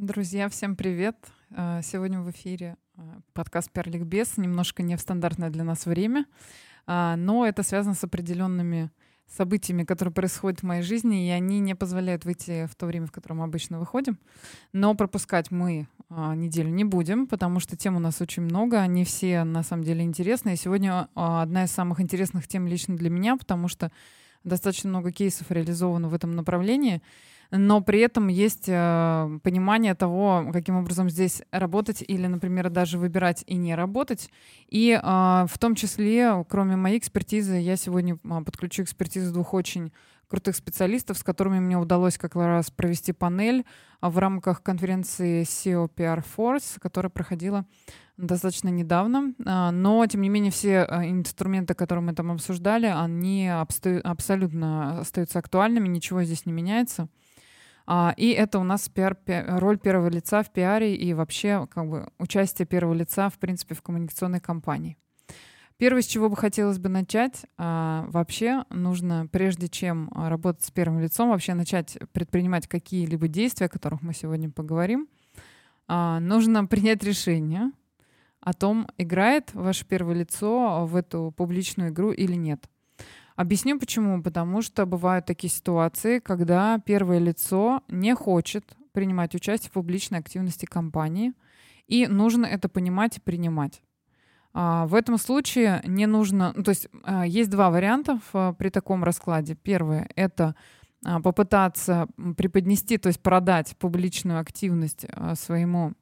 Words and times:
Друзья, 0.00 0.48
всем 0.48 0.76
привет! 0.76 1.14
А, 1.54 1.82
сегодня 1.82 2.22
в 2.22 2.30
эфире 2.30 2.78
а, 2.96 3.20
подкаст 3.34 3.70
«Перлик 3.70 4.04
Без», 4.04 4.38
немножко 4.38 4.82
не 4.82 4.96
в 4.96 5.00
стандартное 5.02 5.50
для 5.50 5.62
нас 5.62 5.84
время, 5.84 6.24
а, 6.86 7.16
но 7.16 7.44
это 7.44 7.62
связано 7.62 7.94
с 7.94 8.02
определенными 8.02 8.90
событиями, 9.28 9.84
которые 9.84 10.14
происходят 10.14 10.60
в 10.60 10.62
моей 10.62 10.80
жизни, 10.80 11.26
и 11.26 11.30
они 11.30 11.58
не 11.58 11.74
позволяют 11.74 12.24
выйти 12.24 12.64
в 12.64 12.76
то 12.76 12.86
время, 12.86 13.08
в 13.08 13.12
котором 13.12 13.40
мы 13.40 13.44
обычно 13.44 13.78
выходим. 13.78 14.18
Но 14.72 14.94
пропускать 14.94 15.50
мы 15.50 15.86
неделю 16.08 16.70
не 16.70 16.84
будем, 16.84 17.26
потому 17.26 17.60
что 17.60 17.76
тем 17.76 17.94
у 17.94 17.98
нас 17.98 18.22
очень 18.22 18.44
много, 18.44 18.80
они 18.80 19.04
все 19.04 19.44
на 19.44 19.62
самом 19.62 19.84
деле 19.84 20.02
интересны. 20.02 20.54
И 20.54 20.56
сегодня 20.56 21.10
одна 21.14 21.64
из 21.64 21.72
самых 21.72 22.00
интересных 22.00 22.48
тем 22.48 22.66
лично 22.66 22.96
для 22.96 23.10
меня, 23.10 23.36
потому 23.36 23.68
что 23.68 23.92
достаточно 24.44 24.88
много 24.88 25.12
кейсов 25.12 25.50
реализовано 25.50 26.08
в 26.08 26.14
этом 26.14 26.34
направлении— 26.34 27.02
но 27.50 27.80
при 27.80 28.00
этом 28.00 28.28
есть 28.28 28.68
э, 28.68 29.38
понимание 29.42 29.94
того, 29.94 30.48
каким 30.52 30.76
образом 30.76 31.10
здесь 31.10 31.42
работать 31.50 32.02
или, 32.06 32.26
например, 32.26 32.70
даже 32.70 32.96
выбирать 32.96 33.42
и 33.46 33.56
не 33.56 33.74
работать. 33.74 34.30
И 34.68 34.92
э, 34.92 35.00
в 35.02 35.58
том 35.58 35.74
числе, 35.74 36.44
кроме 36.48 36.76
моей 36.76 36.98
экспертизы, 36.98 37.56
я 37.56 37.76
сегодня 37.76 38.14
э, 38.14 38.42
подключу 38.44 38.84
экспертизу 38.84 39.32
двух 39.32 39.52
очень 39.52 39.92
крутых 40.28 40.54
специалистов, 40.54 41.18
с 41.18 41.24
которыми 41.24 41.58
мне 41.58 41.76
удалось 41.76 42.16
как 42.16 42.36
раз 42.36 42.70
провести 42.70 43.12
панель 43.12 43.64
в 44.00 44.16
рамках 44.16 44.62
конференции 44.62 45.42
SEO 45.42 45.90
PR 45.92 46.24
Force, 46.36 46.78
которая 46.80 47.10
проходила 47.10 47.66
достаточно 48.16 48.68
недавно. 48.68 49.34
Но, 49.38 50.06
тем 50.06 50.20
не 50.20 50.28
менее, 50.28 50.52
все 50.52 50.82
инструменты, 50.84 51.74
которые 51.74 52.04
мы 52.04 52.12
там 52.12 52.30
обсуждали, 52.30 52.86
они 52.86 53.48
абсолютно 53.48 55.00
остаются 55.00 55.40
актуальными, 55.40 55.88
ничего 55.88 56.22
здесь 56.22 56.46
не 56.46 56.52
меняется. 56.52 57.08
А, 57.92 58.14
и 58.16 58.28
это 58.28 58.60
у 58.60 58.62
нас 58.62 58.88
пиар, 58.88 59.18
роль 59.26 59.76
первого 59.76 60.08
лица 60.08 60.44
в 60.44 60.52
пиаре 60.52 60.94
и 60.94 61.12
вообще 61.12 61.66
как 61.66 61.90
бы 61.90 62.06
участие 62.20 62.64
первого 62.64 62.94
лица, 62.94 63.28
в 63.30 63.38
принципе, 63.40 63.74
в 63.74 63.82
коммуникационной 63.82 64.38
кампании. 64.38 64.96
Первое, 65.76 66.02
с 66.02 66.06
чего 66.06 66.28
бы 66.28 66.36
хотелось 66.36 66.78
бы 66.78 66.88
начать, 66.88 67.46
а, 67.58 68.04
вообще 68.06 68.64
нужно, 68.70 69.26
прежде 69.26 69.66
чем 69.66 70.08
работать 70.14 70.62
с 70.62 70.70
первым 70.70 71.00
лицом, 71.00 71.30
вообще 71.30 71.54
начать 71.54 71.98
предпринимать 72.12 72.68
какие-либо 72.68 73.26
действия, 73.26 73.66
о 73.66 73.70
которых 73.70 74.02
мы 74.02 74.14
сегодня 74.14 74.50
поговорим, 74.50 75.08
а, 75.88 76.20
нужно 76.20 76.64
принять 76.68 77.02
решение 77.02 77.72
о 78.40 78.52
том, 78.52 78.86
играет 78.98 79.52
ваше 79.52 79.84
первое 79.84 80.14
лицо 80.14 80.86
в 80.86 80.94
эту 80.94 81.34
публичную 81.36 81.90
игру 81.90 82.12
или 82.12 82.36
нет. 82.36 82.68
Объясню 83.36 83.78
почему. 83.78 84.22
Потому 84.22 84.62
что 84.62 84.86
бывают 84.86 85.26
такие 85.26 85.50
ситуации, 85.50 86.18
когда 86.18 86.78
первое 86.78 87.18
лицо 87.18 87.82
не 87.88 88.14
хочет 88.14 88.64
принимать 88.92 89.34
участие 89.34 89.70
в 89.70 89.74
публичной 89.74 90.18
активности 90.18 90.66
компании, 90.66 91.32
и 91.86 92.06
нужно 92.06 92.46
это 92.46 92.68
понимать 92.68 93.18
и 93.18 93.20
принимать. 93.20 93.82
А, 94.52 94.86
в 94.86 94.94
этом 94.94 95.16
случае 95.16 95.80
не 95.84 96.06
нужно, 96.06 96.52
ну, 96.56 96.62
то 96.62 96.70
есть 96.70 96.88
а, 97.04 97.26
есть 97.26 97.50
два 97.50 97.70
варианта 97.70 98.20
а, 98.32 98.52
при 98.52 98.68
таком 98.68 99.04
раскладе. 99.04 99.54
Первое— 99.54 100.08
это 100.16 100.54
попытаться 101.22 102.08
преподнести, 102.36 102.98
то 102.98 103.06
есть 103.06 103.22
продать 103.22 103.74
публичную 103.78 104.38
активность 104.38 105.06
своему 105.34 105.94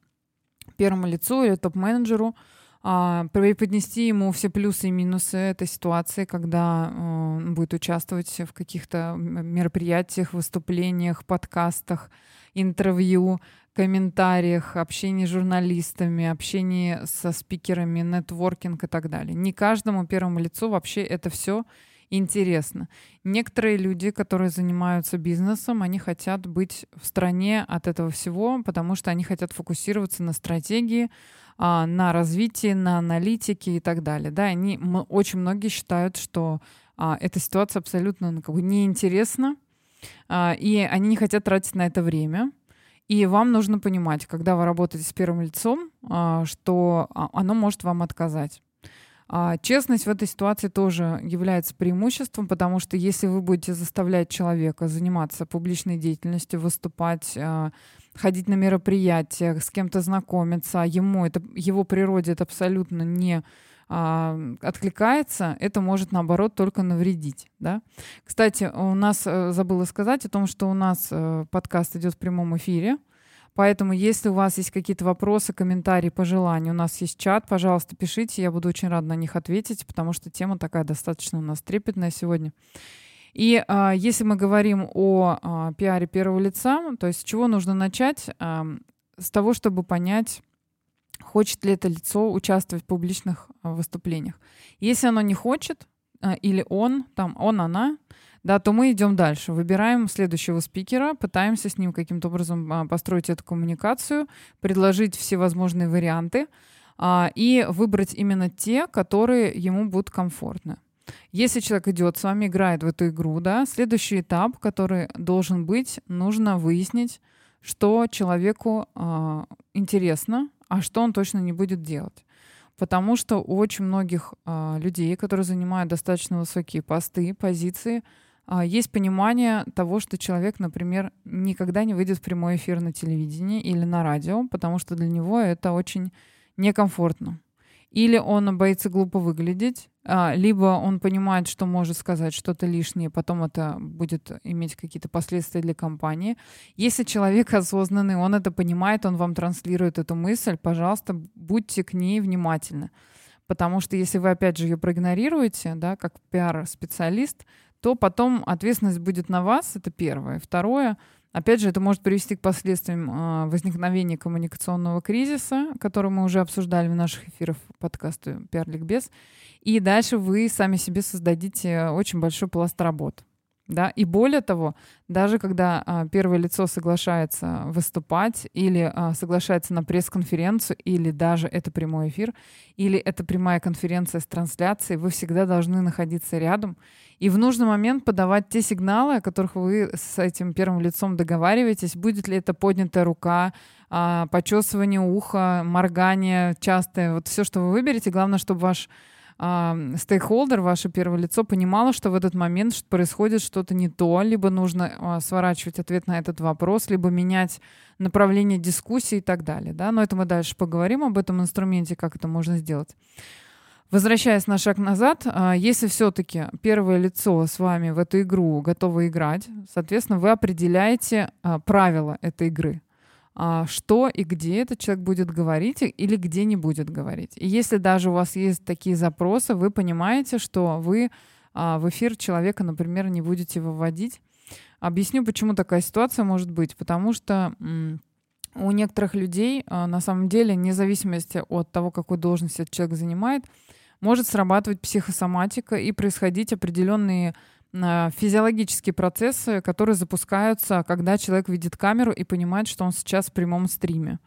первому 0.77 1.07
лицу 1.07 1.45
или 1.45 1.55
топ-менеджеру, 1.55 2.35
а, 2.35 2.58
преподнести 2.83 4.07
ему 4.07 4.31
все 4.33 4.51
плюсы 4.51 4.89
и 4.89 4.93
минусы 4.93 5.37
этой 5.37 5.67
ситуации, 5.67 6.25
когда 6.25 6.93
он 6.97 7.55
будет 7.55 7.75
участвовать 7.75 8.29
в 8.29 8.53
каких-то 8.53 9.15
мероприятиях, 9.17 10.33
выступлениях, 10.33 11.25
подкастах, 11.25 12.11
интервью, 12.55 13.41
комментариях, 13.73 14.77
общении 14.77 15.27
с 15.27 15.29
журналистами, 15.29 16.27
общении 16.27 16.99
со 17.05 17.33
спикерами, 17.33 18.01
нетворкинг 18.01 18.85
и 18.85 18.87
так 18.87 19.09
далее. 19.09 19.35
Не 19.35 19.53
каждому 19.53 20.07
первому 20.07 20.41
лицу 20.41 20.69
вообще 20.69 21.03
это 21.03 21.31
все 21.31 21.65
интересно. 22.11 22.89
Некоторые 23.23 23.77
люди, 23.77 24.11
которые 24.11 24.51
занимаются 24.51 25.19
бизнесом, 25.19 25.83
они 25.83 25.99
хотят 25.99 26.47
быть 26.47 26.87
в 26.97 27.07
стране 27.07 27.65
от 27.69 27.87
этого 27.87 28.11
всего, 28.11 28.63
потому 28.65 28.95
что 28.95 29.11
они 29.11 29.25
хотят 29.25 29.53
фокусироваться 29.53 30.23
на 30.23 30.33
стратегии, 30.33 31.11
а, 31.59 31.87
на 31.87 32.13
развитии, 32.13 32.73
на 32.73 32.99
аналитике 32.99 33.77
и 33.77 33.81
так 33.81 34.03
далее. 34.03 34.31
Да, 34.31 34.45
они, 34.45 34.79
мы, 34.79 35.03
очень 35.03 35.41
многие 35.41 35.69
считают, 35.69 36.17
что 36.17 36.61
а, 36.97 37.19
эта 37.21 37.41
ситуация 37.41 37.81
абсолютно 37.81 38.31
ну, 38.31 38.43
как 38.43 38.55
бы 38.55 38.63
неинтересна, 38.63 39.57
а, 40.29 40.55
и 40.59 40.77
они 40.79 41.09
не 41.09 41.17
хотят 41.17 41.45
тратить 41.45 41.75
на 41.75 41.87
это 41.87 42.03
время. 42.03 42.53
И 43.09 43.25
вам 43.25 43.53
нужно 43.53 43.79
понимать, 43.79 44.27
когда 44.27 44.55
вы 44.55 44.67
работаете 44.67 45.05
с 45.05 45.13
первым 45.13 45.41
лицом, 45.41 45.91
а, 46.09 46.45
что 46.45 47.09
а, 47.15 47.31
оно 47.33 47.55
может 47.55 47.83
вам 47.83 48.03
отказать. 48.03 48.63
А, 49.31 49.59
честность 49.59 50.07
в 50.07 50.11
этой 50.11 50.27
ситуации 50.27 50.69
тоже 50.69 51.21
является 51.23 51.75
преимуществом, 51.75 52.49
потому 52.49 52.79
что 52.79 52.97
если 52.97 53.27
вы 53.27 53.43
будете 53.43 53.75
заставлять 53.75 54.31
человека 54.31 54.89
заниматься 54.89 55.45
публичной 55.45 55.99
деятельностью, 55.99 56.61
выступать, 56.61 57.37
а, 57.37 57.71
ходить 58.15 58.49
на 58.49 58.55
мероприятия, 58.55 59.61
с 59.61 59.71
кем-то 59.71 60.01
знакомиться, 60.01 60.83
а 60.83 60.87
ему 60.87 61.27
это, 61.27 61.43
его 61.55 61.85
природе 61.85 62.33
это 62.33 62.45
абсолютно 62.45 63.03
не 63.03 63.43
а, 63.91 64.39
откликается, 64.63 65.57
это 65.61 65.83
может 65.83 66.11
наоборот 66.11 66.55
только 66.55 66.83
навредить. 66.83 67.51
Да? 67.59 67.83
Кстати, 68.25 68.71
у 68.75 68.95
нас 68.95 69.23
э, 69.27 69.53
забыла 69.53 69.85
сказать 69.85 70.25
о 70.27 70.29
том, 70.29 70.47
что 70.47 70.69
у 70.69 70.75
нас 70.75 71.09
э, 71.11 71.47
подкаст 71.51 71.97
идет 71.97 72.15
в 72.15 72.19
прямом 72.19 72.57
эфире. 72.57 72.99
Поэтому, 73.59 73.93
если 73.93 74.29
у 74.29 74.35
вас 74.35 74.57
есть 74.57 74.71
какие-то 74.71 75.05
вопросы, 75.05 75.53
комментарии, 75.53 76.11
пожелания, 76.11 76.71
у 76.71 76.75
нас 76.75 77.01
есть 77.01 77.19
чат, 77.19 77.49
пожалуйста, 77.49 77.97
пишите, 77.97 78.41
я 78.41 78.53
буду 78.53 78.69
очень 78.69 78.87
рада 78.87 79.09
на 79.09 79.17
них 79.17 79.35
ответить, 79.35 79.85
потому 79.85 80.13
что 80.13 80.31
тема 80.31 80.61
такая 80.61 80.85
достаточно 80.85 81.41
у 81.41 81.43
нас 81.43 81.61
трепетная 81.61 82.13
сегодня. 82.13 82.53
И 83.33 83.61
а, 83.67 83.91
если 83.97 84.23
мы 84.23 84.37
говорим 84.37 84.89
о 84.95 85.41
а, 85.43 85.73
пиаре 85.73 86.07
первого 86.07 86.39
лица, 86.39 86.95
то 87.01 87.09
есть 87.09 87.23
с 87.23 87.25
чего 87.25 87.49
нужно 87.49 87.75
начать? 87.75 88.31
А, 88.39 88.65
с 89.17 89.29
того, 89.29 89.55
чтобы 89.55 89.83
понять, 89.83 90.41
хочет 91.21 91.65
ли 91.65 91.73
это 91.73 91.89
лицо 91.89 92.33
участвовать 92.33 92.85
в 92.85 92.87
публичных 92.87 93.51
а, 93.65 93.73
выступлениях. 93.73 94.39
Если 94.79 95.09
оно 95.09 95.21
не 95.21 95.35
хочет, 95.35 95.89
а, 96.21 96.35
или 96.35 96.65
он, 96.69 97.07
там, 97.17 97.37
он, 97.37 97.61
она, 97.61 97.99
да, 98.43 98.59
то 98.59 98.73
мы 98.73 98.93
идем 98.93 99.17
дальше. 99.17 99.53
Выбираем 99.53 100.09
следующего 100.09 100.61
спикера, 100.61 101.15
пытаемся 101.15 101.69
с 101.69 101.79
ним 101.79 101.93
каким-то 101.93 102.29
образом 102.29 102.73
а, 102.73 102.87
построить 102.87 103.31
эту 103.31 103.45
коммуникацию, 103.45 104.27
предложить 104.61 105.17
всевозможные 105.17 105.89
варианты 105.89 106.47
а, 106.97 107.31
и 107.35 107.67
выбрать 107.69 108.15
именно 108.15 108.49
те, 108.49 108.87
которые 108.87 109.53
ему 109.53 109.87
будут 109.87 110.11
комфортны. 110.11 110.77
Если 111.33 111.61
человек 111.61 111.89
идет 111.89 112.17
с 112.17 112.25
вами, 112.25 112.47
играет 112.47 112.83
в 112.83 112.87
эту 112.87 113.09
игру, 113.09 113.41
да, 113.41 113.67
следующий 113.67 114.21
этап, 114.21 114.59
который 114.59 115.09
должен 115.15 115.67
быть, 115.67 116.01
нужно 116.07 116.59
выяснить, 116.59 117.21
что 117.61 118.07
человеку 118.11 118.89
э, 118.95 119.45
интересно, 119.75 120.49
а 120.69 120.81
что 120.81 121.03
он 121.03 121.13
точно 121.13 121.39
не 121.39 121.53
будет 121.53 121.83
делать. 121.83 122.25
Потому 122.77 123.17
что 123.17 123.39
у 123.39 123.57
очень 123.57 123.85
многих 123.85 124.35
э, 124.47 124.79
людей, 124.81 125.17
которые 125.17 125.45
занимают 125.45 125.91
достаточно 125.91 126.39
высокие 126.39 126.83
посты, 126.83 127.35
позиции, 127.35 128.03
есть 128.65 128.91
понимание 128.91 129.65
того, 129.75 130.01
что 130.01 130.17
человек, 130.17 130.59
например, 130.59 131.13
никогда 131.25 131.85
не 131.85 131.95
выйдет 131.95 132.19
в 132.19 132.23
прямой 132.23 132.57
эфир 132.57 132.81
на 132.81 132.93
телевидении 132.93 133.61
или 133.61 133.85
на 133.85 134.03
радио, 134.03 134.47
потому 134.49 134.79
что 134.79 134.95
для 134.95 135.09
него 135.09 135.39
это 135.39 135.73
очень 135.73 136.13
некомфортно. 136.57 137.41
Или 137.91 138.19
он 138.19 138.59
боится 138.59 138.91
глупо 138.91 139.19
выглядеть, 139.19 139.89
а, 140.05 140.35
либо 140.35 140.67
он 140.67 141.01
понимает, 141.01 141.49
что 141.49 141.65
может 141.65 141.97
сказать 141.97 142.35
что-то 142.35 142.67
лишнее, 142.67 143.09
потом 143.09 143.43
это 143.43 143.77
будет 143.81 144.31
иметь 144.45 144.77
какие-то 144.77 145.09
последствия 145.09 145.63
для 145.63 145.75
компании. 145.75 146.37
Если 146.77 147.05
человек 147.05 147.53
осознанный, 147.55 148.17
он 148.17 148.35
это 148.35 148.51
понимает, 148.51 149.07
он 149.07 149.17
вам 149.17 149.35
транслирует 149.35 149.99
эту 149.99 150.15
мысль, 150.15 150.59
пожалуйста, 150.59 151.15
будьте 151.35 151.83
к 151.83 151.95
ней 151.95 152.21
внимательны. 152.21 152.91
Потому 153.47 153.81
что 153.81 153.97
если 153.97 154.19
вы, 154.19 154.31
опять 154.31 154.59
же, 154.59 154.65
ее 154.65 154.77
проигнорируете, 154.77 155.75
да, 155.75 155.97
как 155.97 156.21
пиар-специалист, 156.31 157.47
то 157.81 157.95
потом 157.95 158.43
ответственность 158.47 158.99
будет 158.99 159.29
на 159.29 159.43
вас, 159.43 159.77
это 159.77 159.91
первое. 159.91 160.39
Второе— 160.41 160.97
Опять 161.33 161.61
же, 161.61 161.69
это 161.69 161.79
может 161.81 162.03
привести 162.03 162.37
к 162.37 162.41
последствиям 162.41 163.11
э, 163.11 163.47
возникновения 163.49 164.17
коммуникационного 164.17 165.03
кризиса, 165.03 165.69
который 165.79 166.11
мы 166.11 166.25
уже 166.25 166.41
обсуждали 166.41 166.89
в 166.89 166.95
наших 166.95 167.29
эфирах 167.29 167.57
подкаста 167.79 168.41
«Пиар 168.51 168.69
Ликбез». 168.69 169.11
И 169.61 169.79
дальше 169.79 170.17
вы 170.17 170.49
сами 170.49 170.77
себе 170.77 171.03
создадите 171.03 171.89
очень 171.91 172.21
большой 172.21 172.49
пласт 172.49 172.81
работ. 172.81 173.25
Да? 173.69 173.91
И 173.91 174.07
более 174.07 174.41
того, 174.41 174.75
даже 175.09 175.39
когда 175.39 175.83
а, 175.85 176.09
первое 176.09 176.39
лицо 176.39 176.67
соглашается 176.67 177.65
выступать 177.67 178.49
или 178.55 178.91
а, 178.93 179.13
соглашается 179.13 179.75
на 179.75 179.85
пресс-конференцию, 179.85 180.79
или 180.85 181.11
даже 181.11 181.49
это 181.49 181.71
прямой 181.71 182.09
эфир, 182.09 182.33
или 182.77 182.99
это 182.99 183.25
прямая 183.25 183.61
конференция 183.61 184.23
с 184.23 184.27
трансляцией, 184.27 184.99
вы 184.99 185.11
всегда 185.11 185.45
должны 185.45 185.83
находиться 185.83 186.39
рядом 186.39 186.79
и 187.19 187.29
в 187.29 187.37
нужный 187.37 187.67
момент 187.67 188.05
подавать 188.05 188.49
те 188.49 188.63
сигналы, 188.63 189.17
о 189.17 189.21
которых 189.21 189.55
вы 189.55 189.91
с 189.95 190.19
этим 190.19 190.55
первым 190.55 190.81
лицом 190.81 191.17
договариваетесь. 191.17 191.97
Будет 191.97 192.29
ли 192.29 192.37
это 192.37 192.55
поднятая 192.55 193.05
рука, 193.05 193.53
а, 193.91 194.27
почесывание 194.29 195.01
уха, 195.01 195.63
моргание 195.65 196.55
частое, 196.61 197.15
вот 197.15 197.29
все, 197.29 197.45
что 197.45 197.61
вы 197.61 197.73
выберете. 197.73 198.11
Главное, 198.11 198.39
чтобы 198.39 198.61
ваш 198.61 198.89
стейкхолдер, 199.41 200.61
ваше 200.61 200.89
первое 200.89 201.21
лицо, 201.21 201.45
понимало, 201.45 201.93
что 201.93 202.11
в 202.11 202.15
этот 202.15 202.35
момент 202.35 202.85
происходит 202.89 203.41
что-то 203.41 203.73
не 203.73 203.89
то, 203.89 204.21
либо 204.23 204.51
нужно 204.51 204.93
а, 204.99 205.21
сворачивать 205.21 205.79
ответ 205.79 206.09
на 206.09 206.19
этот 206.19 206.41
вопрос, 206.41 206.91
либо 206.91 207.09
менять 207.09 207.61
направление 207.99 208.59
дискуссии 208.59 209.19
и 209.19 209.21
так 209.21 209.45
далее. 209.45 209.73
Да? 209.73 209.93
Но 209.93 210.03
это 210.03 210.17
мы 210.17 210.25
дальше 210.25 210.57
поговорим 210.57 211.05
об 211.05 211.19
этом 211.19 211.41
инструменте, 211.41 211.95
как 211.95 212.17
это 212.17 212.27
можно 212.27 212.59
сделать. 212.59 212.97
Возвращаясь 213.93 214.47
на 214.49 214.59
шаг 214.59 214.77
назад, 214.77 215.23
а, 215.25 215.55
если 215.55 215.87
все-таки 215.87 216.47
первое 216.61 216.99
лицо 216.99 217.47
с 217.47 217.61
вами 217.61 217.91
в 217.91 217.99
эту 217.99 218.21
игру 218.23 218.61
готово 218.61 219.07
играть, 219.07 219.49
соответственно, 219.73 220.19
вы 220.19 220.31
определяете 220.31 221.31
а, 221.43 221.61
правила 221.61 222.19
этой 222.23 222.49
игры. 222.49 222.83
А, 223.41 223.67
что 223.67 224.09
и 224.09 224.25
где 224.25 224.63
этот 224.63 224.81
человек 224.81 225.05
будет 225.05 225.31
говорить 225.31 225.79
или 225.81 226.17
где 226.17 226.45
не 226.45 226.57
будет 226.57 226.91
говорить. 226.91 227.35
И 227.37 227.47
если 227.47 227.77
даже 227.77 228.11
у 228.11 228.13
вас 228.13 228.35
есть 228.35 228.65
такие 228.65 228.97
запросы, 228.97 229.55
вы 229.55 229.71
понимаете, 229.71 230.39
что 230.39 230.81
вы 230.81 231.11
а, 231.55 231.79
в 231.79 231.89
эфир 231.89 232.17
человека, 232.17 232.65
например, 232.65 233.09
не 233.09 233.23
будете 233.23 233.61
выводить. 233.61 234.21
Объясню, 234.81 235.25
почему 235.25 235.55
такая 235.55 235.83
ситуация 235.83 236.25
может 236.25 236.51
быть. 236.51 236.75
Потому 236.77 237.13
что 237.13 237.55
у 238.57 238.71
некоторых 238.73 239.15
людей, 239.15 239.63
а, 239.69 239.87
на 239.87 240.01
самом 240.01 240.29
деле, 240.29 240.55
вне 240.55 240.75
зависимости 240.75 241.41
от 241.49 241.71
того, 241.71 241.93
какую 241.93 242.19
должность 242.19 242.59
этот 242.59 242.75
человек 242.75 242.97
занимает, 242.97 243.45
может 244.01 244.27
срабатывать 244.27 244.81
психосоматика 244.81 245.77
и 245.77 245.93
происходить 245.93 246.53
определенные 246.53 247.37
физиологические 247.73 248.93
процессы, 248.93 249.61
которые 249.61 249.95
запускаются, 249.95 250.85
когда 250.87 251.19
человек 251.19 251.49
видит 251.49 251.77
камеру 251.77 252.13
и 252.13 252.25
понимает, 252.25 252.67
что 252.67 252.85
он 252.85 252.93
сейчас 252.93 253.27
в 253.27 253.33
прямом 253.33 253.69
стриме. 253.69 254.19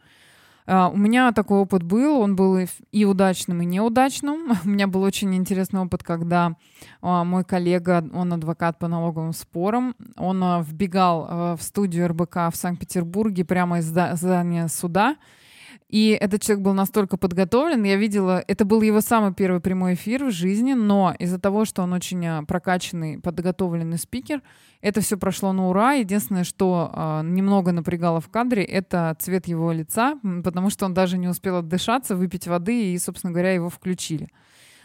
А, 0.66 0.88
у 0.88 0.96
меня 0.96 1.32
такой 1.32 1.58
опыт 1.58 1.82
был, 1.82 2.20
он 2.20 2.36
был 2.36 2.58
и 2.92 3.04
удачным, 3.04 3.62
и 3.62 3.64
неудачным. 3.64 4.52
У 4.64 4.68
меня 4.68 4.86
был 4.86 5.02
очень 5.02 5.34
интересный 5.34 5.80
опыт, 5.80 6.02
когда 6.02 6.56
а, 7.00 7.24
мой 7.24 7.44
коллега, 7.44 8.08
он 8.12 8.32
адвокат 8.32 8.78
по 8.78 8.88
налоговым 8.88 9.32
спорам, 9.32 9.96
он 10.16 10.62
вбегал 10.62 11.56
в 11.56 11.62
студию 11.62 12.08
РБК 12.08 12.36
в 12.52 12.54
Санкт-Петербурге 12.54 13.44
прямо 13.44 13.78
из 13.78 13.86
здания 13.86 14.68
суда, 14.68 15.16
и 15.92 16.16
этот 16.18 16.40
человек 16.40 16.64
был 16.64 16.72
настолько 16.72 17.18
подготовлен, 17.18 17.82
я 17.82 17.96
видела, 17.96 18.42
это 18.48 18.64
был 18.64 18.80
его 18.80 19.02
самый 19.02 19.34
первый 19.34 19.60
прямой 19.60 19.92
эфир 19.92 20.24
в 20.24 20.30
жизни, 20.30 20.72
но 20.72 21.14
из-за 21.18 21.38
того, 21.38 21.66
что 21.66 21.82
он 21.82 21.92
очень 21.92 22.26
а, 22.26 22.42
прокачанный, 22.44 23.18
подготовленный 23.20 23.98
спикер, 23.98 24.40
это 24.80 25.02
все 25.02 25.18
прошло 25.18 25.52
на 25.52 25.68
ура. 25.68 25.92
Единственное, 25.92 26.44
что 26.44 26.90
э, 26.94 27.20
немного 27.24 27.72
напрягало 27.72 28.22
в 28.22 28.30
кадре, 28.30 28.64
это 28.64 29.14
цвет 29.18 29.46
его 29.46 29.70
лица, 29.70 30.18
потому 30.42 30.70
что 30.70 30.86
он 30.86 30.94
даже 30.94 31.18
не 31.18 31.28
успел 31.28 31.58
отдышаться, 31.58 32.16
выпить 32.16 32.46
воды, 32.46 32.94
и, 32.94 32.98
собственно 32.98 33.34
говоря, 33.34 33.52
его 33.52 33.68
включили. 33.68 34.30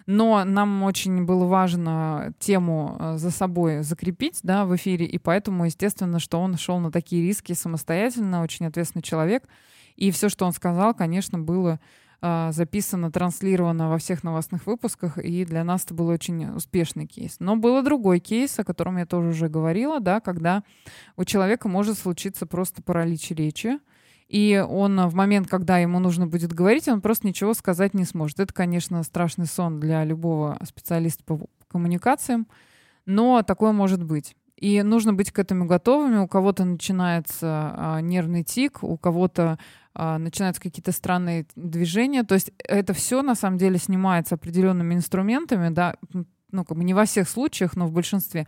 Но 0.07 0.43
нам 0.43 0.83
очень 0.83 1.23
было 1.23 1.45
важно 1.45 2.33
тему 2.37 2.97
а, 2.99 3.17
за 3.17 3.31
собой 3.31 3.81
закрепить 3.81 4.41
да, 4.43 4.65
в 4.65 4.75
эфире, 4.75 5.05
и 5.05 5.17
поэтому, 5.19 5.63
естественно, 5.63 6.19
что 6.19 6.41
он 6.41 6.57
шел 6.57 6.79
на 6.79 6.91
такие 6.91 7.25
риски 7.25 7.53
самостоятельно, 7.53 8.43
очень 8.43 8.65
ответственный 8.65 9.03
человек— 9.03 9.43
и 9.97 10.11
все, 10.11 10.29
что 10.29 10.45
он 10.45 10.53
сказал, 10.53 10.93
конечно, 10.93 11.39
было 11.39 11.79
э, 12.21 12.51
записано, 12.53 13.11
транслировано 13.11 13.89
во 13.89 13.97
всех 13.97 14.23
новостных 14.23 14.65
выпусках, 14.65 15.17
и 15.17 15.43
для 15.43 15.63
нас 15.63 15.83
это 15.83 15.93
был 15.93 16.07
очень 16.07 16.51
успешный 16.51 17.07
кейс. 17.07 17.37
Но 17.39 17.57
был 17.57 17.81
другой 17.83 18.19
кейс, 18.19 18.57
о 18.59 18.63
котором 18.63 18.97
я 18.97 19.05
тоже 19.05 19.29
уже 19.29 19.49
говорила, 19.49 19.99
да, 19.99 20.21
когда 20.21 20.63
у 21.17 21.25
человека 21.25 21.67
может 21.67 21.97
случиться 21.97 22.45
просто 22.45 22.81
паралич 22.81 23.31
речи, 23.31 23.79
и 24.27 24.63
он 24.67 25.07
в 25.07 25.13
момент, 25.15 25.47
когда 25.47 25.77
ему 25.77 25.99
нужно 25.99 26.27
будет 26.27 26.53
говорить, 26.53 26.87
он 26.87 27.01
просто 27.01 27.27
ничего 27.27 27.53
сказать 27.53 27.93
не 27.93 28.03
сможет. 28.03 28.39
Это, 28.39 28.53
конечно, 28.53 29.01
страшный 29.03 29.45
сон 29.45 29.79
для 29.79 30.03
любого 30.03 30.59
специалиста 30.63 31.23
по 31.23 31.47
коммуникациям, 31.69 32.47
но 33.05 33.41
такое 33.41 33.71
может 33.71 34.03
быть. 34.03 34.35
И 34.57 34.81
нужно 34.81 35.13
быть 35.13 35.31
к 35.31 35.37
этому 35.37 35.65
готовыми. 35.65 36.17
У 36.17 36.27
кого-то 36.27 36.65
начинается 36.65 37.73
а, 37.75 38.01
нервный 38.01 38.43
тик, 38.43 38.83
у 38.83 38.97
кого-то 38.97 39.51
а, 39.51 39.57
начинаются 39.97 40.61
какие-то 40.61 40.91
странные 40.91 41.45
движения. 41.55 42.23
То 42.23 42.35
есть 42.35 42.51
это 42.59 42.93
все 42.93 43.21
на 43.21 43.35
самом 43.35 43.57
деле 43.57 43.77
снимается 43.77 44.35
определенными 44.35 44.93
инструментами, 44.93 45.69
да, 45.69 45.95
ну, 46.51 46.65
как 46.65 46.77
бы 46.77 46.83
не 46.83 46.93
во 46.93 47.05
всех 47.05 47.29
случаях, 47.29 47.75
но 47.75 47.87
в 47.87 47.91
большинстве. 47.91 48.47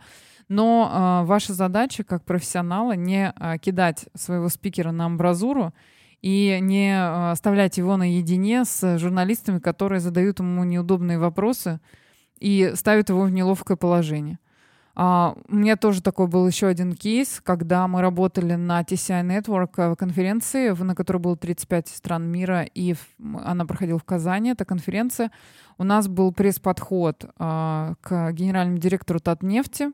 Но 0.50 0.90
а, 0.90 1.22
ваша 1.24 1.54
задача 1.54 2.02
как 2.02 2.24
профессионала 2.24 2.92
не 2.92 3.30
а, 3.30 3.56
кидать 3.58 4.06
своего 4.16 4.48
спикера 4.48 4.90
на 4.90 5.06
амбразуру 5.06 5.72
и 6.22 6.58
не 6.60 6.92
а, 6.92 7.30
оставлять 7.30 7.78
его 7.78 7.96
наедине 7.96 8.64
с 8.64 8.98
журналистами, 8.98 9.60
которые 9.60 10.00
задают 10.00 10.40
ему 10.40 10.64
неудобные 10.64 11.18
вопросы 11.18 11.78
и 12.40 12.72
ставят 12.74 13.10
его 13.10 13.22
в 13.22 13.30
неловкое 13.30 13.76
положение. 13.76 14.40
Uh, 14.96 15.40
у 15.48 15.54
меня 15.54 15.76
тоже 15.76 16.02
такой 16.02 16.26
был 16.26 16.46
еще 16.46 16.66
один 16.66 16.94
кейс, 16.94 17.40
когда 17.42 17.86
мы 17.86 18.00
работали 18.00 18.54
на 18.54 18.80
TCI 18.82 19.24
Network 19.24 19.70
э, 19.76 19.94
конференции, 19.94 20.70
на 20.70 20.94
которой 20.96 21.18
было 21.18 21.36
35 21.36 21.88
стран 21.88 22.24
мира, 22.24 22.62
и 22.62 22.96
она 23.44 23.64
проходила 23.66 24.00
в 24.00 24.04
Казани, 24.04 24.50
эта 24.50 24.64
конференция. 24.64 25.30
У 25.78 25.84
нас 25.84 26.08
был 26.08 26.32
пресс-подход 26.32 27.24
uh, 27.38 27.94
к 28.00 28.32
генеральному 28.32 28.78
директору 28.78 29.20
Татнефти, 29.20 29.92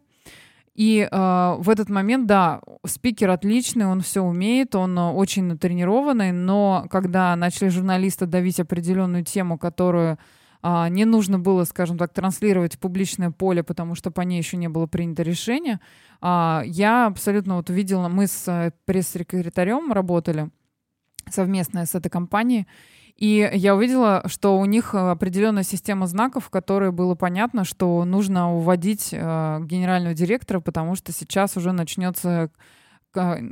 и 0.76 1.08
э, 1.10 1.56
в 1.58 1.70
этот 1.70 1.88
момент, 1.88 2.26
да, 2.26 2.60
спикер 2.84 3.30
отличный, 3.30 3.86
он 3.86 4.02
все 4.02 4.20
умеет, 4.20 4.74
он 4.74 4.98
очень 4.98 5.44
натренированный, 5.44 6.32
но 6.32 6.86
когда 6.90 7.34
начали 7.34 7.68
журналисты 7.68 8.26
давить 8.26 8.60
определенную 8.60 9.24
тему, 9.24 9.56
которую 9.56 10.18
а, 10.62 10.88
не 10.88 11.04
нужно 11.04 11.38
было, 11.38 11.64
скажем 11.64 11.98
так, 11.98 12.12
транслировать 12.12 12.76
в 12.76 12.78
публичное 12.78 13.30
поле, 13.30 13.62
потому 13.62 13.94
что 13.94 14.10
по 14.10 14.22
ней 14.22 14.38
еще 14.38 14.56
не 14.56 14.68
было 14.68 14.86
принято 14.86 15.22
решение. 15.22 15.80
А, 16.20 16.62
я 16.66 17.06
абсолютно 17.06 17.56
вот 17.56 17.70
увидела, 17.70 18.08
мы 18.08 18.26
с 18.26 18.48
э, 18.48 18.72
пресс-секретарем 18.84 19.92
работали 19.92 20.50
совместно 21.28 21.86
с 21.86 21.94
этой 21.94 22.08
компанией, 22.08 22.66
и 23.16 23.50
я 23.54 23.74
увидела, 23.74 24.22
что 24.26 24.58
у 24.58 24.64
них 24.66 24.94
определенная 24.94 25.62
система 25.62 26.06
знаков, 26.06 26.44
в 26.44 26.50
которой 26.50 26.92
было 26.92 27.14
понятно, 27.14 27.64
что 27.64 28.04
нужно 28.04 28.54
уводить 28.54 29.08
э, 29.12 29.58
генерального 29.62 30.14
директора, 30.14 30.60
потому 30.60 30.96
что 30.96 31.12
сейчас 31.12 31.56
уже 31.56 31.72
начнется 31.72 32.50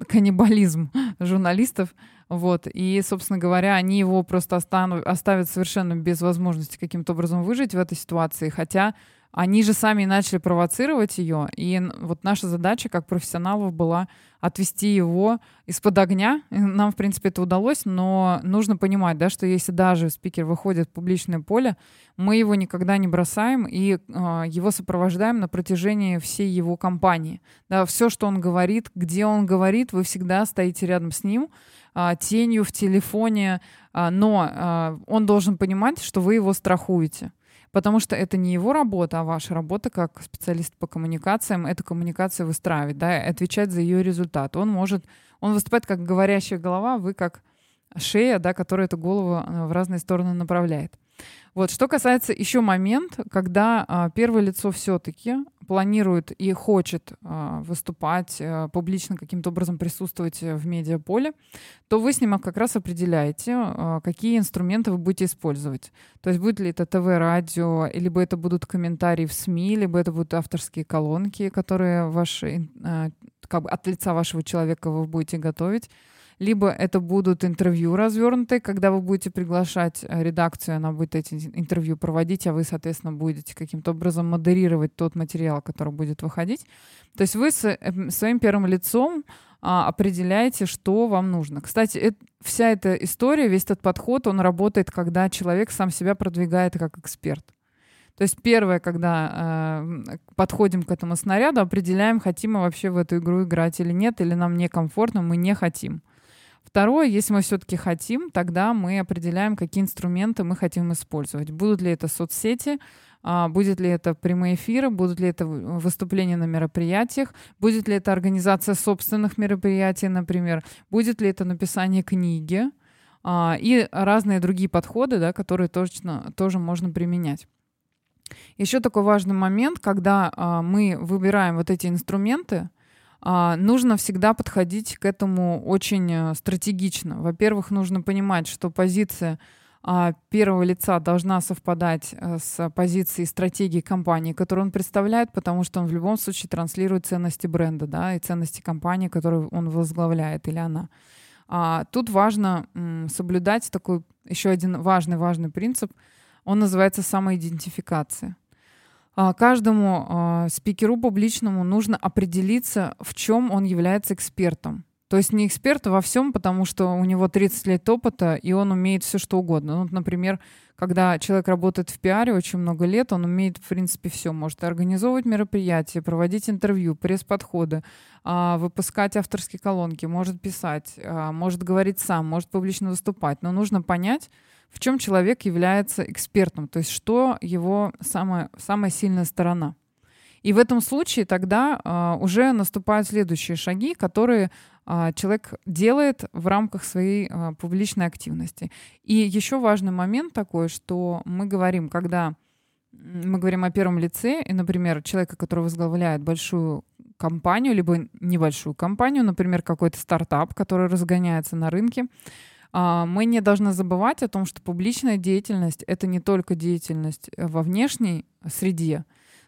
каннибализм 0.09 0.91
журналистов. 1.19 1.95
Вот. 2.29 2.67
И, 2.73 3.03
собственно 3.05 3.39
говоря, 3.39 3.75
они 3.75 3.99
его 3.99 4.23
просто 4.23 4.57
оставят 4.57 5.49
совершенно 5.49 5.95
без 5.95 6.21
возможности 6.21 6.79
каким-то 6.79 7.13
образом 7.13 7.43
выжить 7.43 7.75
в 7.75 7.79
этой 7.79 7.97
ситуации. 7.97 8.49
Хотя 8.49 8.95
они 9.37 9.65
же 9.65 9.73
сами 9.73 10.05
начали 10.05 10.39
провоцировать 10.39 11.19
ее. 11.19 11.49
И 11.57 11.83
вот 12.01 12.23
наша 12.23 12.47
задача 12.47 12.89
как 12.89 13.09
профессионалов 13.09 13.73
была 13.73 14.07
отвести 14.41 14.95
его 14.95 15.41
из-под 15.67 15.99
огня. 15.99 16.43
Нам, 16.51 16.93
в 16.93 16.97
принципе, 16.97 17.31
это 17.31 17.43
удалось, 17.43 17.85
но 17.85 18.39
нужно 18.45 18.77
понимать, 18.77 19.19
да, 19.19 19.29
что 19.31 19.45
если 19.45 19.73
даже 19.73 20.09
спикер 20.11 20.45
выходит 20.45 20.89
в 20.89 20.93
публичное 20.93 21.41
поле, 21.41 21.77
мы 22.17 22.37
его 22.37 22.55
никогда 22.55 22.97
не 22.97 23.09
бросаем 23.09 23.67
и 23.67 23.95
э, 23.95 23.99
его 24.47 24.71
сопровождаем 24.71 25.41
на 25.41 25.49
протяжении 25.49 26.19
всей 26.19 26.49
его 26.49 26.77
кампании. 26.77 27.43
Да, 27.69 27.87
все, 27.87 28.11
что 28.11 28.29
он 28.29 28.41
говорит, 28.41 28.93
где 28.95 29.27
он 29.27 29.47
говорит, 29.47 29.93
вы 29.93 30.05
всегда 30.05 30.47
стоите 30.47 30.87
рядом 30.87 31.11
с 31.11 31.25
ним, 31.25 31.49
э, 31.97 32.13
тенью 32.21 32.63
в 32.63 32.71
телефоне, 32.71 33.61
э, 33.93 34.11
но 34.11 34.49
э, 34.49 34.99
он 35.09 35.27
должен 35.27 35.59
понимать, 35.59 36.01
что 36.01 36.21
вы 36.21 36.35
его 36.35 36.53
страхуете. 36.53 37.33
Потому 37.75 37.99
что 37.99 38.15
это 38.15 38.37
не 38.37 38.53
его 38.53 38.73
работа, 38.73 39.19
а 39.19 39.25
ваша 39.25 39.53
работа 39.53 39.91
как 39.91 40.23
специалист 40.23 40.73
по 40.77 40.87
коммуникациям, 40.87 41.67
эту 41.67 41.83
коммуникацию 41.83 42.47
выстраивать, 42.47 42.99
да, 42.99 43.21
отвечать 43.21 43.73
за 43.73 43.81
ее 43.81 44.01
результат. 44.01 44.57
Он 44.57 44.69
может, 44.69 45.05
он 45.41 45.55
выступает 45.55 45.85
как 45.85 46.01
говорящая 46.05 46.61
голова, 46.61 46.99
вы 46.99 47.15
как 47.15 47.43
шея, 47.97 48.39
да, 48.39 48.55
которая 48.55 48.87
эту 48.87 48.97
голову 48.97 49.43
э, 49.45 49.67
в 49.67 49.73
разные 49.73 49.99
стороны 49.99 50.35
направляет. 50.35 50.93
Вот, 51.55 51.71
что 51.71 51.87
касается 51.87 52.33
еще 52.33 52.61
момент, 52.61 53.21
когда 53.31 53.85
а, 53.87 54.11
первое 54.11 54.43
лицо 54.43 54.73
все-таки 54.73 55.37
планирует 55.65 56.31
и 56.33 56.53
хочет 56.53 57.13
э, 57.13 57.61
выступать, 57.63 58.37
э, 58.39 58.69
публично 58.73 59.17
каким-то 59.17 59.51
образом 59.51 59.79
присутствовать 59.79 60.43
в 60.43 60.67
медиаполе, 60.67 61.33
то 61.89 62.01
вы 62.01 62.13
с 62.13 62.21
ним 62.21 62.39
как 62.39 62.57
раз 62.57 62.77
определяете, 62.77 63.53
э, 63.53 64.01
какие 64.05 64.37
инструменты 64.39 64.91
вы 64.91 64.99
будете 64.99 65.25
использовать. 65.25 65.91
То 66.21 66.29
есть 66.31 66.41
будет 66.41 66.61
ли 66.61 66.71
это 66.71 66.85
ТВ-радио, 66.87 67.89
либо 67.95 68.21
это 68.21 68.37
будут 68.37 68.67
комментарии 68.67 69.27
в 69.27 69.33
СМИ, 69.33 69.77
либо 69.77 69.99
это 69.99 70.13
будут 70.13 70.35
авторские 70.35 70.85
колонки, 70.85 71.49
которые 71.49 72.09
ваши, 72.09 72.69
э, 72.85 73.11
как 73.49 73.63
бы 73.63 73.71
от 73.71 73.87
лица 73.87 74.13
вашего 74.13 74.43
человека 74.43 74.91
вы 74.91 75.07
будете 75.07 75.39
готовить 75.39 75.89
либо 76.39 76.71
это 76.71 77.01
будут 77.01 77.45
интервью 77.45 77.97
развернутые, 77.97 78.61
когда 78.61 78.91
вы 78.91 79.01
будете 79.01 79.31
приглашать 79.31 80.05
э, 80.07 80.23
редакцию, 80.23 80.77
она 80.77 80.93
будет 80.93 81.15
эти 81.15 81.35
интервью 81.35 81.97
проводить, 81.97 82.47
а 82.47 82.53
вы, 82.53 82.65
соответственно, 82.65 83.13
будете 83.13 83.55
каким-то 83.55 83.93
образом 83.93 84.27
модерировать 84.27 84.97
тот 84.97 85.15
материал, 85.15 85.63
который 85.63 85.93
будет 85.93 86.23
выходить. 86.23 86.67
То 87.17 87.23
есть 87.23 87.37
вы 87.37 87.51
эм, 87.81 88.11
своим 88.11 88.39
первым 88.39 88.67
лицом 88.67 89.25
а, 89.63 89.89
определяете, 89.89 90.67
что 90.67 91.07
вам 91.07 91.31
нужно. 91.31 91.61
Кстати, 91.61 91.97
это, 91.99 92.19
вся 92.43 92.71
эта 92.71 92.95
история, 92.95 93.49
весь 93.49 93.65
этот 93.65 93.81
подход, 93.81 94.27
он 94.27 94.41
работает, 94.41 94.91
когда 94.91 95.31
человек 95.31 95.71
сам 95.71 95.91
себя 95.91 96.15
продвигает 96.15 96.75
как 96.79 96.99
эксперт. 96.99 97.45
То 98.17 98.23
есть 98.23 98.41
первое, 98.43 98.79
когда 98.79 99.83
э, 100.07 100.17
подходим 100.37 100.83
к 100.83 100.91
этому 100.91 101.17
снаряду, 101.17 101.61
определяем, 101.61 102.21
хотим 102.21 102.53
мы 102.53 102.61
вообще 102.61 102.91
в 102.91 102.97
эту 102.97 103.17
игру 103.17 103.43
играть 103.43 103.81
или 103.81 103.93
нет, 103.93 104.21
или 104.21 104.35
нам 104.35 104.57
некомфортно, 104.57 105.23
мы 105.23 105.37
не 105.37 105.55
хотим. 105.55 106.03
Второе, 106.65 107.07
если 107.07 107.35
мы 107.35 107.43
все-таки 107.43 107.77
хотим, 107.77 108.31
тогда 108.31 108.75
мы 108.75 108.99
определяем, 108.99 109.55
какие 109.55 109.85
инструменты 109.85 110.45
мы 110.45 110.57
хотим 110.57 110.93
использовать. 110.93 111.51
Будут 111.51 111.83
ли 111.83 111.93
это 111.93 112.09
соцсети, 112.09 112.79
а, 113.23 113.49
будет 113.49 113.81
ли 113.81 113.89
это 113.89 114.15
прямые 114.15 114.55
эфиры, 114.55 114.91
будут 114.91 115.21
ли 115.21 115.29
это 115.29 115.47
выступления 115.47 116.37
на 116.37 116.45
мероприятиях, 116.45 117.33
будет 117.59 117.87
ли 117.87 117.95
это 117.95 118.13
организация 118.13 118.75
собственных 118.75 119.39
мероприятий, 119.39 120.09
например, 120.09 120.65
будет 120.91 121.21
ли 121.21 121.29
это 121.29 121.45
написание 121.45 122.03
книги 122.03 122.65
а, 123.23 123.57
и 123.59 123.89
разные 123.93 124.41
другие 124.41 124.69
подходы, 124.69 125.19
да, 125.19 125.33
которые 125.33 125.69
точно, 125.69 126.33
тоже 126.37 126.59
можно 126.59 126.91
применять. 126.91 127.47
Еще 128.57 128.81
такой 128.81 129.03
важный 129.03 129.35
момент, 129.35 129.81
когда 129.81 130.33
а, 130.37 130.63
мы 130.63 130.97
выбираем 131.01 131.57
вот 131.57 131.71
эти 131.71 131.87
инструменты, 131.87 132.69
нужно 133.57 133.97
всегда 133.97 134.35
подходить 134.35 134.97
к 134.99 135.07
этому 135.07 135.63
очень 135.65 136.13
э, 136.13 136.35
стратегично. 136.35 137.23
Во-первых, 137.23 137.71
нужно 137.71 138.03
понимать, 138.03 138.47
что 138.47 138.71
позиция 138.71 139.39
а, 139.87 140.13
первого 140.31 140.63
лица 140.63 140.99
должна 140.99 141.41
совпадать 141.41 142.15
э, 142.15 142.39
с 142.39 142.71
позицией 142.71 143.27
стратегии 143.27 143.81
компании, 143.81 144.33
которую 144.33 144.67
он 144.67 144.73
представляет, 144.73 145.33
потому 145.33 145.65
что 145.65 145.81
он 145.81 145.87
в 145.87 145.93
любом 145.93 146.19
случае 146.19 146.49
транслирует 146.49 147.07
ценности 147.07 147.47
бренда, 147.47 147.87
да, 147.87 148.15
и 148.15 148.19
ценности 148.19 148.61
компании, 148.61 149.09
которую 149.09 149.49
он 149.49 149.69
возглавляет 149.71 150.49
или 150.49 150.59
она. 150.59 150.89
А, 151.49 151.85
тут 151.91 152.11
важно 152.11 152.67
соблюдать 153.09 153.71
такой 153.71 154.03
еще 154.27 154.51
один 154.51 154.81
важный 154.81 155.17
важный 155.17 155.51
принцип. 155.51 155.93
Он 156.45 156.59
называется 156.59 157.03
самоидентификация. 157.03 158.37
А, 159.17 159.33
каждому 159.33 160.07
а, 160.09 160.49
спикеру 160.49 160.97
публичному 160.97 161.63
нужно 161.63 161.97
определиться, 161.97 162.97
в 163.01 163.15
чем 163.15 163.51
он 163.51 163.65
является 163.65 164.15
экспертом. 164.15 164.85
То 165.09 165.19
есть 165.19 165.33
не 165.33 165.47
эксперт 165.47 165.87
во 165.87 166.01
всем, 166.01 166.33
потому 166.33 166.65
что 166.65 166.87
у 166.87 167.05
него 167.05 167.29
30 167.29 167.67
лет 167.69 167.89
опыта, 167.89 168.35
и 168.35 168.53
он 168.53 168.73
умеет 168.73 169.05
все 169.05 169.19
что 169.19 169.39
угодно. 169.39 169.85
Ну, 169.85 169.89
например, 169.91 170.41
когда 170.75 171.21
человек 171.21 171.47
работает 171.47 171.91
в 171.91 172.01
пиаре 172.01 172.33
очень 172.33 172.59
много 172.59 172.85
лет, 172.87 173.13
он 173.13 173.25
умеет, 173.25 173.59
в 173.59 173.69
принципе, 173.69 174.09
все. 174.09 174.33
Может 174.33 174.65
организовывать 174.65 175.27
мероприятия, 175.27 176.03
проводить 176.03 176.51
интервью, 176.51 176.97
пресс-подходы, 176.97 177.85
а, 178.25 178.59
выпускать 178.59 179.17
авторские 179.17 179.61
колонки, 179.61 180.07
может 180.07 180.41
писать, 180.41 180.99
может 181.05 181.63
говорить 181.63 182.01
сам, 182.01 182.27
может 182.27 182.49
публично 182.49 182.89
выступать. 182.89 183.43
Но 183.43 183.53
нужно 183.53 183.83
понять, 183.83 184.31
в 184.75 184.81
чем 184.81 184.99
человек 184.99 185.43
является 185.43 186.03
экспертом, 186.03 186.67
то 186.69 186.81
есть 186.81 186.91
что 186.91 187.39
его 187.41 187.93
самая, 188.01 188.51
самая 188.59 188.91
сильная 188.91 189.25
сторона. 189.25 189.77
И 190.43 190.53
в 190.53 190.59
этом 190.59 190.81
случае 190.83 191.25
тогда 191.25 191.81
а, 191.85 192.19
уже 192.21 192.53
наступают 192.53 193.07
следующие 193.07 193.57
шаги, 193.57 193.95
которые 193.95 194.51
а, 194.85 195.13
человек 195.13 195.55
делает 195.65 196.25
в 196.33 196.47
рамках 196.49 196.85
своей 196.85 197.29
а, 197.31 197.55
публичной 197.55 198.07
активности. 198.07 198.71
И 199.05 199.15
еще 199.15 199.59
важный 199.59 199.93
момент 199.93 200.35
такой, 200.35 200.69
что 200.69 201.23
мы 201.25 201.47
говорим, 201.47 201.89
когда 201.89 202.35
мы 202.93 203.39
говорим 203.39 203.65
о 203.65 203.71
первом 203.71 203.99
лице, 203.99 204.43
и, 204.43 204.53
например, 204.53 205.03
человека, 205.03 205.37
который 205.37 205.61
возглавляет 205.61 206.21
большую 206.21 206.85
компанию, 207.17 207.75
либо 207.75 208.09
небольшую 208.21 208.75
компанию, 208.75 209.25
например, 209.25 209.63
какой-то 209.63 209.99
стартап, 209.99 210.55
который 210.55 210.89
разгоняется 210.89 211.57
на 211.57 211.71
рынке, 211.71 212.07
мы 212.75 213.25
не 213.25 213.41
должны 213.41 213.73
забывать 213.73 214.23
о 214.23 214.29
том, 214.29 214.47
что 214.47 214.61
публичная 214.61 215.17
деятельность— 215.17 215.85
это 215.87 216.09
не 216.09 216.19
только 216.19 216.57
деятельность 216.57 217.31
э, 217.37 217.47
во 217.47 217.63
внешней 217.63 218.27
среде, 218.53 219.05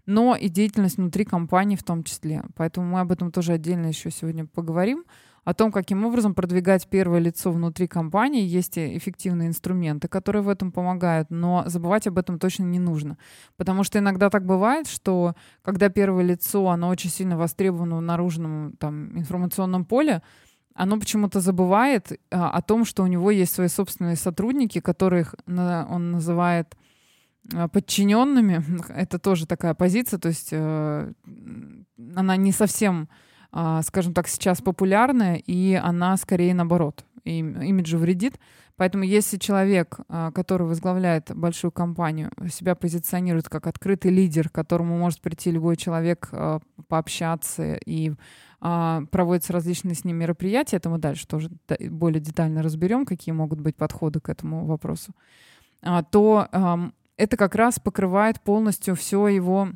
но 0.07 0.37
и 0.37 0.49
деятельность 0.49 0.99
внутри 0.99 1.25
компании 1.25 1.75
в 1.75 1.83
том 1.83 2.05
числе. 2.05 2.45
Поэтому 2.55 2.87
мы 2.87 3.01
об 3.01 3.11
этом 3.11 3.33
тоже 3.33 3.55
отдельно 3.55 3.87
еще 3.87 4.13
сегодня 4.13 4.47
поговорим. 4.47 5.05
О 5.43 5.55
том, 5.55 5.71
каким 5.71 6.05
образом 6.05 6.35
продвигать 6.35 6.89
первое 6.89 7.21
лицо 7.21 7.53
внутри 7.53 7.87
компании. 7.87 8.45
Есть 8.45 8.79
эффективные 8.79 9.49
инструменты, 9.49 10.09
которые 10.09 10.43
в 10.43 10.49
этом 10.49 10.73
помогают, 10.73 11.31
но 11.31 11.63
забывать 11.67 12.07
об 12.09 12.19
этом 12.19 12.39
точно 12.39 12.65
не 12.65 12.81
нужно. 12.81 13.17
Потому 13.57 13.85
что 13.85 13.99
иногда 14.01 14.29
так 14.29 14.45
бывает, 14.45 14.89
что 14.89 15.35
когда 15.63 15.89
первое 15.89 16.25
лицо, 16.25 16.69
оно 16.69 16.89
очень 16.89 17.11
сильно 17.11 17.37
востребовано 17.37 17.99
в 17.99 18.03
наружном 18.03 18.75
там, 18.79 19.17
информационном 19.17 19.85
поле, 19.85 20.23
оно 20.77 20.99
почему-то 20.99 21.41
забывает 21.41 22.13
а, 22.31 22.51
о 22.51 22.63
том, 22.63 22.85
что 22.85 23.03
у 23.03 23.07
него 23.07 23.31
есть 23.31 23.55
свои 23.55 23.69
собственные 23.69 24.17
сотрудники, 24.17 24.81
которых 24.81 25.35
на, 25.47 25.87
он 25.91 26.13
называет 26.13 26.77
а, 27.55 27.69
подчиненными. 27.69 28.63
Это 28.95 29.19
тоже 29.19 29.47
такая 29.47 29.75
позиция, 29.75 30.19
то 30.19 30.29
есть 30.29 30.49
э, 30.53 31.13
она 32.15 32.37
не 32.37 32.53
совсем, 32.53 33.09
э, 33.53 33.81
скажем 33.85 34.13
так, 34.13 34.29
сейчас 34.29 34.61
популярная, 34.61 35.37
и 35.37 35.75
она 35.75 36.17
скорее 36.17 36.55
наоборот 36.55 37.05
им, 37.25 37.61
имиджу 37.61 37.99
вредит. 37.99 38.39
Поэтому 38.77 39.05
если 39.05 39.39
человек, 39.39 39.99
э, 40.09 40.31
который 40.35 40.67
возглавляет 40.67 41.35
большую 41.35 41.73
компанию, 41.73 42.31
себя 42.51 42.75
позиционирует 42.75 43.49
как 43.49 43.67
открытый 43.67 44.11
лидер, 44.11 44.51
к 44.51 44.53
которому 44.53 44.99
может 44.99 45.23
прийти 45.23 45.51
любой 45.51 45.77
человек 45.77 46.29
э, 46.33 46.61
пообщаться 46.89 47.79
и 47.87 48.11
а, 48.11 48.15
проводятся 49.11 49.53
различные 49.53 49.95
с 49.95 50.05
ним 50.05 50.17
мероприятия. 50.17 50.77
Это 50.77 50.91
мы 50.91 50.99
дальше 50.99 51.27
тоже 51.27 51.51
более 51.91 52.21
детально 52.21 52.63
разберем, 52.63 53.07
какие 53.07 53.33
могут 53.33 53.61
быть 53.61 53.77
подходы 53.77 54.21
к 54.21 54.29
этому 54.29 54.67
вопросу. 54.67 55.13
А, 55.83 56.03
то 56.03 56.49
это 57.17 57.37
как 57.37 57.55
раз 57.55 57.79
покрывает 57.79 58.41
полностью 58.41 58.95
все 58.95 59.29
его 59.29 59.69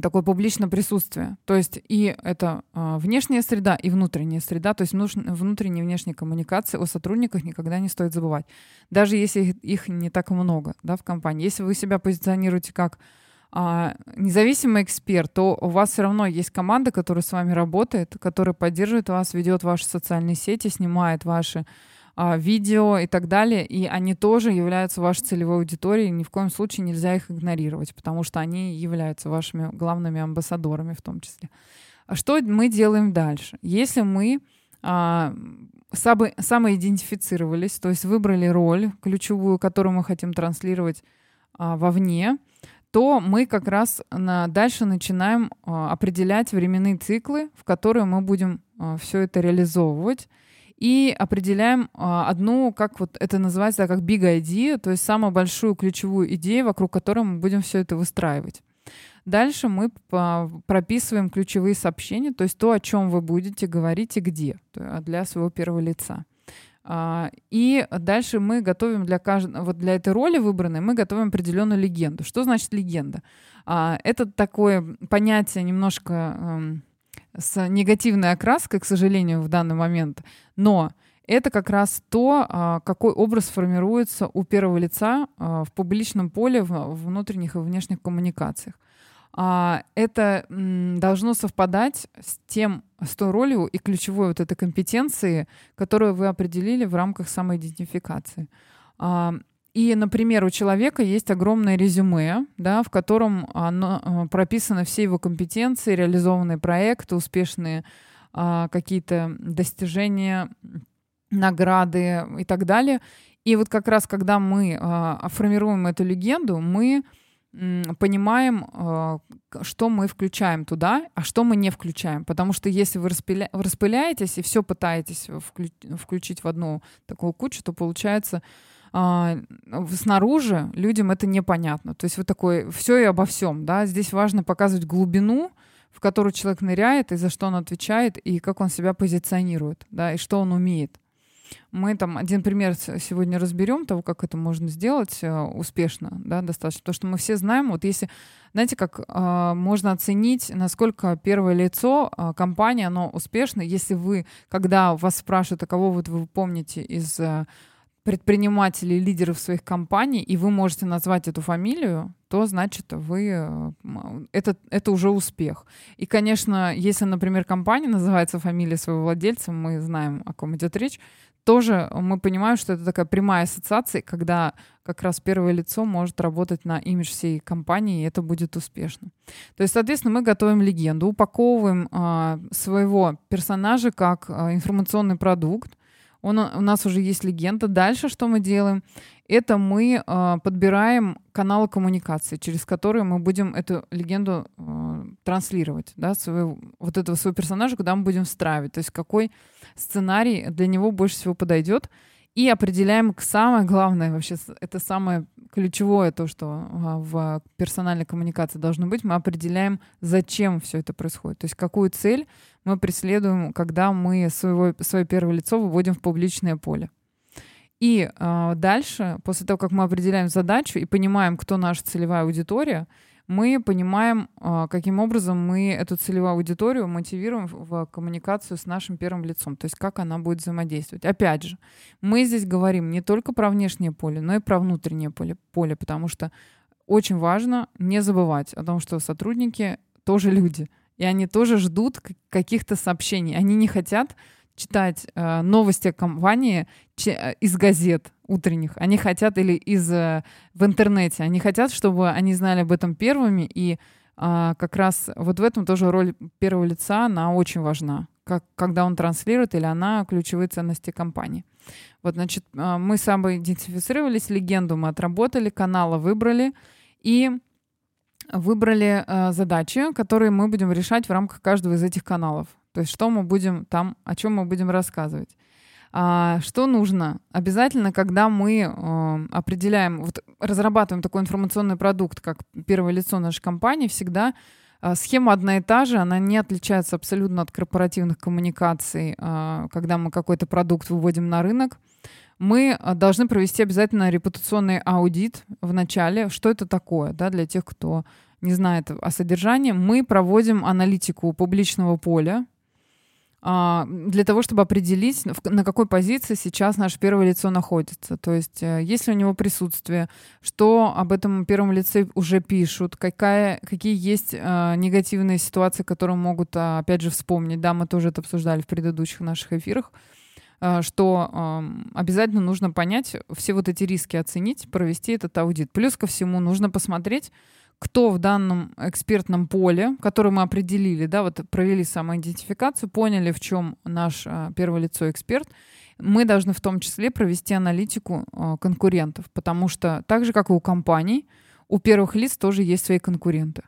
такое 0.00 0.22
публичное 0.22 0.68
присутствие. 0.68 1.36
То 1.44 1.54
есть 1.54 1.80
и 1.88 2.14
это 2.22 2.62
э, 2.72 2.96
внешняя 2.98 3.42
среда, 3.42 3.74
и 3.74 3.90
внутренняя 3.90 4.40
среда. 4.40 4.74
То 4.74 4.82
есть 4.82 4.94
внутренняя 4.94 5.84
и 5.84 5.86
внешняя 5.86 6.14
коммуникация 6.14 6.80
о 6.80 6.86
сотрудниках 6.86 7.44
никогда 7.44 7.78
не 7.78 7.88
стоит 7.88 8.12
забывать. 8.12 8.46
Даже 8.90 9.16
если 9.16 9.42
их 9.42 9.88
не 9.88 10.10
так 10.10 10.30
много 10.30 10.74
да, 10.82 10.96
в 10.96 11.02
компании. 11.02 11.44
Если 11.44 11.62
вы 11.62 11.74
себя 11.74 11.98
позиционируете 11.98 12.72
как 12.72 12.98
а, 13.54 13.94
независимый 14.16 14.82
эксперт, 14.82 15.32
то 15.32 15.58
у 15.60 15.68
вас 15.68 15.90
все 15.90 16.02
равно 16.02 16.24
есть 16.26 16.50
команда, 16.50 16.90
которая 16.90 17.22
с 17.22 17.32
вами 17.32 17.52
работает, 17.52 18.16
которая 18.18 18.54
поддерживает 18.54 19.10
вас, 19.10 19.34
ведет 19.34 19.62
ваши 19.62 19.84
социальные 19.84 20.36
сети, 20.36 20.68
снимает 20.68 21.26
ваши 21.26 21.66
а, 22.16 22.38
видео 22.38 22.96
и 22.98 23.06
так 23.06 23.28
далее, 23.28 23.66
и 23.66 23.84
они 23.86 24.14
тоже 24.14 24.52
являются 24.52 25.02
вашей 25.02 25.24
целевой 25.24 25.56
аудиторией, 25.56 26.08
ни 26.08 26.22
в 26.22 26.30
коем 26.30 26.50
случае 26.50 26.86
нельзя 26.86 27.14
их 27.14 27.30
игнорировать, 27.30 27.94
потому 27.94 28.22
что 28.22 28.40
они 28.40 28.74
являются 28.74 29.28
вашими 29.28 29.68
главными 29.70 30.20
амбассадорами 30.20 30.94
в 30.94 31.02
том 31.02 31.20
числе. 31.20 31.50
А 32.06 32.16
что 32.16 32.40
мы 32.40 32.68
делаем 32.68 33.12
дальше? 33.12 33.58
Если 33.60 34.00
мы 34.00 34.40
а, 34.82 35.34
самоидентифицировались, 35.92 37.78
то 37.78 37.90
есть 37.90 38.06
выбрали 38.06 38.46
роль 38.46 38.92
ключевую, 39.02 39.58
которую 39.58 39.92
мы 39.92 40.04
хотим 40.04 40.32
транслировать 40.32 41.04
а, 41.58 41.76
вовне, 41.76 42.38
то 42.92 43.20
мы 43.20 43.46
как 43.46 43.68
раз 43.68 44.02
на, 44.10 44.46
дальше 44.48 44.84
начинаем 44.84 45.50
а, 45.64 45.90
определять 45.90 46.52
временные 46.52 46.98
циклы, 46.98 47.50
в 47.56 47.64
которые 47.64 48.04
мы 48.04 48.20
будем 48.20 48.60
а, 48.78 48.98
все 48.98 49.20
это 49.20 49.40
реализовывать. 49.40 50.28
И 50.76 51.14
определяем 51.18 51.88
а, 51.94 52.28
одну, 52.28 52.70
как 52.72 53.00
вот 53.00 53.16
это 53.18 53.38
называется, 53.38 53.88
как 53.88 54.00
big 54.00 54.20
idea, 54.20 54.78
то 54.78 54.90
есть 54.90 55.02
самую 55.04 55.30
большую 55.30 55.74
ключевую 55.74 56.34
идею, 56.34 56.66
вокруг 56.66 56.92
которой 56.92 57.24
мы 57.24 57.38
будем 57.38 57.62
все 57.62 57.78
это 57.78 57.96
выстраивать. 57.96 58.62
Дальше 59.24 59.68
мы 59.68 59.90
прописываем 60.66 61.30
ключевые 61.30 61.74
сообщения, 61.74 62.32
то 62.32 62.44
есть 62.44 62.58
то, 62.58 62.72
о 62.72 62.80
чем 62.80 63.08
вы 63.08 63.22
будете 63.22 63.68
говорить 63.68 64.16
и 64.16 64.20
где 64.20 64.58
для 64.74 65.24
своего 65.24 65.48
первого 65.48 65.78
лица. 65.78 66.26
А, 66.84 67.30
и 67.50 67.86
дальше 67.90 68.40
мы 68.40 68.60
готовим 68.60 69.04
для 69.04 69.18
каждого, 69.18 69.64
вот 69.64 69.78
для 69.78 69.94
этой 69.94 70.12
роли 70.12 70.38
выбранной, 70.38 70.80
мы 70.80 70.94
готовим 70.94 71.28
определенную 71.28 71.80
легенду. 71.80 72.24
Что 72.24 72.42
значит 72.42 72.72
легенда? 72.72 73.22
А, 73.64 73.98
это 74.02 74.26
такое 74.26 74.96
понятие 75.08 75.62
немножко 75.62 76.36
эм, 76.38 76.82
с 77.36 77.68
негативной 77.68 78.32
окраской, 78.32 78.80
к 78.80 78.84
сожалению, 78.84 79.40
в 79.42 79.48
данный 79.48 79.76
момент, 79.76 80.22
но 80.56 80.90
это 81.28 81.50
как 81.50 81.70
раз 81.70 82.02
то, 82.08 82.44
а, 82.48 82.80
какой 82.80 83.12
образ 83.12 83.44
формируется 83.44 84.28
у 84.32 84.42
первого 84.42 84.78
лица 84.78 85.28
в 85.38 85.68
публичном 85.74 86.30
поле, 86.30 86.62
в 86.62 86.94
внутренних 87.04 87.54
и 87.54 87.58
внешних 87.58 88.02
коммуникациях. 88.02 88.74
Это 89.34 90.44
должно 90.50 91.32
совпадать 91.32 92.06
с 92.20 92.38
тем, 92.46 92.84
с 93.04 93.16
той 93.16 93.30
ролью 93.30 93.66
и 93.66 93.78
ключевой 93.78 94.28
вот 94.28 94.40
этой 94.40 94.54
компетенции, 94.54 95.46
которую 95.74 96.14
вы 96.14 96.28
определили 96.28 96.84
в 96.84 96.94
рамках 96.94 97.28
самоидентификации. 97.28 98.48
А, 98.98 99.34
и, 99.74 99.94
например, 99.94 100.44
у 100.44 100.50
человека 100.50 101.02
есть 101.02 101.30
огромное 101.30 101.76
резюме, 101.76 102.46
да, 102.58 102.82
в 102.82 102.90
котором 102.90 103.48
оно, 103.54 104.00
а, 104.02 104.26
прописаны 104.28 104.84
все 104.84 105.02
его 105.02 105.18
компетенции, 105.18 105.94
реализованные 105.94 106.58
проекты, 106.58 107.16
успешные 107.16 107.84
какие-то 108.34 109.36
достижения, 109.40 110.48
награды 111.30 112.26
и 112.38 112.44
так 112.44 112.64
далее. 112.64 113.00
И 113.44 113.56
вот 113.56 113.68
как 113.68 113.88
раз, 113.88 114.06
когда 114.06 114.38
мы 114.38 114.78
формируем 115.28 115.86
эту 115.86 116.02
легенду, 116.02 116.58
мы 116.58 117.02
понимаем, 117.52 118.66
а, 118.72 119.18
что 119.60 119.90
мы 119.90 120.06
включаем 120.06 120.64
туда, 120.64 121.06
а 121.14 121.22
что 121.22 121.44
мы 121.44 121.56
не 121.56 121.70
включаем. 121.70 122.24
Потому 122.24 122.52
что 122.52 122.68
если 122.68 122.98
вы 122.98 123.10
распыля... 123.10 123.50
распыляетесь 123.52 124.38
и 124.38 124.42
все 124.42 124.62
пытаетесь 124.62 125.28
включить 125.98 126.42
в 126.42 126.48
одну 126.48 126.82
такую 127.06 127.32
кучу, 127.32 127.62
то 127.62 127.72
получается 127.72 128.42
а, 128.92 129.38
снаружи 129.90 130.70
людям 130.74 131.10
это 131.10 131.26
непонятно. 131.26 131.94
То 131.94 132.04
есть 132.04 132.16
вот 132.16 132.26
такой 132.26 132.70
все 132.70 132.98
и 132.98 133.04
обо 133.04 133.26
всем. 133.26 133.66
Да? 133.66 133.86
Здесь 133.86 134.12
важно 134.12 134.42
показывать 134.42 134.86
глубину, 134.86 135.50
в 135.90 136.00
которую 136.00 136.32
человек 136.32 136.62
ныряет, 136.62 137.12
и 137.12 137.16
за 137.16 137.28
что 137.28 137.46
он 137.46 137.54
отвечает, 137.54 138.16
и 138.16 138.38
как 138.38 138.60
он 138.60 138.70
себя 138.70 138.94
позиционирует, 138.94 139.86
да, 139.90 140.14
и 140.14 140.16
что 140.16 140.40
он 140.40 140.52
умеет. 140.52 140.98
Мы 141.70 141.96
там 141.96 142.18
один 142.18 142.42
пример 142.42 142.74
сегодня 142.74 143.38
разберем 143.38 143.86
того, 143.86 144.02
как 144.02 144.24
это 144.24 144.36
можно 144.36 144.68
сделать 144.68 145.18
э, 145.22 145.40
успешно, 145.40 146.10
да, 146.24 146.42
достаточно. 146.42 146.80
Потому 146.80 146.94
что 146.94 147.06
мы 147.06 147.18
все 147.18 147.36
знаем, 147.36 147.70
вот 147.70 147.84
если, 147.84 148.08
знаете, 148.52 148.76
как 148.76 149.00
э, 149.00 149.52
можно 149.54 149.92
оценить, 149.92 150.50
насколько 150.54 151.18
первое 151.22 151.54
лицо 151.54 152.10
э, 152.16 152.32
компании, 152.36 152.84
оно 152.84 153.08
успешно, 153.08 153.62
если 153.62 153.94
вы, 153.94 154.26
когда 154.48 154.94
вас 154.96 155.16
спрашивают, 155.16 155.62
а 155.62 155.66
кого 155.66 155.90
вот 155.90 156.08
вы 156.08 156.26
помните 156.26 156.82
из 156.82 157.18
э, 157.20 157.46
предпринимателей, 158.04 158.98
лидеров 158.98 159.38
своих 159.38 159.62
компаний, 159.62 160.22
и 160.22 160.36
вы 160.36 160.50
можете 160.50 160.86
назвать 160.86 161.28
эту 161.28 161.40
фамилию, 161.40 162.12
то 162.28 162.46
значит 162.46 162.92
вы 162.92 163.28
э, 163.30 163.72
это, 164.32 164.56
это 164.70 164.90
уже 164.90 165.10
успех. 165.10 165.66
И, 165.96 166.06
конечно, 166.06 166.74
если, 166.74 167.04
например, 167.04 167.44
компания 167.44 167.88
называется 167.88 168.40
фамилией 168.40 168.76
своего 168.76 169.02
владельца, 169.02 169.52
мы 169.52 169.80
знаем, 169.80 170.22
о 170.26 170.32
ком 170.32 170.56
идет 170.56 170.76
речь, 170.76 170.98
тоже 171.44 171.88
мы 171.92 172.18
понимаем, 172.18 172.56
что 172.56 172.74
это 172.74 172.84
такая 172.84 173.06
прямая 173.06 173.44
ассоциация, 173.44 174.02
когда 174.02 174.54
как 174.82 175.02
раз 175.02 175.20
первое 175.20 175.52
лицо 175.52 175.84
может 175.84 176.20
работать 176.20 176.64
на 176.64 176.78
имидж 176.78 177.08
всей 177.08 177.40
компании, 177.40 178.02
и 178.02 178.06
это 178.06 178.22
будет 178.22 178.56
успешно. 178.56 179.08
То 179.56 179.62
есть, 179.62 179.74
соответственно, 179.74 180.14
мы 180.14 180.22
готовим 180.22 180.62
легенду, 180.62 181.08
упаковываем 181.08 181.88
э, 181.90 182.38
своего 182.52 183.18
персонажа 183.28 183.92
как 183.92 184.26
э, 184.28 184.54
информационный 184.54 185.16
продукт. 185.16 185.76
Он, 186.22 186.38
у 186.38 186.60
нас 186.60 186.86
уже 186.86 187.00
есть 187.00 187.24
легенда. 187.24 187.68
Дальше 187.68 188.08
что 188.08 188.28
мы 188.28 188.40
делаем? 188.40 188.82
Это 189.28 189.58
мы 189.58 190.02
э, 190.06 190.38
подбираем 190.42 191.18
каналы 191.32 191.68
коммуникации, 191.68 192.36
через 192.36 192.64
которые 192.64 193.02
мы 193.02 193.18
будем 193.18 193.54
эту 193.54 193.84
легенду 193.90 194.46
э, 194.56 195.04
транслировать, 195.24 195.92
да, 195.96 196.14
своего, 196.14 196.58
вот 196.78 196.96
этого 196.96 197.16
своего 197.16 197.34
персонажа, 197.34 197.76
куда 197.76 197.96
мы 197.96 198.04
будем 198.04 198.24
встраивать. 198.24 198.72
То 198.72 198.78
есть 198.78 198.90
какой 198.90 199.32
сценарий 199.74 200.46
для 200.50 200.66
него 200.66 200.92
больше 200.92 201.16
всего 201.16 201.34
подойдет. 201.34 201.90
И 202.34 202.48
определяем 202.48 203.14
самое 203.18 203.66
главное, 203.66 204.10
вообще 204.10 204.36
это 204.60 204.78
самое 204.78 205.26
ключевое, 205.52 206.12
то, 206.12 206.26
что 206.26 206.46
а, 206.46 206.98
в 206.98 207.42
персональной 207.56 208.06
коммуникации 208.06 208.58
должно 208.58 208.86
быть, 208.86 209.04
мы 209.04 209.14
определяем, 209.14 209.80
зачем 210.00 210.58
все 210.60 210.78
это 210.78 210.94
происходит. 210.94 211.40
То 211.40 211.44
есть 211.44 211.54
какую 211.54 211.90
цель 211.90 212.26
мы 212.64 212.76
преследуем, 212.78 213.52
когда 213.52 213.92
мы 213.92 214.28
своего, 214.30 214.74
свое 214.80 215.04
первое 215.04 215.34
лицо 215.34 215.60
выводим 215.60 215.94
в 215.94 216.00
публичное 216.00 216.56
поле. 216.56 216.90
И 217.80 218.08
э, 218.14 218.52
дальше, 218.56 219.18
после 219.24 219.46
того, 219.46 219.58
как 219.58 219.72
мы 219.72 219.84
определяем 219.84 220.28
задачу 220.28 220.78
и 220.78 220.84
понимаем, 220.84 221.36
кто 221.36 221.56
наша 221.56 221.82
целевая 221.82 222.22
аудитория, 222.22 222.86
мы 223.28 223.60
понимаем, 223.64 224.28
а, 224.36 224.68
каким 224.68 224.98
образом 224.98 225.38
мы 225.38 225.72
эту 225.72 225.96
целевую 225.96 226.32
аудиторию 226.32 226.88
мотивируем 226.88 227.46
в 227.46 227.86
коммуникацию 227.86 228.56
с 228.56 228.66
нашим 228.66 228.96
первым 228.96 229.24
лицом, 229.24 229.56
то 229.56 229.64
есть 229.66 229.76
как 229.76 229.98
она 229.98 230.18
будет 230.18 230.40
взаимодействовать. 230.40 231.04
Опять 231.04 231.44
же, 231.44 231.58
мы 232.00 232.24
здесь 232.24 232.44
говорим 232.44 232.90
не 232.90 233.00
только 233.00 233.32
про 233.32 233.48
внешнее 233.48 233.92
поле, 233.92 234.20
но 234.20 234.34
и 234.34 234.40
про 234.40 234.58
внутреннее 234.58 235.10
поле, 235.10 235.36
поле 235.52 235.76
потому 235.76 236.08
что 236.08 236.30
очень 236.86 237.16
важно 237.16 237.68
не 237.78 238.02
забывать 238.02 238.52
о 238.54 238.64
том, 238.64 238.80
что 238.80 238.98
сотрудники 238.98 239.78
тоже 240.04 240.30
люди, 240.30 240.68
и 240.96 241.04
они 241.04 241.26
тоже 241.26 241.58
ждут 241.58 242.00
каких-то 242.28 242.76
сообщений. 242.76 243.36
Они 243.36 243.54
не 243.54 243.68
хотят 243.68 244.16
читать 244.54 245.06
э, 245.14 245.42
новости 245.42 245.88
о 245.88 245.92
компании 245.92 246.66
э, 247.06 247.34
из 247.40 247.56
газет 247.56 248.12
утренних. 248.26 248.72
Они 248.76 248.96
хотят 248.96 249.38
или 249.38 249.54
из 249.54 249.90
э, 249.90 250.22
в 250.54 250.64
интернете. 250.64 251.22
Они 251.22 251.40
хотят, 251.40 251.72
чтобы 251.72 252.10
они 252.10 252.34
знали 252.34 252.60
об 252.60 252.72
этом 252.72 252.94
первыми. 252.94 253.48
И 253.54 253.72
э, 253.72 254.54
как 254.56 254.76
раз 254.76 255.10
вот 255.16 255.40
в 255.40 255.42
этом 255.42 255.64
тоже 255.64 255.90
роль 255.90 256.14
первого 256.38 256.64
лица, 256.64 257.06
она 257.06 257.32
очень 257.32 257.60
важна. 257.60 258.08
Как, 258.24 258.44
когда 258.54 258.84
он 258.84 258.94
транслирует 258.94 259.54
или 259.54 259.64
она 259.64 260.04
ключевые 260.04 260.46
ценности 260.46 260.92
компании. 260.92 261.44
Вот, 262.02 262.14
значит, 262.14 262.44
э, 262.54 262.76
мы 262.78 262.96
самоидентифицировались, 262.96 264.30
легенду 264.30 264.76
мы 264.76 264.88
отработали, 264.88 265.50
каналы 265.50 265.98
выбрали 265.98 266.52
и 267.00 267.30
выбрали 268.32 269.04
э, 269.06 269.32
задачи, 269.32 269.92
которые 269.92 270.30
мы 270.30 270.48
будем 270.48 270.72
решать 270.72 271.08
в 271.08 271.12
рамках 271.12 271.40
каждого 271.40 271.74
из 271.74 271.82
этих 271.82 272.04
каналов. 272.04 272.48
То 272.72 272.80
есть 272.80 272.92
что 272.92 273.10
мы 273.10 273.22
будем 273.22 273.64
там, 273.66 273.96
о 274.04 274.16
чем 274.16 274.34
мы 274.34 274.44
будем 274.44 274.70
рассказывать. 274.70 275.36
А, 275.92 276.40
что 276.40 276.66
нужно? 276.66 277.18
Обязательно, 277.32 277.92
когда 277.92 278.30
мы 278.30 278.60
э, 278.60 279.26
определяем, 279.30 280.02
вот 280.02 280.24
разрабатываем 280.40 281.02
такой 281.02 281.20
информационный 281.20 281.76
продукт, 281.76 282.20
как 282.20 282.38
первое 282.66 282.92
лицо 282.92 283.18
нашей 283.18 283.42
компании, 283.42 283.88
всегда 283.88 284.32
э, 284.80 284.94
схема 284.94 285.34
одна 285.34 285.58
и 285.58 285.60
та 285.60 285.84
же, 285.84 285.98
она 285.98 286.18
не 286.18 286.38
отличается 286.38 286.96
абсолютно 286.96 287.42
от 287.42 287.52
корпоративных 287.52 288.16
коммуникаций, 288.16 289.14
э, 289.18 289.68
когда 289.70 289.98
мы 289.98 290.10
какой-то 290.10 290.46
продукт 290.46 290.88
выводим 290.88 291.28
на 291.28 291.42
рынок. 291.42 291.78
Мы 292.42 292.76
должны 292.96 293.28
провести 293.28 293.62
обязательно 293.62 294.10
репутационный 294.10 294.78
аудит 294.78 295.44
в 295.60 295.72
начале. 295.72 296.28
Что 296.28 296.50
это 296.50 296.66
такое, 296.66 297.12
да, 297.12 297.30
для 297.30 297.46
тех, 297.46 297.64
кто 297.64 298.04
не 298.40 298.52
знает 298.52 298.90
о 298.90 299.10
содержании. 299.12 299.70
Мы 299.70 300.04
проводим 300.04 300.64
аналитику 300.64 301.32
публичного 301.34 301.96
поля, 301.98 302.44
а, 303.42 303.86
для 303.88 304.24
того, 304.24 304.42
чтобы 304.42 304.62
определить, 304.62 305.22
на 305.44 305.62
какой 305.62 305.86
позиции 305.86 306.34
сейчас 306.34 306.76
наше 306.78 306.98
первое 306.98 307.28
лицо 307.28 307.50
находится. 307.50 308.16
То 308.16 308.32
есть, 308.32 308.60
э, 308.60 308.82
есть 308.82 309.06
ли 309.06 309.12
у 309.12 309.16
него 309.16 309.34
присутствие, 309.34 310.08
что 310.40 310.92
об 310.96 311.12
этом 311.12 311.46
первом 311.46 311.70
лице 311.70 312.08
уже 312.16 312.40
пишут, 312.40 312.96
какая, 312.96 313.60
какие 313.64 313.96
есть 313.96 314.34
э, 314.34 314.74
негативные 314.76 315.38
ситуации, 315.38 315.84
которые 315.84 316.16
могут, 316.16 316.56
а, 316.56 316.80
опять 316.80 317.02
же, 317.02 317.10
вспомнить. 317.10 317.60
Да, 317.60 317.72
мы 317.72 317.86
тоже 317.86 318.08
это 318.08 318.20
обсуждали 318.20 318.62
в 318.62 318.66
предыдущих 318.66 319.20
наших 319.20 319.52
эфирах 319.52 319.92
э, 319.92 320.21
что 320.82 321.64
обязательно 321.92 322.40
нужно 322.40 322.70
понять, 322.70 323.16
все 323.32 323.52
вот 323.52 323.68
эти 323.68 323.84
риски 323.84 324.16
оценить, 324.16 324.70
провести 324.70 325.12
этот 325.12 325.36
аудит. 325.38 325.72
Плюс 325.72 325.96
ко 325.96 326.06
всему 326.06 326.38
нужно 326.38 326.70
посмотреть, 326.70 327.32
кто 327.82 328.10
в 328.10 328.18
данном 328.20 328.72
экспертном 328.76 329.48
поле, 329.48 329.96
которое 330.00 330.30
мы 330.30 330.42
определили, 330.42 331.06
да, 331.06 331.24
вот 331.24 331.40
провели 331.50 331.82
самоидентификацию, 331.82 332.88
поняли, 332.88 333.32
в 333.32 333.40
чем 333.40 333.76
наш 333.82 334.22
а, 334.24 334.52
первое 334.54 334.82
лицо 334.82 335.10
эксперт, 335.10 335.48
мы 335.98 336.24
должны 336.24 336.52
в 336.52 336.60
том 336.60 336.78
числе 336.78 337.10
провести 337.10 337.54
аналитику 337.54 338.24
а, 338.32 338.56
конкурентов, 338.56 339.24
потому 339.32 339.66
что 339.66 340.04
так 340.06 340.24
же, 340.24 340.32
как 340.32 340.50
и 340.50 340.52
у 340.52 340.60
компаний, 340.60 341.26
у 341.66 341.80
первых 341.80 342.14
лиц 342.14 342.36
тоже 342.36 342.62
есть 342.62 342.86
свои 342.86 343.00
конкуренты. 343.00 343.64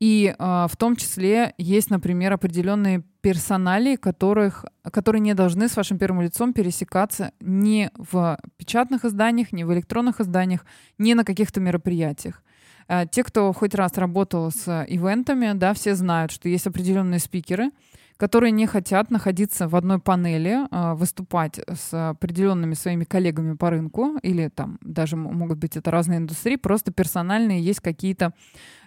И 0.00 0.34
э, 0.36 0.66
в 0.70 0.76
том 0.78 0.96
числе 0.96 1.54
есть, 1.58 1.90
например, 1.90 2.32
определенные 2.32 3.02
персонали, 3.20 3.96
которых, 3.96 4.64
которые 4.90 5.20
не 5.20 5.34
должны 5.34 5.68
с 5.68 5.76
вашим 5.76 5.98
первым 5.98 6.22
лицом 6.22 6.54
пересекаться 6.54 7.32
ни 7.40 7.90
в 7.96 8.38
печатных 8.56 9.04
изданиях, 9.04 9.52
ни 9.52 9.62
в 9.62 9.72
электронных 9.74 10.20
изданиях, 10.20 10.64
ни 10.96 11.12
на 11.12 11.22
каких-то 11.22 11.60
мероприятиях. 11.60 12.42
Э, 12.88 13.04
те, 13.10 13.22
кто 13.22 13.52
хоть 13.52 13.74
раз 13.74 13.98
работал 13.98 14.50
с 14.50 14.86
ивентами, 14.88 15.52
да, 15.52 15.74
все 15.74 15.94
знают, 15.94 16.32
что 16.32 16.48
есть 16.48 16.66
определенные 16.66 17.20
спикеры, 17.20 17.70
которые 18.20 18.50
не 18.50 18.66
хотят 18.66 19.10
находиться 19.10 19.66
в 19.66 19.74
одной 19.74 19.98
панели, 19.98 20.66
а, 20.70 20.94
выступать 20.94 21.58
с 21.66 22.10
определенными 22.10 22.74
своими 22.74 23.04
коллегами 23.04 23.56
по 23.56 23.70
рынку, 23.70 24.18
или 24.22 24.48
там 24.48 24.78
даже 24.82 25.16
могут 25.16 25.56
быть 25.56 25.78
это 25.78 25.90
разные 25.90 26.18
индустрии, 26.18 26.56
просто 26.56 26.92
персональные 26.92 27.62
есть 27.62 27.80
какие-то 27.80 28.34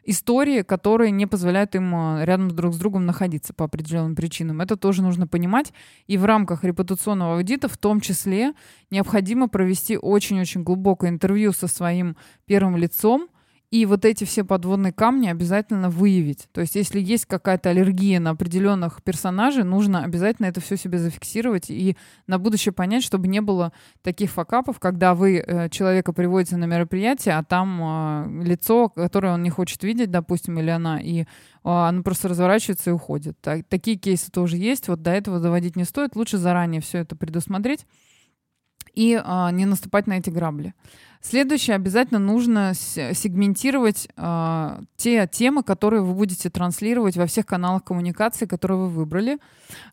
истории, 0.06 0.62
которые 0.62 1.10
не 1.10 1.26
позволяют 1.26 1.74
им 1.74 1.96
а, 1.96 2.24
рядом 2.24 2.52
друг 2.52 2.76
с 2.76 2.78
другом 2.78 3.08
находиться 3.08 3.56
по 3.56 3.66
определенным 3.66 4.16
причинам. 4.16 4.62
Это 4.62 4.78
тоже 4.78 5.02
нужно 5.02 5.26
понимать. 5.26 5.74
И 6.06 6.16
в 6.20 6.26
рамках 6.26 6.64
репутационного 6.64 7.38
аудита 7.38 7.68
в 7.68 7.78
том 7.78 8.02
числе 8.02 8.54
необходимо 8.92 9.48
провести 9.50 9.98
очень-очень 9.98 10.62
глубокое 10.62 11.10
интервью 11.10 11.54
со 11.54 11.68
своим 11.68 12.18
первым 12.46 12.78
лицом, 12.78 13.30
и 13.74 13.88
вот 13.88 14.06
эти 14.06 14.24
все 14.24 14.44
подводные 14.44 14.94
камни 14.94 15.28
обязательно 15.28 15.90
выявить. 15.90 16.48
То 16.52 16.62
есть, 16.62 16.76
если 16.76 17.00
есть 17.00 17.26
какая-то 17.26 17.72
аллергия 17.72 18.20
на 18.20 18.30
определенных 18.30 19.02
персонажей, 19.02 19.64
нужно 19.64 20.04
обязательно 20.04 20.46
это 20.46 20.62
все 20.62 20.78
себе 20.78 21.00
зафиксировать 21.00 21.72
и 21.72 21.98
на 22.28 22.38
будущее 22.38 22.72
понять, 22.72 23.04
чтобы 23.04 23.28
не 23.28 23.42
было 23.42 23.74
таких 24.04 24.30
факапов, 24.30 24.78
когда 24.78 25.16
вы 25.16 25.38
э, 25.40 25.70
человека 25.70 26.14
приводите 26.14 26.56
на 26.56 26.66
мероприятие, 26.66 27.34
а 27.34 27.44
там 27.44 28.44
э, 28.44 28.44
лицо, 28.44 28.90
которое 28.90 29.34
он 29.34 29.42
не 29.42 29.50
хочет 29.50 29.84
видеть, 29.84 30.12
допустим, 30.12 30.60
или 30.60 30.70
она, 30.70 31.02
и 31.02 31.22
э, 31.22 31.26
оно 31.64 32.04
просто 32.04 32.28
разворачивается 32.28 32.92
и 32.92 32.94
уходит. 32.94 33.42
Так, 33.42 33.66
такие 33.70 33.98
кейсы 33.98 34.30
тоже 34.30 34.58
есть. 34.58 34.88
Вот 34.88 35.02
до 35.02 35.10
этого 35.10 35.40
доводить 35.40 35.76
не 35.76 35.86
стоит. 35.86 36.16
Лучше 36.16 36.38
заранее 36.38 36.80
все 36.80 37.00
это 37.00 37.16
предусмотреть 37.16 37.88
и 38.94 39.14
э, 39.14 39.50
не 39.52 39.66
наступать 39.66 40.08
на 40.08 40.18
эти 40.18 40.30
грабли. 40.30 40.74
Следующее, 41.26 41.78
обязательно 41.78 42.20
нужно 42.20 42.74
сегментировать 42.74 44.10
э, 44.18 44.82
те 44.98 45.26
темы, 45.26 45.64
которые 45.64 46.02
вы 46.02 46.14
будете 46.14 46.50
транслировать 46.50 47.16
во 47.16 47.28
всех 47.28 47.46
каналах 47.46 47.86
коммуникации, 47.86 48.46
которые 48.46 48.78
вы 48.78 48.90
выбрали. 48.90 49.38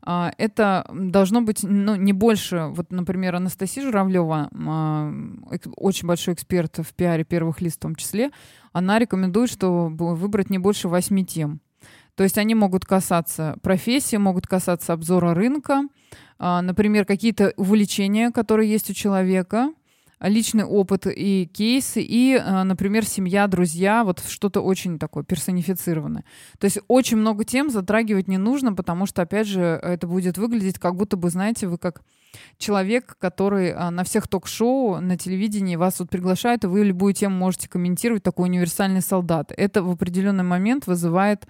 Э, 0.05 0.31
это 0.39 0.91
должно 0.93 1.41
быть 1.41 1.63
ну, 1.63 1.95
не 1.95 2.13
больше, 2.13 2.67
вот, 2.71 2.91
например, 2.91 3.37
Анастасия 3.37 3.85
Журавлева, 3.85 4.51
э, 4.51 5.59
очень 5.77 6.09
большой 6.09 6.35
эксперт 6.35 6.79
в 6.79 6.93
пиаре 6.95 7.23
первых 7.23 7.61
лиц 7.61 7.77
в 7.77 7.79
том 7.79 7.95
числе, 7.95 8.33
она 8.73 8.99
рекомендует, 8.99 9.51
что 9.51 9.87
выбрать 9.87 10.51
не 10.51 10.59
больше 10.59 10.89
восьми 10.89 11.25
тем. 11.25 11.61
То 12.14 12.23
есть 12.23 12.38
они 12.38 12.55
могут 12.55 12.85
касаться 12.85 13.57
профессии, 13.62 14.16
могут 14.16 14.46
касаться 14.46 14.92
обзора 14.92 15.35
рынка, 15.35 15.83
например, 16.38 17.05
какие-то 17.05 17.53
увлечения, 17.57 18.31
которые 18.31 18.70
есть 18.70 18.90
у 18.90 18.94
человека, 18.94 19.73
личный 20.29 20.64
опыт 20.64 21.07
и 21.07 21.46
кейсы, 21.46 22.03
и, 22.03 22.35
э, 22.35 22.62
например, 22.62 23.07
семья, 23.07 23.46
друзья, 23.46 24.05
вот 24.05 24.23
что-то 24.27 24.61
очень 24.61 24.99
такое 24.99 25.25
персонифицированное. 25.25 26.25
То 26.59 26.66
есть 26.66 26.79
очень 26.88 27.16
много 27.16 27.44
тем 27.44 27.70
затрагивать 27.70 28.29
не 28.29 28.37
нужно, 28.37 28.75
потому 28.75 29.07
что, 29.07 29.23
опять 29.23 29.46
же, 29.46 29.62
это 29.62 30.07
будет 30.07 30.37
выглядеть 30.37 30.79
как 30.79 30.94
будто 30.94 31.16
бы, 31.16 31.31
знаете, 31.31 31.66
вы 31.66 31.79
как 31.79 32.03
человек, 32.59 33.16
который 33.18 33.68
э, 33.68 33.90
на 33.90 34.05
всех 34.05 34.29
ток-шоу, 34.29 35.01
на 35.01 35.16
телевидении 35.16 35.77
вас 35.77 36.01
вот 36.01 36.11
приглашают, 36.11 36.64
и 36.64 36.66
вы 36.66 36.85
любую 36.85 37.14
тему 37.14 37.37
можете 37.37 37.68
комментировать, 37.68 38.23
такой 38.23 38.49
универсальный 38.49 39.01
солдат. 39.01 39.53
Это 39.57 39.83
в 39.83 39.90
определенный 39.90 40.44
момент 40.44 40.87
вызывает 40.87 41.46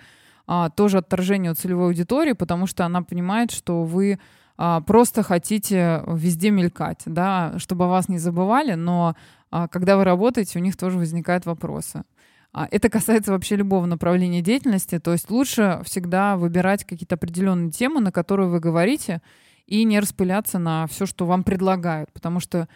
а, 0.53 0.69
тоже 0.69 0.99
отторжение 0.99 1.53
у 1.53 1.55
целевой 1.55 1.87
аудитории, 1.87 2.33
потому 2.33 2.67
что 2.67 2.85
она 2.85 3.03
понимает, 3.03 3.53
что 3.53 3.85
вы 3.85 4.19
а, 4.59 4.81
просто 4.81 5.23
хотите 5.23 6.03
везде 6.09 6.51
мелькать, 6.51 7.03
да, 7.07 7.55
чтобы 7.59 7.85
о 7.85 7.89
вас 7.89 8.09
не 8.09 8.19
забывали, 8.19 8.75
но 8.75 9.15
а, 9.53 9.69
когда 9.69 9.97
вы 9.97 10.03
работаете, 10.03 10.59
у 10.59 10.63
них 10.63 10.77
тоже 10.77 10.99
возникают 10.99 11.47
вопросы. 11.47 12.03
А, 12.53 12.67
это 12.69 12.89
касается 12.89 13.31
вообще 13.31 13.55
любого 13.55 13.87
направления 13.87 14.43
деятельности, 14.43 14.99
то 14.99 15.13
есть 15.13 15.31
лучше 15.31 15.83
всегда 15.85 16.37
выбирать 16.37 16.83
какие-то 16.83 17.15
определенные 17.15 17.71
темы, 17.71 18.01
на 18.01 18.11
которые 18.11 18.49
вы 18.49 18.59
говорите, 18.59 19.23
и 19.69 19.85
не 19.85 20.01
распыляться 20.01 20.59
на 20.59 20.89
все, 20.89 21.07
что 21.07 21.27
вам 21.27 21.45
предлагают, 21.45 22.11
потому 22.13 22.41
что 22.41 22.67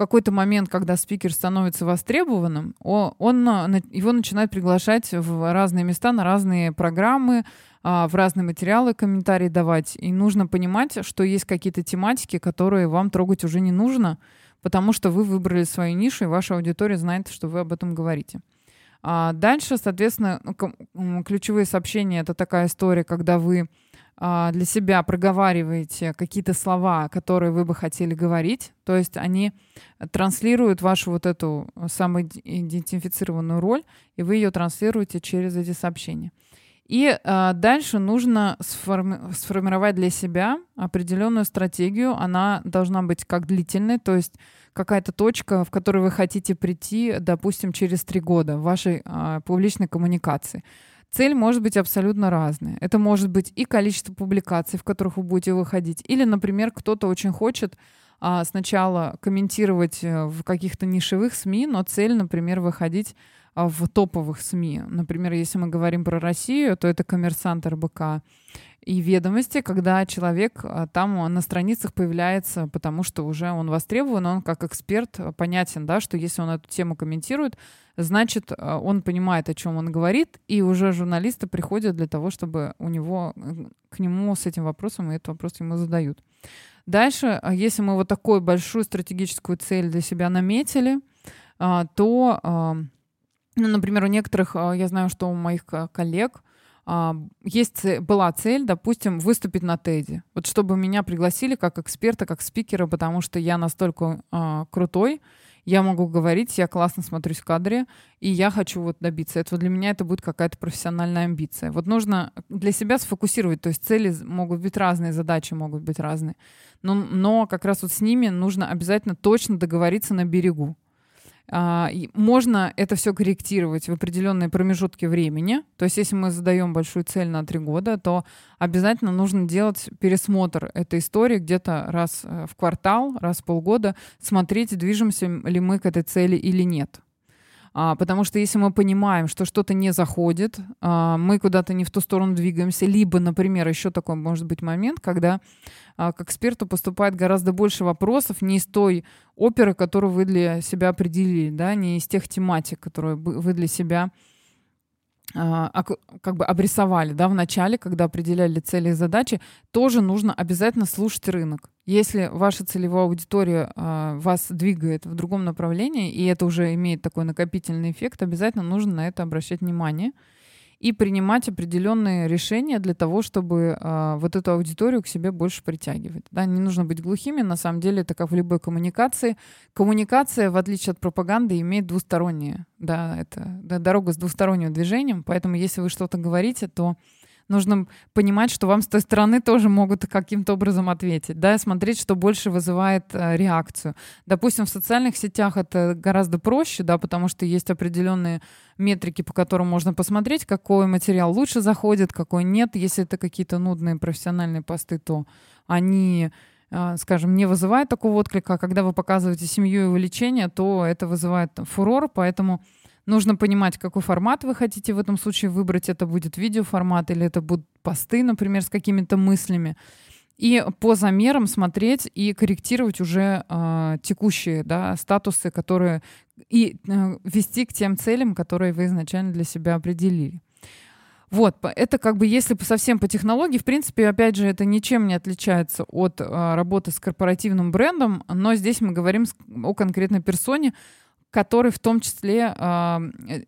какой-то 0.00 0.32
момент, 0.32 0.70
когда 0.70 0.96
спикер 0.96 1.30
становится 1.30 1.84
востребованным, 1.84 2.74
он, 2.78 3.44
его 3.90 4.12
начинают 4.12 4.50
приглашать 4.50 5.10
в 5.12 5.52
разные 5.52 5.84
места, 5.84 6.10
на 6.12 6.24
разные 6.24 6.72
программы, 6.72 7.44
а, 7.82 8.08
в 8.08 8.14
разные 8.14 8.42
материалы 8.42 8.94
комментарии 8.94 9.48
давать. 9.48 9.96
И 9.96 10.10
нужно 10.10 10.46
понимать, 10.46 11.04
что 11.04 11.22
есть 11.22 11.44
какие-то 11.44 11.82
тематики, 11.82 12.38
которые 12.38 12.88
вам 12.88 13.10
трогать 13.10 13.44
уже 13.44 13.60
не 13.60 13.72
нужно, 13.72 14.16
потому 14.62 14.94
что 14.94 15.10
вы 15.10 15.22
выбрали 15.22 15.64
свою 15.64 15.94
нишу, 15.94 16.24
и 16.24 16.28
ваша 16.28 16.54
аудитория 16.54 16.96
знает, 16.96 17.28
что 17.28 17.48
вы 17.48 17.60
об 17.60 17.70
этом 17.70 17.94
говорите. 17.94 18.40
А 19.02 19.34
дальше, 19.34 19.76
соответственно, 19.76 20.40
ключевые 21.26 21.66
сообщения— 21.66 22.20
это 22.20 22.32
такая 22.32 22.68
история, 22.68 23.04
когда 23.04 23.38
вы 23.38 23.68
для 24.20 24.64
себя 24.66 25.02
проговариваете 25.02 26.12
какие-то 26.12 26.52
слова, 26.52 27.08
которые 27.08 27.52
вы 27.52 27.64
бы 27.64 27.74
хотели 27.74 28.14
говорить, 28.14 28.72
то 28.84 28.94
есть 28.94 29.16
они 29.16 29.52
транслируют 30.12 30.82
вашу 30.82 31.10
вот 31.10 31.24
эту 31.24 31.68
самоидентифицированную 31.86 33.60
роль, 33.60 33.82
и 34.16 34.22
вы 34.22 34.36
ее 34.36 34.50
транслируете 34.50 35.20
через 35.20 35.56
эти 35.56 35.72
сообщения. 35.72 36.32
И 36.90 37.06
э, 37.06 37.52
дальше 37.54 38.00
нужно 38.00 38.56
сформи- 38.58 39.32
сформировать 39.32 39.94
для 39.94 40.10
себя 40.10 40.58
определенную 40.74 41.44
стратегию. 41.44 42.16
Она 42.16 42.62
должна 42.64 43.04
быть 43.04 43.24
как 43.24 43.46
длительной, 43.46 43.98
то 43.98 44.16
есть 44.16 44.34
какая-то 44.72 45.12
точка, 45.12 45.64
в 45.64 45.70
которой 45.70 46.02
вы 46.02 46.10
хотите 46.10 46.56
прийти, 46.56 47.14
допустим, 47.20 47.72
через 47.72 48.02
три 48.02 48.18
года 48.18 48.58
в 48.58 48.62
вашей 48.62 49.02
э, 49.04 49.40
публичной 49.44 49.86
коммуникации. 49.86 50.64
Цель 51.10 51.34
может 51.34 51.62
быть 51.62 51.76
абсолютно 51.76 52.30
разная. 52.30 52.78
Это 52.80 52.98
может 52.98 53.30
быть 53.30 53.52
и 53.56 53.64
количество 53.64 54.14
публикаций, 54.14 54.78
в 54.78 54.84
которых 54.84 55.16
вы 55.16 55.24
будете 55.24 55.52
выходить, 55.52 56.04
или, 56.06 56.24
например, 56.24 56.70
кто-то 56.70 57.08
очень 57.08 57.32
хочет 57.32 57.76
а, 58.20 58.44
сначала 58.44 59.16
комментировать 59.20 60.04
э, 60.04 60.26
в 60.26 60.44
каких-то 60.44 60.86
нишевых 60.86 61.34
СМИ, 61.34 61.66
но 61.66 61.82
цель, 61.82 62.14
например, 62.14 62.60
выходить 62.60 63.16
а, 63.54 63.68
в 63.68 63.88
топовых 63.88 64.40
СМИ. 64.40 64.82
Например, 64.86 65.32
если 65.32 65.58
мы 65.58 65.68
говорим 65.68 66.04
про 66.04 66.20
Россию, 66.20 66.76
то 66.76 66.86
это 66.86 67.02
коммерсант 67.02 67.66
РБК 67.66 68.22
и 68.84 69.00
ведомости, 69.00 69.60
когда 69.60 70.06
человек 70.06 70.60
а, 70.64 70.86
там 70.86 71.32
на 71.32 71.40
страницах 71.40 71.92
появляется, 71.92 72.66
потому 72.66 73.02
что 73.02 73.24
уже 73.24 73.50
он 73.50 73.68
востребован, 73.68 74.26
он 74.26 74.42
как 74.42 74.64
эксперт 74.64 75.18
понятен, 75.36 75.86
да, 75.86 76.00
что 76.00 76.16
если 76.16 76.42
он 76.42 76.50
эту 76.50 76.68
тему 76.68 76.96
комментирует, 76.96 77.56
значит, 77.96 78.52
а, 78.56 78.78
он 78.78 79.02
понимает, 79.02 79.48
о 79.48 79.54
чем 79.54 79.76
он 79.76 79.92
говорит, 79.92 80.40
и 80.48 80.62
уже 80.62 80.92
журналисты 80.92 81.46
приходят 81.46 81.96
для 81.96 82.06
того, 82.06 82.30
чтобы 82.30 82.74
у 82.78 82.88
него 82.88 83.34
к 83.90 83.98
нему 83.98 84.34
с 84.34 84.46
этим 84.46 84.64
вопросом, 84.64 85.12
и 85.12 85.16
этот 85.16 85.28
вопрос 85.28 85.60
ему 85.60 85.76
задают. 85.76 86.22
Дальше, 86.86 87.40
если 87.52 87.82
мы 87.82 87.94
вот 87.94 88.08
такую 88.08 88.40
большую 88.40 88.84
стратегическую 88.84 89.58
цель 89.58 89.90
для 89.90 90.00
себя 90.00 90.30
наметили, 90.30 90.98
то 91.58 92.40
ну, 93.56 93.68
например, 93.68 94.04
у 94.04 94.06
некоторых, 94.06 94.56
а, 94.56 94.72
я 94.72 94.88
знаю, 94.88 95.08
что 95.08 95.28
у 95.28 95.34
моих 95.34 95.64
коллег 95.92 96.38
а, 96.38 96.42
есть 97.44 98.00
была 98.00 98.32
цель, 98.32 98.64
допустим, 98.64 99.20
выступить 99.20 99.62
на 99.62 99.76
TED. 99.76 100.22
Вот 100.34 100.46
чтобы 100.46 100.76
меня 100.76 101.02
пригласили 101.02 101.54
как 101.54 101.78
эксперта, 101.78 102.26
как 102.26 102.40
спикера, 102.40 102.86
потому 102.86 103.20
что 103.20 103.38
я 103.38 103.58
настолько 103.58 104.22
э, 104.32 104.64
крутой, 104.70 105.20
я 105.64 105.82
могу 105.82 106.08
говорить, 106.08 106.56
я 106.58 106.66
классно 106.66 107.02
смотрюсь 107.02 107.38
в 107.38 107.44
кадре, 107.44 107.86
и 108.18 108.28
я 108.28 108.50
хочу 108.50 108.80
вот 108.82 108.96
добиться 109.00 109.38
этого. 109.38 109.60
Для 109.60 109.68
меня 109.68 109.90
это 109.90 110.04
будет 110.04 110.22
какая-то 110.22 110.58
профессиональная 110.58 111.24
амбиция. 111.24 111.70
Вот 111.70 111.86
нужно 111.86 112.32
для 112.48 112.72
себя 112.72 112.98
сфокусировать, 112.98 113.60
то 113.60 113.68
есть 113.68 113.84
цели 113.84 114.12
могут 114.24 114.60
быть 114.60 114.76
разные, 114.76 115.12
задачи 115.12 115.54
могут 115.54 115.82
быть 115.82 116.00
разные, 116.00 116.34
но, 116.82 116.94
но 116.94 117.46
как 117.46 117.64
раз 117.64 117.82
вот 117.82 117.92
с 117.92 118.00
ними 118.00 118.28
нужно 118.28 118.68
обязательно 118.68 119.14
точно 119.14 119.58
договориться 119.58 120.14
на 120.14 120.24
берегу. 120.24 120.76
А, 121.52 121.90
можно 122.14 122.72
это 122.76 122.94
все 122.94 123.12
корректировать 123.12 123.88
в 123.88 123.92
определенные 123.92 124.48
промежутки 124.48 125.06
времени. 125.06 125.62
То 125.76 125.84
есть, 125.84 125.96
если 125.96 126.14
мы 126.14 126.30
задаем 126.30 126.72
большую 126.72 127.04
цель 127.04 127.28
на 127.28 127.44
три 127.44 127.58
года, 127.58 127.98
то 127.98 128.24
обязательно 128.58 129.10
нужно 129.10 129.48
делать 129.48 129.88
пересмотр 129.98 130.70
этой 130.74 131.00
истории 131.00 131.38
где-то 131.38 131.86
раз 131.88 132.20
э, 132.24 132.46
в 132.48 132.54
квартал, 132.54 133.16
раз 133.20 133.38
в 133.38 133.44
полгода, 133.44 133.96
смотреть, 134.20 134.76
движемся 134.78 135.26
ли 135.26 135.60
мы 135.60 135.80
к 135.80 135.86
этой 135.86 136.02
цели 136.02 136.36
или 136.36 136.62
нет. 136.62 137.00
А, 137.72 137.94
потому 137.94 138.24
что 138.24 138.38
если 138.38 138.58
мы 138.58 138.72
понимаем, 138.72 139.28
что 139.28 139.44
что-то 139.44 139.74
не 139.74 139.92
заходит, 139.92 140.58
а, 140.80 141.16
мы 141.16 141.38
куда-то 141.38 141.72
не 141.72 141.84
в 141.84 141.90
ту 141.90 142.00
сторону 142.00 142.34
двигаемся, 142.34 142.86
либо, 142.86 143.20
например, 143.20 143.68
еще 143.68 143.90
такой 143.90 144.16
может 144.16 144.46
быть 144.46 144.60
момент, 144.60 144.98
когда 144.98 145.40
а, 145.96 146.12
к 146.12 146.20
эксперту 146.20 146.66
поступает 146.66 147.14
гораздо 147.14 147.52
больше 147.52 147.84
вопросов 147.84 148.42
не 148.42 148.56
из 148.56 148.66
той 148.66 149.04
оперы, 149.40 149.74
которую 149.74 150.12
вы 150.12 150.24
для 150.24 150.60
себя 150.60 150.90
определили, 150.90 151.50
да, 151.50 151.74
не 151.74 151.96
из 151.96 152.06
тех 152.06 152.28
тематик, 152.28 152.78
которые 152.78 153.16
вы 153.16 153.52
для 153.54 153.66
себя 153.66 154.10
а, 155.34 155.84
как 156.20 156.36
бы 156.36 156.44
обрисовали 156.44 157.12
да, 157.12 157.28
в 157.28 157.34
начале, 157.34 157.78
когда 157.78 158.04
определяли 158.04 158.60
цели 158.60 158.90
и 158.90 158.92
задачи, 158.92 159.40
тоже 159.70 160.02
нужно 160.02 160.34
обязательно 160.34 160.86
слушать 160.86 161.28
рынок. 161.28 161.70
Если 161.86 162.28
ваша 162.32 162.64
целевая 162.64 163.04
аудитория 163.04 163.72
э, 163.74 164.18
вас 164.18 164.46
двигает 164.50 165.06
в 165.06 165.14
другом 165.14 165.44
направлении, 165.44 166.12
и 166.12 166.24
это 166.26 166.46
уже 166.46 166.74
имеет 166.74 167.02
такой 167.02 167.24
накопительный 167.24 167.90
эффект, 167.90 168.22
обязательно 168.22 168.62
нужно 168.62 168.94
на 168.94 169.08
это 169.08 169.22
обращать 169.22 169.60
внимание. 169.60 170.12
И 170.80 170.92
принимать 170.92 171.46
определенные 171.48 172.26
решения 172.26 172.78
для 172.78 172.94
того, 172.94 173.20
чтобы 173.20 173.76
э, 173.78 174.16
вот 174.16 174.34
эту 174.34 174.52
аудиторию 174.52 175.02
к 175.02 175.06
себе 175.06 175.30
больше 175.30 175.62
притягивать. 175.62 176.24
Да, 176.30 176.46
не 176.46 176.58
нужно 176.58 176.86
быть 176.86 177.02
глухими, 177.02 177.42
на 177.42 177.56
самом 177.56 177.80
деле 177.80 178.00
это 178.00 178.14
как 178.14 178.30
в 178.30 178.34
любой 178.34 178.58
коммуникации. 178.58 179.36
Коммуникация, 179.74 180.50
в 180.50 180.56
отличие 180.56 180.92
от 180.92 180.98
пропаганды, 180.98 181.60
имеет 181.60 181.86
двусторонние, 181.86 182.64
да, 182.78 183.18
это 183.18 183.60
да, 183.62 183.78
дорога 183.78 184.14
с 184.14 184.16
двусторонним 184.16 184.72
движением, 184.72 185.22
поэтому 185.22 185.54
если 185.54 185.82
вы 185.82 185.90
что-то 185.90 186.16
говорите, 186.16 186.66
то 186.66 186.96
нужно 187.50 187.86
понимать, 188.14 188.50
что 188.50 188.66
вам 188.66 188.80
с 188.80 188.86
той 188.86 189.00
стороны 189.00 189.40
тоже 189.40 189.68
могут 189.68 190.06
каким-то 190.06 190.54
образом 190.54 190.88
ответить, 190.88 191.38
да, 191.38 191.58
смотреть, 191.58 192.00
что 192.00 192.14
больше 192.14 192.50
вызывает 192.50 193.04
э, 193.12 193.36
реакцию. 193.36 193.94
Допустим, 194.24 194.64
в 194.64 194.70
социальных 194.70 195.16
сетях 195.16 195.56
это 195.56 195.94
гораздо 195.94 196.38
проще, 196.38 196.82
да, 196.82 196.96
потому 196.96 197.28
что 197.28 197.44
есть 197.44 197.70
определенные 197.70 198.40
метрики, 198.78 199.22
по 199.22 199.32
которым 199.32 199.66
можно 199.66 199.92
посмотреть, 199.92 200.46
какой 200.46 200.86
материал 200.86 201.32
лучше 201.32 201.60
заходит, 201.60 202.12
какой 202.12 202.44
нет. 202.44 202.76
Если 202.76 203.04
это 203.04 203.18
какие-то 203.18 203.58
нудные 203.58 203.96
профессиональные 203.96 204.62
посты, 204.62 204.98
то 204.98 205.26
они 205.66 206.30
э, 206.70 206.96
скажем, 206.96 207.34
не 207.34 207.46
вызывают 207.46 207.88
такого 207.88 208.16
отклика, 208.16 208.54
а 208.54 208.58
когда 208.58 208.82
вы 208.82 208.92
показываете 208.92 209.46
семью 209.46 209.82
и 209.82 209.86
увлечение, 209.86 210.48
то 210.48 210.84
это 210.86 211.06
вызывает 211.06 211.50
фурор, 211.64 212.08
поэтому 212.08 212.62
Нужно 213.10 213.34
понимать, 213.34 213.76
какой 213.76 214.02
формат 214.02 214.44
вы 214.44 214.54
хотите 214.54 214.92
в 214.92 214.98
этом 215.00 215.18
случае 215.18 215.50
выбрать. 215.50 215.88
Это 215.88 216.06
будет 216.06 216.36
видеоформат 216.36 217.10
или 217.10 217.26
это 217.26 217.40
будут 217.40 217.66
посты, 217.82 218.22
например, 218.22 218.62
с 218.62 218.70
какими-то 218.70 219.16
мыслями. 219.16 219.76
И 220.38 220.64
по 220.78 220.94
замерам 220.94 221.48
смотреть 221.48 222.08
и 222.14 222.32
корректировать 222.34 223.00
уже 223.00 223.44
э, 223.48 223.96
текущие 224.04 224.62
да, 224.62 224.94
статусы, 224.94 225.50
которые 225.50 226.02
и 226.48 226.76
э, 226.86 227.16
вести 227.24 227.66
к 227.66 227.72
тем 227.72 227.96
целям, 227.96 228.36
которые 228.36 228.72
вы 228.72 228.84
изначально 228.84 229.32
для 229.32 229.44
себя 229.44 229.74
определили. 229.74 230.40
Вот, 231.30 231.56
это 231.62 231.98
как 231.98 232.16
бы 232.16 232.26
если 232.26 232.56
совсем 232.62 233.00
по 233.00 233.08
технологии, 233.08 233.58
в 233.58 233.64
принципе, 233.64 234.08
опять 234.08 234.36
же, 234.36 234.46
это 234.46 234.64
ничем 234.64 235.08
не 235.08 235.14
отличается 235.14 235.82
от 235.84 236.20
э, 236.20 236.54
работы 236.54 236.92
с 236.92 237.00
корпоративным 237.00 237.72
брендом, 237.72 238.22
но 238.28 238.54
здесь 238.54 238.80
мы 238.80 238.92
говорим 238.92 239.24
о 239.64 239.74
конкретной 239.74 240.22
персоне, 240.22 240.74
который 241.30 241.70
в 241.70 241.78
том 241.78 242.00
числе 242.00 242.54
э, 242.56 242.98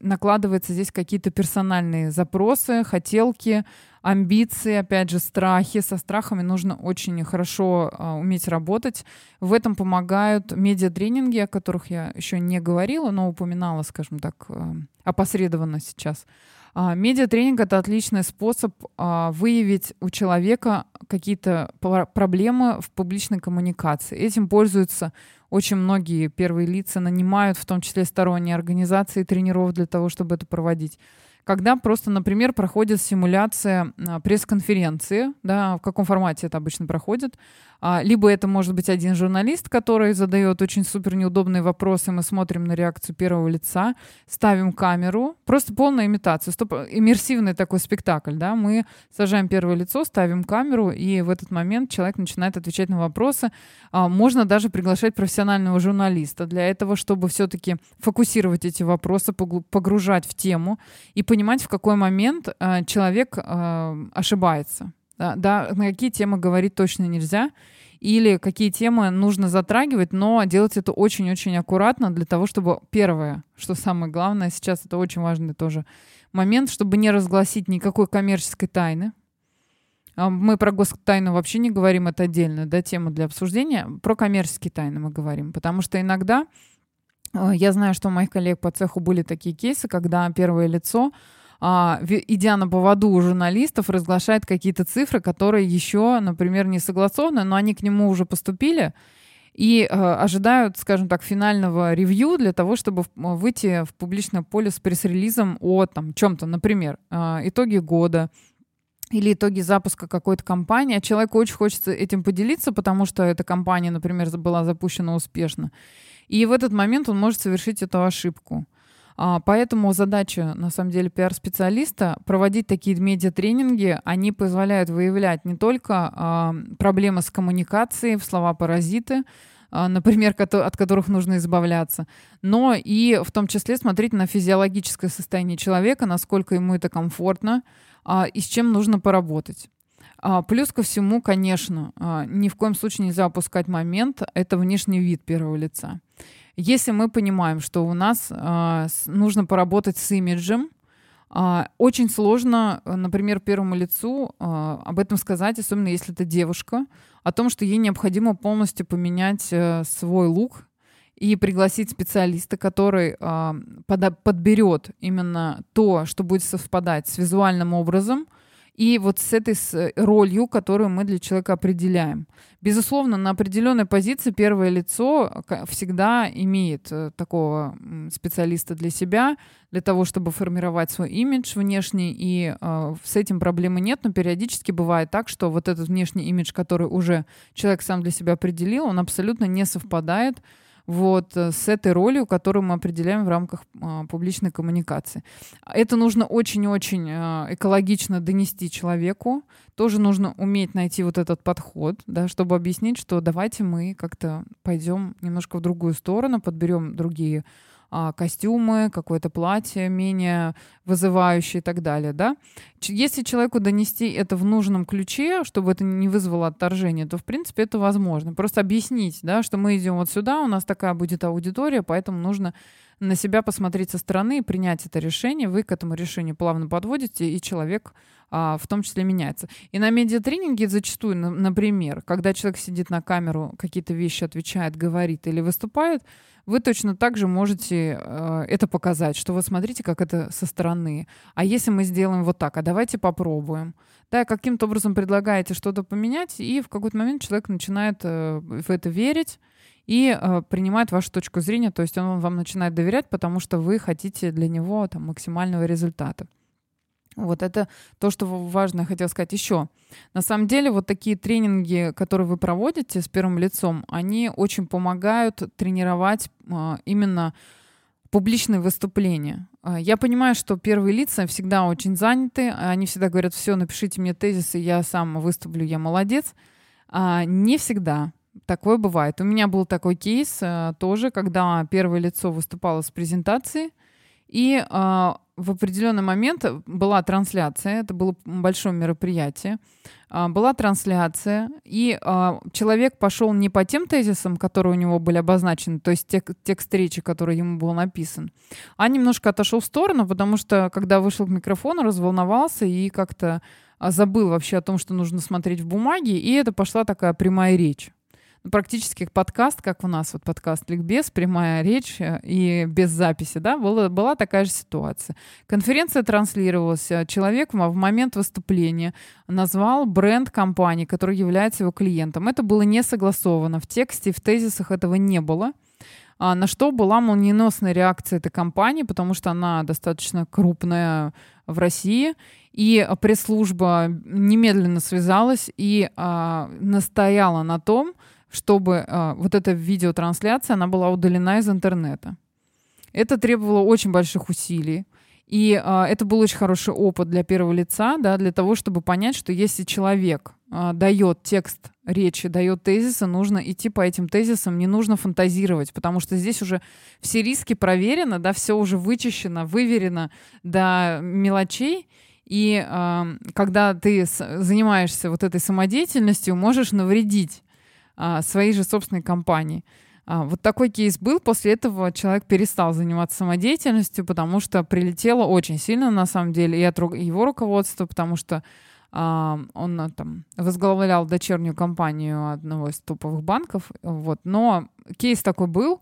накладывается 0.00 0.72
здесь 0.72 0.92
какие-то 0.92 1.30
персональные 1.30 2.10
запросы, 2.10 2.84
хотелки, 2.84 3.64
амбиции, 4.02 4.74
опять 4.74 5.10
же, 5.10 5.18
страхи. 5.18 5.80
Со 5.80 5.96
страхами 5.96 6.42
нужно 6.42 6.76
очень 6.76 7.22
хорошо 7.24 7.90
э, 7.92 8.12
уметь 8.12 8.48
работать. 8.48 9.04
В 9.40 9.52
этом 9.52 9.74
помогают 9.74 10.52
медиатренинги, 10.52 11.38
о 11.38 11.46
которых 11.46 11.90
я 11.90 12.12
еще 12.14 12.38
не 12.38 12.60
говорила, 12.60 13.10
но 13.10 13.28
упоминала, 13.28 13.82
скажем 13.82 14.18
так, 14.20 14.46
э, 14.48 14.74
опосредованно 15.04 15.80
сейчас. 15.80 16.24
А, 16.74 16.94
медиатренинг— 16.94 17.60
это 17.60 17.78
отличный 17.78 18.22
способ 18.22 18.72
а, 18.96 19.30
выявить 19.32 19.92
у 20.00 20.08
человека 20.08 20.86
какие-то 21.06 21.70
проблемы 22.14 22.80
в 22.80 22.90
публичной 22.90 23.40
коммуникации. 23.40 24.16
Этим 24.16 24.48
пользуются 24.48 25.12
очень 25.52 25.76
многие 25.76 26.28
первые 26.28 26.66
лица, 26.66 26.98
нанимают 26.98 27.58
в 27.58 27.66
том 27.66 27.82
числе 27.82 28.06
сторонние 28.06 28.54
организации 28.54 29.22
тренеров 29.22 29.74
для 29.74 29.84
того, 29.84 30.08
чтобы 30.08 30.34
это 30.36 30.46
проводить 30.46 30.98
когда 31.44 31.76
просто, 31.76 32.10
например, 32.10 32.52
проходит 32.52 33.00
симуляция 33.00 33.92
а, 33.98 34.20
пресс-конференции, 34.20 35.32
да, 35.42 35.76
в 35.76 35.80
каком 35.80 36.04
формате 36.04 36.46
это 36.46 36.58
обычно 36.58 36.86
проходит, 36.86 37.36
а, 37.84 38.00
либо 38.04 38.30
это 38.30 38.46
может 38.46 38.74
быть 38.74 38.88
один 38.88 39.16
журналист, 39.16 39.68
который 39.68 40.12
задает 40.12 40.62
очень 40.62 40.84
супер 40.84 41.16
неудобные 41.16 41.62
вопросы, 41.62 42.12
мы 42.12 42.22
смотрим 42.22 42.64
на 42.64 42.74
реакцию 42.74 43.16
первого 43.16 43.48
лица, 43.48 43.94
ставим 44.28 44.72
камеру, 44.72 45.36
просто 45.44 45.74
полная 45.74 46.06
имитация, 46.06 46.52
стоп, 46.52 46.72
иммерсивный 46.72 47.54
такой 47.54 47.80
спектакль, 47.80 48.36
да, 48.36 48.54
мы 48.54 48.86
сажаем 49.10 49.48
первое 49.48 49.74
лицо, 49.74 50.04
ставим 50.04 50.44
камеру, 50.44 50.92
и 50.92 51.22
в 51.22 51.28
этот 51.28 51.50
момент 51.50 51.90
человек 51.90 52.18
начинает 52.18 52.56
отвечать 52.56 52.88
на 52.88 53.00
вопросы. 53.00 53.50
А, 53.90 54.08
можно 54.08 54.44
даже 54.44 54.70
приглашать 54.70 55.16
профессионального 55.16 55.80
журналиста 55.80 56.46
для 56.46 56.70
этого, 56.70 56.94
чтобы 56.94 57.28
все-таки 57.28 57.76
фокусировать 57.98 58.64
эти 58.64 58.84
вопросы, 58.84 59.32
погружать 59.32 60.24
в 60.24 60.34
тему. 60.34 60.78
И 61.14 61.24
понимать, 61.32 61.62
в 61.62 61.68
какой 61.68 61.96
момент 61.96 62.50
э, 62.60 62.84
человек 62.84 63.38
э, 63.38 64.06
ошибается. 64.12 64.92
Да, 65.16 65.34
да, 65.34 65.70
на 65.72 65.86
какие 65.86 66.10
темы 66.10 66.36
говорить 66.36 66.74
точно 66.74 67.04
нельзя, 67.04 67.52
или 68.00 68.36
какие 68.36 68.70
темы 68.70 69.08
нужно 69.08 69.48
затрагивать, 69.48 70.12
но 70.12 70.44
делать 70.44 70.76
это 70.76 70.92
очень-очень 70.92 71.56
аккуратно 71.56 72.10
для 72.10 72.26
того, 72.26 72.46
чтобы 72.46 72.80
первое, 72.90 73.44
что 73.56 73.74
самое 73.74 74.12
главное 74.12 74.50
сейчас, 74.50 74.84
это 74.84 74.98
очень 74.98 75.22
важный 75.22 75.54
тоже 75.54 75.86
момент, 76.32 76.68
чтобы 76.68 76.98
не 76.98 77.10
разгласить 77.10 77.66
никакой 77.66 78.08
коммерческой 78.08 78.66
тайны. 78.66 79.12
А, 80.16 80.28
мы 80.28 80.58
про 80.58 80.70
гостайну 80.70 81.32
вообще 81.32 81.60
не 81.60 81.70
говорим, 81.70 82.08
это 82.08 82.24
отдельная 82.24 82.66
да, 82.66 82.82
тема 82.82 83.10
для 83.10 83.24
обсуждения. 83.24 83.88
Про 84.02 84.16
коммерческие 84.16 84.70
тайны 84.70 85.00
мы 85.00 85.08
говорим, 85.08 85.54
потому 85.54 85.80
что 85.80 85.98
иногда 85.98 86.46
я 87.34 87.72
знаю, 87.72 87.94
что 87.94 88.08
у 88.08 88.10
моих 88.10 88.30
коллег 88.30 88.60
по 88.60 88.70
цеху 88.70 89.00
были 89.00 89.22
такие 89.22 89.54
кейсы, 89.54 89.88
когда 89.88 90.30
первое 90.30 90.66
лицо 90.66 91.12
а, 91.64 92.00
идя 92.08 92.56
на 92.56 92.66
поводу 92.66 93.08
у 93.08 93.20
журналистов, 93.20 93.88
разглашает 93.88 94.44
какие-то 94.44 94.84
цифры, 94.84 95.20
которые 95.20 95.64
еще, 95.64 96.18
например, 96.18 96.66
не 96.66 96.80
согласованы, 96.80 97.44
но 97.44 97.54
они 97.54 97.72
к 97.72 97.82
нему 97.82 98.08
уже 98.08 98.26
поступили 98.26 98.92
и 99.54 99.86
э, 99.88 99.94
ожидают, 99.94 100.76
скажем 100.78 101.08
так, 101.08 101.22
финального 101.22 101.94
ревью 101.94 102.36
для 102.36 102.52
того, 102.52 102.74
чтобы 102.74 103.04
выйти 103.14 103.84
в 103.84 103.94
публичное 103.94 104.42
поле 104.42 104.70
с 104.70 104.80
пресс-релизом 104.80 105.56
о 105.60 105.86
там, 105.86 106.14
чем-то, 106.14 106.46
например, 106.46 106.98
э, 107.10 107.40
итоги 107.44 107.76
года 107.76 108.30
или 109.10 109.34
итоги 109.34 109.60
запуска 109.60 110.08
какой-то 110.08 110.42
компании. 110.42 110.96
А 110.96 111.00
человеку 111.00 111.38
очень 111.38 111.54
хочется 111.54 111.92
этим 111.92 112.24
поделиться, 112.24 112.72
потому 112.72 113.06
что 113.06 113.22
эта 113.22 113.44
компания, 113.44 113.90
например, 113.90 114.36
была 114.38 114.64
запущена 114.64 115.14
успешно. 115.14 115.70
И 116.28 116.46
в 116.46 116.52
этот 116.52 116.72
момент 116.72 117.08
он 117.08 117.18
может 117.18 117.40
совершить 117.40 117.82
эту 117.82 118.04
ошибку. 118.04 118.66
А, 119.16 119.40
поэтому 119.40 119.92
задача, 119.92 120.54
на 120.54 120.70
самом 120.70 120.90
деле, 120.90 121.10
пиар-специалиста 121.10 122.16
проводить 122.24 122.66
такие 122.66 122.96
медиатренинги, 122.96 124.00
они 124.04 124.32
позволяют 124.32 124.90
выявлять 124.90 125.44
не 125.44 125.56
только 125.56 126.12
а, 126.12 126.54
проблемы 126.78 127.22
с 127.22 127.30
коммуникацией, 127.30 128.18
слова-паразиты, 128.18 129.24
а, 129.70 129.88
например, 129.88 130.34
от 130.38 130.76
которых 130.76 131.08
нужно 131.08 131.36
избавляться, 131.36 132.06
но 132.42 132.74
и 132.74 133.20
в 133.22 133.30
том 133.32 133.46
числе 133.46 133.76
смотреть 133.76 134.12
на 134.12 134.26
физиологическое 134.26 135.10
состояние 135.10 135.56
человека, 135.56 136.06
насколько 136.06 136.54
ему 136.54 136.74
это 136.74 136.88
комфортно 136.88 137.62
и 138.34 138.40
с 138.40 138.46
чем 138.46 138.72
нужно 138.72 138.98
поработать. 138.98 139.70
А, 140.22 140.42
плюс 140.42 140.72
ко 140.72 140.82
всему, 140.82 141.20
конечно, 141.20 141.92
а, 141.96 142.24
ни 142.26 142.48
в 142.48 142.54
коем 142.54 142.76
случае 142.76 143.06
нельзя 143.08 143.24
опускать 143.24 143.66
момент, 143.66 144.22
это 144.34 144.56
внешний 144.56 145.00
вид 145.00 145.24
первого 145.24 145.56
лица. 145.56 146.00
Если 146.54 146.92
мы 146.92 147.10
понимаем, 147.10 147.58
что 147.58 147.84
у 147.84 147.92
нас 147.92 148.28
а, 148.30 148.86
нужно 149.06 149.44
поработать 149.44 149.98
с 149.98 150.10
имиджем, 150.12 150.70
очень 151.78 152.10
сложно, 152.10 152.82
например, 152.84 153.40
первому 153.40 153.74
лицу 153.74 154.34
об 154.38 154.98
этом 154.98 155.16
сказать, 155.16 155.58
особенно 155.58 155.88
если 155.88 156.12
это 156.12 156.26
девушка, 156.26 156.84
о 157.22 157.32
том, 157.32 157.48
что 157.48 157.64
ей 157.64 157.78
необходимо 157.78 158.36
полностью 158.36 158.84
поменять 158.84 159.48
э, 159.50 159.82
свой 159.84 160.26
лук 160.26 160.68
и 161.16 161.34
пригласить 161.36 161.88
специалиста, 161.90 162.58
который 162.58 163.16
подберет 163.86 164.90
именно 165.00 165.64
то, 165.72 166.04
что 166.04 166.22
будет 166.22 166.42
совпадать 166.44 167.08
с 167.08 167.16
визуальным 167.16 167.72
образом– 167.72 168.26
и 168.74 168.98
вот 168.98 169.18
с 169.18 169.32
этой 169.32 169.54
э, 169.74 169.90
ролью, 169.96 170.46
которую 170.46 170.88
мы 170.88 171.04
для 171.04 171.18
человека 171.18 171.52
определяем. 171.52 172.26
Безусловно, 172.62 173.16
на 173.16 173.30
определенной 173.30 173.84
позиции 173.84 174.30
первое 174.30 174.70
лицо 174.70 175.42
всегда 175.66 176.30
имеет 176.32 176.90
э, 176.90 177.10
такого 177.16 177.76
специалиста 178.10 178.74
для 178.74 178.90
себя, 178.90 179.36
для 179.70 179.82
того, 179.82 180.04
чтобы 180.04 180.30
формировать 180.30 180.90
свой 180.90 181.10
имидж 181.10 181.58
внешний, 181.58 182.14
и 182.18 182.54
э, 182.58 182.94
с 183.04 183.16
этим 183.16 183.40
проблемы 183.40 183.80
нет, 183.80 184.00
но 184.04 184.12
периодически 184.12 184.72
бывает 184.72 185.10
так, 185.10 185.28
что 185.28 185.50
вот 185.50 185.68
этот 185.68 185.88
внешний 185.88 186.24
имидж, 186.24 186.52
который 186.52 186.86
уже 186.86 187.26
человек 187.52 187.82
сам 187.82 188.02
для 188.02 188.10
себя 188.10 188.32
определил, 188.34 188.84
он 188.86 188.98
абсолютно 188.98 189.44
не 189.44 189.66
совпадает 189.66 190.42
вот 190.86 191.36
э, 191.36 191.52
с 191.52 191.68
этой 191.68 191.92
ролью, 191.92 192.26
которую 192.26 192.64
мы 192.64 192.74
определяем 192.74 193.24
в 193.24 193.28
рамках 193.28 193.64
а, 193.80 194.04
публичной 194.06 194.50
коммуникации. 194.50 195.22
Это 195.66 195.96
нужно 195.96 196.26
очень-очень 196.26 197.08
а, 197.10 197.46
экологично 197.50 198.20
донести 198.20 198.70
человеку. 198.70 199.42
Тоже 199.74 200.00
нужно 200.00 200.34
уметь 200.38 200.74
найти 200.74 201.02
вот 201.02 201.18
этот 201.18 201.42
подход, 201.42 201.96
да, 202.06 202.28
чтобы 202.28 202.56
объяснить, 202.56 202.98
что 202.98 203.20
давайте 203.20 203.62
мы 203.62 203.94
как-то 203.94 204.44
пойдем 204.62 205.14
немножко 205.22 205.58
в 205.58 205.60
другую 205.60 205.94
сторону, 205.94 206.40
подберем 206.40 206.96
другие 206.96 207.44
а, 207.94 208.14
костюмы, 208.14 208.88
какое-то 208.90 209.28
платье 209.28 209.90
менее 209.90 210.54
вызывающее 210.86 211.60
и 211.60 211.62
так 211.62 211.82
далее, 211.82 212.14
да. 212.14 212.36
Если 212.80 213.22
человеку 213.22 213.60
донести 213.60 214.10
это 214.10 214.34
в 214.34 214.46
нужном 214.46 214.86
ключе, 214.86 215.44
чтобы 215.44 215.72
это 215.72 215.84
не 215.84 216.08
вызвало 216.08 216.46
отторжение, 216.46 217.04
то, 217.04 217.18
в 217.18 217.24
принципе, 217.24 217.64
это 217.64 217.78
возможно. 217.78 218.32
Просто 218.32 218.62
объяснить, 218.62 219.20
да, 219.22 219.42
что 219.42 219.58
мы 219.58 219.76
идем 219.76 219.96
вот 219.96 220.08
сюда, 220.08 220.40
у 220.40 220.46
нас 220.46 220.64
такая 220.64 220.94
будет 220.94 221.22
аудитория, 221.22 221.82
поэтому 221.82 222.18
нужно 222.18 222.54
на 222.98 223.14
себя 223.14 223.42
посмотреть 223.42 223.90
со 223.90 223.98
стороны 223.98 224.38
и 224.38 224.42
принять 224.42 224.86
это 224.86 224.98
решение. 224.98 225.48
Вы 225.48 225.62
к 225.62 225.70
этому 225.70 225.92
решению 225.92 226.34
плавно 226.34 226.68
подводите, 226.68 227.28
и 227.28 227.40
человек 227.42 227.92
а, 228.30 228.56
в 228.56 228.66
том 228.66 228.82
числе 228.82 229.04
меняется. 229.04 229.48
И 229.70 229.78
на 229.78 229.90
медиатренинге 229.90 230.66
зачастую, 230.66 231.16
например, 231.16 232.00
когда 232.00 232.32
человек 232.32 232.58
сидит 232.58 232.88
на 232.88 233.02
камеру, 233.02 233.54
какие-то 233.58 233.92
вещи 233.92 234.24
отвечает, 234.24 234.76
говорит 234.76 235.26
или 235.26 235.42
выступает, 235.42 236.02
вы 236.46 236.60
точно 236.60 236.96
так 236.96 237.16
же 237.16 237.26
можете 237.26 237.98
э, 238.00 238.44
это 238.48 238.66
показать, 238.66 239.16
что 239.16 239.32
вот 239.32 239.44
смотрите, 239.44 239.82
как 239.82 240.00
это 240.00 240.30
со 240.32 240.46
стороны. 240.46 241.06
А 241.34 241.44
если 241.44 241.70
мы 241.70 241.84
сделаем 241.84 242.24
вот 242.24 242.38
так, 242.38 242.56
а 242.56 242.62
давайте 242.62 242.98
попробуем. 242.98 243.74
Да, 244.10 244.24
каким-то 244.24 244.66
образом 244.66 244.94
предлагаете 244.94 245.54
что-то 245.54 245.82
поменять, 245.82 246.38
и 246.38 246.60
в 246.60 246.68
какой-то 246.68 246.96
момент 246.96 247.22
человек 247.22 247.48
начинает 247.48 248.00
э, 248.02 248.40
в 248.40 248.70
это 248.70 248.90
верить 248.90 249.38
и 249.86 250.16
э, 250.18 250.42
принимает 250.48 250.92
вашу 250.92 251.10
точку 251.10 251.40
зрения, 251.40 251.70
то 251.70 251.82
есть 251.82 251.96
он 251.98 252.20
вам 252.20 252.36
начинает 252.36 252.74
доверять, 252.74 253.08
потому 253.08 253.40
что 253.40 253.58
вы 253.58 253.78
хотите 253.78 254.30
для 254.30 254.48
него 254.48 254.86
там, 254.86 255.06
максимального 255.06 255.64
результата. 255.64 256.26
Вот 257.16 257.42
это 257.42 257.68
то, 257.98 258.10
что 258.10 258.26
важно, 258.26 258.84
хотел 258.84 259.08
сказать 259.08 259.32
еще. 259.32 259.68
На 260.14 260.22
самом 260.22 260.46
деле, 260.46 260.70
вот 260.70 260.86
такие 260.86 261.16
тренинги, 261.16 261.92
которые 261.94 262.26
вы 262.26 262.36
проводите 262.36 263.00
с 263.00 263.08
первым 263.08 263.38
лицом, 263.38 263.84
они 263.88 264.30
очень 264.34 264.66
помогают 264.66 265.42
тренировать 265.56 266.30
а, 266.50 266.78
именно 266.84 267.34
публичные 268.10 268.60
выступления. 268.60 269.48
А, 269.62 269.80
я 269.80 269.96
понимаю, 269.96 270.34
что 270.34 270.56
первые 270.56 270.94
лица 270.94 271.26
всегда 271.26 271.64
очень 271.64 271.96
заняты, 271.96 272.50
они 272.50 272.86
всегда 272.86 273.08
говорят, 273.08 273.34
все, 273.34 273.56
напишите 273.56 274.00
мне 274.00 274.14
тезисы, 274.14 274.58
я 274.58 274.82
сам 274.82 275.20
выступлю, 275.20 275.64
я 275.64 275.78
молодец. 275.78 276.34
А 276.88 277.24
не 277.24 277.56
всегда. 277.56 278.12
Такое 278.46 278.76
бывает. 278.76 279.20
У 279.20 279.24
меня 279.24 279.46
был 279.46 279.66
такой 279.66 279.94
кейс 279.94 280.38
а, 280.42 280.74
тоже, 280.74 281.10
когда 281.10 281.66
первое 281.70 282.00
лицо 282.00 282.30
выступало 282.30 282.82
с 282.82 282.90
презентацией, 282.90 283.72
и 284.32 284.64
а, 284.70 285.18
в 285.36 285.50
определенный 285.50 286.02
момент 286.02 286.44
была 286.66 287.02
трансляция, 287.02 287.82
это 287.82 287.92
было 287.92 288.16
большое 288.24 288.74
мероприятие, 288.74 289.58
а, 290.08 290.30
была 290.30 290.54
трансляция, 290.54 291.50
и 291.64 291.98
а, 292.00 292.40
человек 292.52 292.98
пошел 292.98 293.34
не 293.34 293.50
по 293.50 293.66
тем 293.66 293.86
тезисам, 293.86 294.38
которые 294.38 294.72
у 294.72 294.78
него 294.78 294.98
были 294.98 295.18
обозначены, 295.18 295.80
то 295.80 295.90
есть 295.90 296.08
тек, 296.08 296.30
текст 296.44 296.72
речи, 296.72 297.02
который 297.02 297.36
ему 297.36 297.58
был 297.58 297.74
написан, 297.74 298.32
а 298.78 298.88
немножко 298.88 299.28
отошел 299.28 299.60
в 299.60 299.66
сторону, 299.66 300.08
потому 300.08 300.38
что 300.38 300.70
когда 300.72 301.00
вышел 301.00 301.26
к 301.26 301.30
микрофону, 301.30 301.82
разволновался 301.82 302.64
и 302.64 302.88
как-то 302.88 303.42
забыл 303.80 304.30
вообще 304.30 304.56
о 304.56 304.62
том, 304.62 304.78
что 304.78 304.94
нужно 304.94 305.20
смотреть 305.20 305.60
в 305.60 305.66
бумаге, 305.66 306.16
и 306.16 306.32
это 306.32 306.52
пошла 306.52 306.84
такая 306.84 307.12
прямая 307.12 307.56
речь 307.56 307.92
практически 308.50 309.08
подкаст, 309.12 309.62
как 309.62 309.84
у 309.84 309.88
нас 309.88 310.12
вот 310.12 310.22
подкаст 310.24 310.68
«Ликбез», 310.68 311.10
прямая 311.10 311.62
речь 311.62 312.00
э, 312.00 312.20
и 312.22 312.64
без 312.66 312.90
записи, 312.90 313.38
да, 313.38 313.56
была, 313.56 313.88
была 313.88 314.14
такая 314.14 314.44
же 314.44 314.50
ситуация. 314.50 315.16
Конференция 315.46 316.02
транслировалась, 316.02 316.90
э, 316.90 317.06
человек 317.06 317.54
в 317.54 317.74
момент 317.74 318.16
выступления 318.16 318.94
назвал 319.28 319.86
бренд 319.86 320.30
компании, 320.30 320.84
который 320.84 321.16
является 321.16 321.62
его 321.64 321.72
клиентом. 321.72 322.28
Это 322.28 322.42
было 322.42 322.62
не 322.62 322.82
согласовано 322.82 323.60
в 323.60 323.66
тексте, 323.66 324.12
в 324.12 324.20
тезисах 324.20 324.70
этого 324.70 324.96
не 324.96 325.20
было. 325.20 325.52
А 326.18 326.34
на 326.34 326.46
что 326.46 326.70
была 326.70 327.00
молниеносная 327.00 327.72
реакция 327.72 328.18
этой 328.18 328.30
компании, 328.30 328.84
потому 328.84 329.14
что 329.14 329.30
она 329.30 329.64
достаточно 329.64 330.24
крупная 330.26 331.12
в 331.46 331.58
России, 331.58 332.14
и 332.52 332.86
пресс-служба 333.00 333.86
немедленно 333.88 334.78
связалась 334.78 335.50
и 335.56 335.90
а, 335.96 336.48
настояла 336.60 337.42
на 337.42 337.58
том, 337.58 337.94
чтобы 338.32 338.84
э, 338.86 339.14
вот 339.16 339.34
эта 339.34 339.52
видеотрансляция, 339.52 340.54
она 340.54 340.66
была 340.66 340.90
удалена 340.90 341.38
из 341.38 341.48
интернета. 341.48 342.16
Это 342.92 343.18
требовало 343.18 343.60
очень 343.60 343.92
больших 343.92 344.28
усилий. 344.28 344.86
И 345.26 345.60
э, 345.62 345.84
это 345.88 346.04
был 346.04 346.18
очень 346.18 346.38
хороший 346.38 346.74
опыт 346.74 347.08
для 347.08 347.24
первого 347.24 347.52
лица, 347.52 347.96
да, 347.98 348.16
для 348.16 348.32
того, 348.32 348.54
чтобы 348.54 348.80
понять, 348.80 349.14
что 349.14 349.32
если 349.32 349.64
человек 349.64 350.32
э, 350.50 350.70
дает 350.74 351.22
текст 351.22 351.70
речи, 351.86 352.28
дает 352.28 352.62
тезисы, 352.62 353.06
нужно 353.06 353.38
идти 353.38 353.68
по 353.68 353.82
этим 353.82 354.08
тезисам, 354.08 354.58
не 354.58 354.66
нужно 354.66 354.96
фантазировать, 354.96 355.72
потому 355.72 356.00
что 356.00 356.16
здесь 356.16 356.42
уже 356.42 356.62
все 357.00 357.22
риски 357.22 357.54
проверены, 357.54 358.18
да, 358.18 358.32
все 358.32 358.56
уже 358.56 358.78
вычищено, 358.78 359.46
выверено 359.46 360.10
до 360.42 361.00
мелочей. 361.02 361.88
И 362.26 362.64
э, 362.66 363.04
когда 363.34 363.74
ты 363.74 364.06
занимаешься 364.06 365.10
вот 365.10 365.22
этой 365.22 365.40
самодеятельностью, 365.40 366.34
можешь 366.34 366.72
навредить 366.72 367.42
своей 368.22 368.52
же 368.52 368.64
собственной 368.64 369.02
компании. 369.02 369.64
А, 370.04 370.24
вот 370.24 370.40
такой 370.40 370.68
кейс 370.68 370.98
был. 370.98 371.20
После 371.20 371.52
этого 371.52 371.92
человек 371.92 372.24
перестал 372.24 372.72
заниматься 372.72 373.18
самодеятельностью, 373.18 374.04
потому 374.04 374.40
что 374.40 374.64
прилетело 374.64 375.24
очень 375.24 375.58
сильно, 375.58 375.90
на 375.90 376.06
самом 376.06 376.32
деле, 376.32 376.60
и 376.60 376.64
от 376.64 376.78
его 376.78 377.24
руководства, 377.24 377.86
потому 377.86 378.16
что 378.16 378.42
а, 378.90 379.38
он 379.54 379.80
а, 379.80 379.90
там 379.90 380.24
возглавлял 380.36 381.06
дочернюю 381.06 381.54
компанию 381.54 382.30
одного 382.32 382.68
из 382.68 382.80
топовых 382.80 383.22
банков. 383.22 383.70
Вот. 383.82 384.20
Но 384.24 384.68
кейс 384.96 385.22
такой 385.22 385.46
был. 385.46 385.80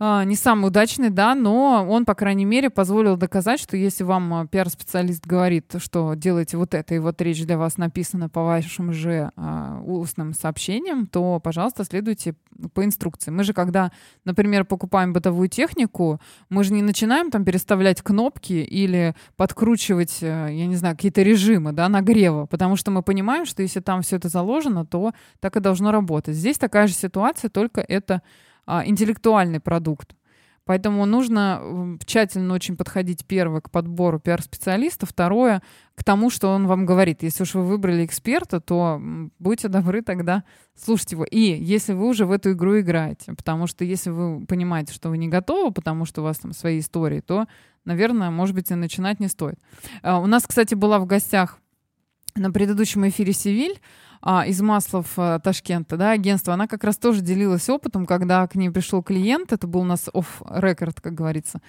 А, 0.00 0.22
не 0.22 0.36
самый 0.36 0.68
удачный, 0.68 1.10
да, 1.10 1.34
но 1.34 1.84
он, 1.88 2.04
по 2.04 2.14
крайней 2.14 2.44
мере, 2.44 2.70
позволил 2.70 3.16
доказать, 3.16 3.58
что 3.58 3.76
если 3.76 4.04
вам 4.04 4.32
а, 4.32 4.46
пиар-специалист 4.46 5.26
говорит, 5.26 5.74
что 5.78 6.14
делаете 6.14 6.56
вот 6.56 6.72
это, 6.74 6.94
и 6.94 7.00
вот 7.00 7.20
речь 7.20 7.44
для 7.44 7.58
вас 7.58 7.78
написана 7.78 8.28
по 8.28 8.44
вашим 8.44 8.92
же 8.92 9.32
э, 9.34 9.80
устным 9.84 10.34
сообщениям, 10.34 11.08
то, 11.08 11.40
пожалуйста, 11.40 11.82
следуйте 11.82 12.36
по 12.74 12.84
инструкции. 12.84 13.32
Мы 13.32 13.42
же, 13.42 13.52
когда, 13.52 13.90
например, 14.24 14.64
покупаем 14.64 15.12
бытовую 15.12 15.48
технику, 15.48 16.20
мы 16.48 16.62
же 16.62 16.72
не 16.72 16.82
начинаем 16.82 17.32
там 17.32 17.44
переставлять 17.44 18.00
кнопки 18.00 18.52
или 18.52 19.16
подкручивать, 19.36 20.18
я 20.22 20.66
не 20.66 20.76
знаю, 20.76 20.94
какие-то 20.94 21.22
режимы, 21.22 21.72
да, 21.72 21.88
нагрева, 21.88 22.46
потому 22.46 22.76
что 22.76 22.92
мы 22.92 23.02
понимаем, 23.02 23.46
что 23.46 23.62
если 23.62 23.80
там 23.80 24.02
все 24.02 24.16
это 24.16 24.28
заложено, 24.28 24.86
то 24.86 25.12
так 25.40 25.56
и 25.56 25.60
должно 25.60 25.90
работать. 25.90 26.36
Здесь 26.36 26.58
такая 26.58 26.86
же 26.86 26.94
ситуация, 26.94 27.48
только 27.48 27.80
это 27.80 28.14
а, 28.14 28.47
интеллектуальный 28.84 29.60
продукт. 29.60 30.14
Поэтому 30.68 31.06
нужно 31.06 31.96
тщательно 32.04 32.52
очень 32.52 32.76
подходить, 32.76 33.24
первое, 33.26 33.62
к 33.62 33.70
подбору 33.70 34.20
пиар-специалиста, 34.20 35.06
второе, 35.06 35.62
к 35.94 36.04
тому, 36.04 36.28
что 36.28 36.48
он 36.48 36.66
вам 36.66 36.84
говорит. 36.84 37.22
Если 37.22 37.44
уж 37.44 37.54
вы 37.54 37.64
выбрали 37.64 38.04
эксперта, 38.04 38.60
то 38.60 39.00
будьте 39.38 39.68
добры 39.68 40.02
тогда 40.02 40.44
слушать 40.76 41.12
его. 41.12 41.24
И 41.24 41.38
если 41.38 41.94
вы 41.94 42.06
уже 42.06 42.26
в 42.26 42.32
эту 42.32 42.52
игру 42.52 42.78
играете, 42.78 43.32
потому 43.32 43.66
что 43.66 43.82
если 43.82 44.10
вы 44.10 44.44
понимаете, 44.44 44.92
что 44.92 45.08
вы 45.08 45.16
не 45.16 45.28
готовы, 45.28 45.72
потому 45.72 46.04
что 46.04 46.20
у 46.20 46.24
вас 46.24 46.36
там 46.36 46.52
свои 46.52 46.80
истории, 46.80 47.20
то, 47.20 47.46
наверное, 47.86 48.28
может 48.28 48.54
быть, 48.54 48.70
и 48.70 48.74
начинать 48.74 49.20
не 49.20 49.28
стоит. 49.28 49.58
А, 50.02 50.18
у 50.18 50.26
нас, 50.26 50.46
кстати, 50.46 50.74
была 50.74 50.98
в 50.98 51.06
гостях 51.06 51.60
на 52.34 52.52
предыдущем 52.52 53.08
эфире 53.08 53.32
«Севиль», 53.32 53.80
а, 54.20 54.46
из 54.46 54.60
Маслов 54.60 55.12
а, 55.16 55.38
Ташкента, 55.38 55.96
да, 55.96 56.12
агентство, 56.12 56.54
она 56.54 56.66
как 56.66 56.84
раз 56.84 56.96
тоже 56.96 57.20
делилась 57.20 57.68
опытом, 57.68 58.06
когда 58.06 58.46
к 58.46 58.54
ней 58.54 58.70
пришел 58.70 59.02
клиент, 59.02 59.52
это 59.52 59.66
был 59.66 59.80
у 59.80 59.84
нас 59.84 60.08
off-record, 60.12 61.00
как 61.00 61.14
говорится, 61.14 61.60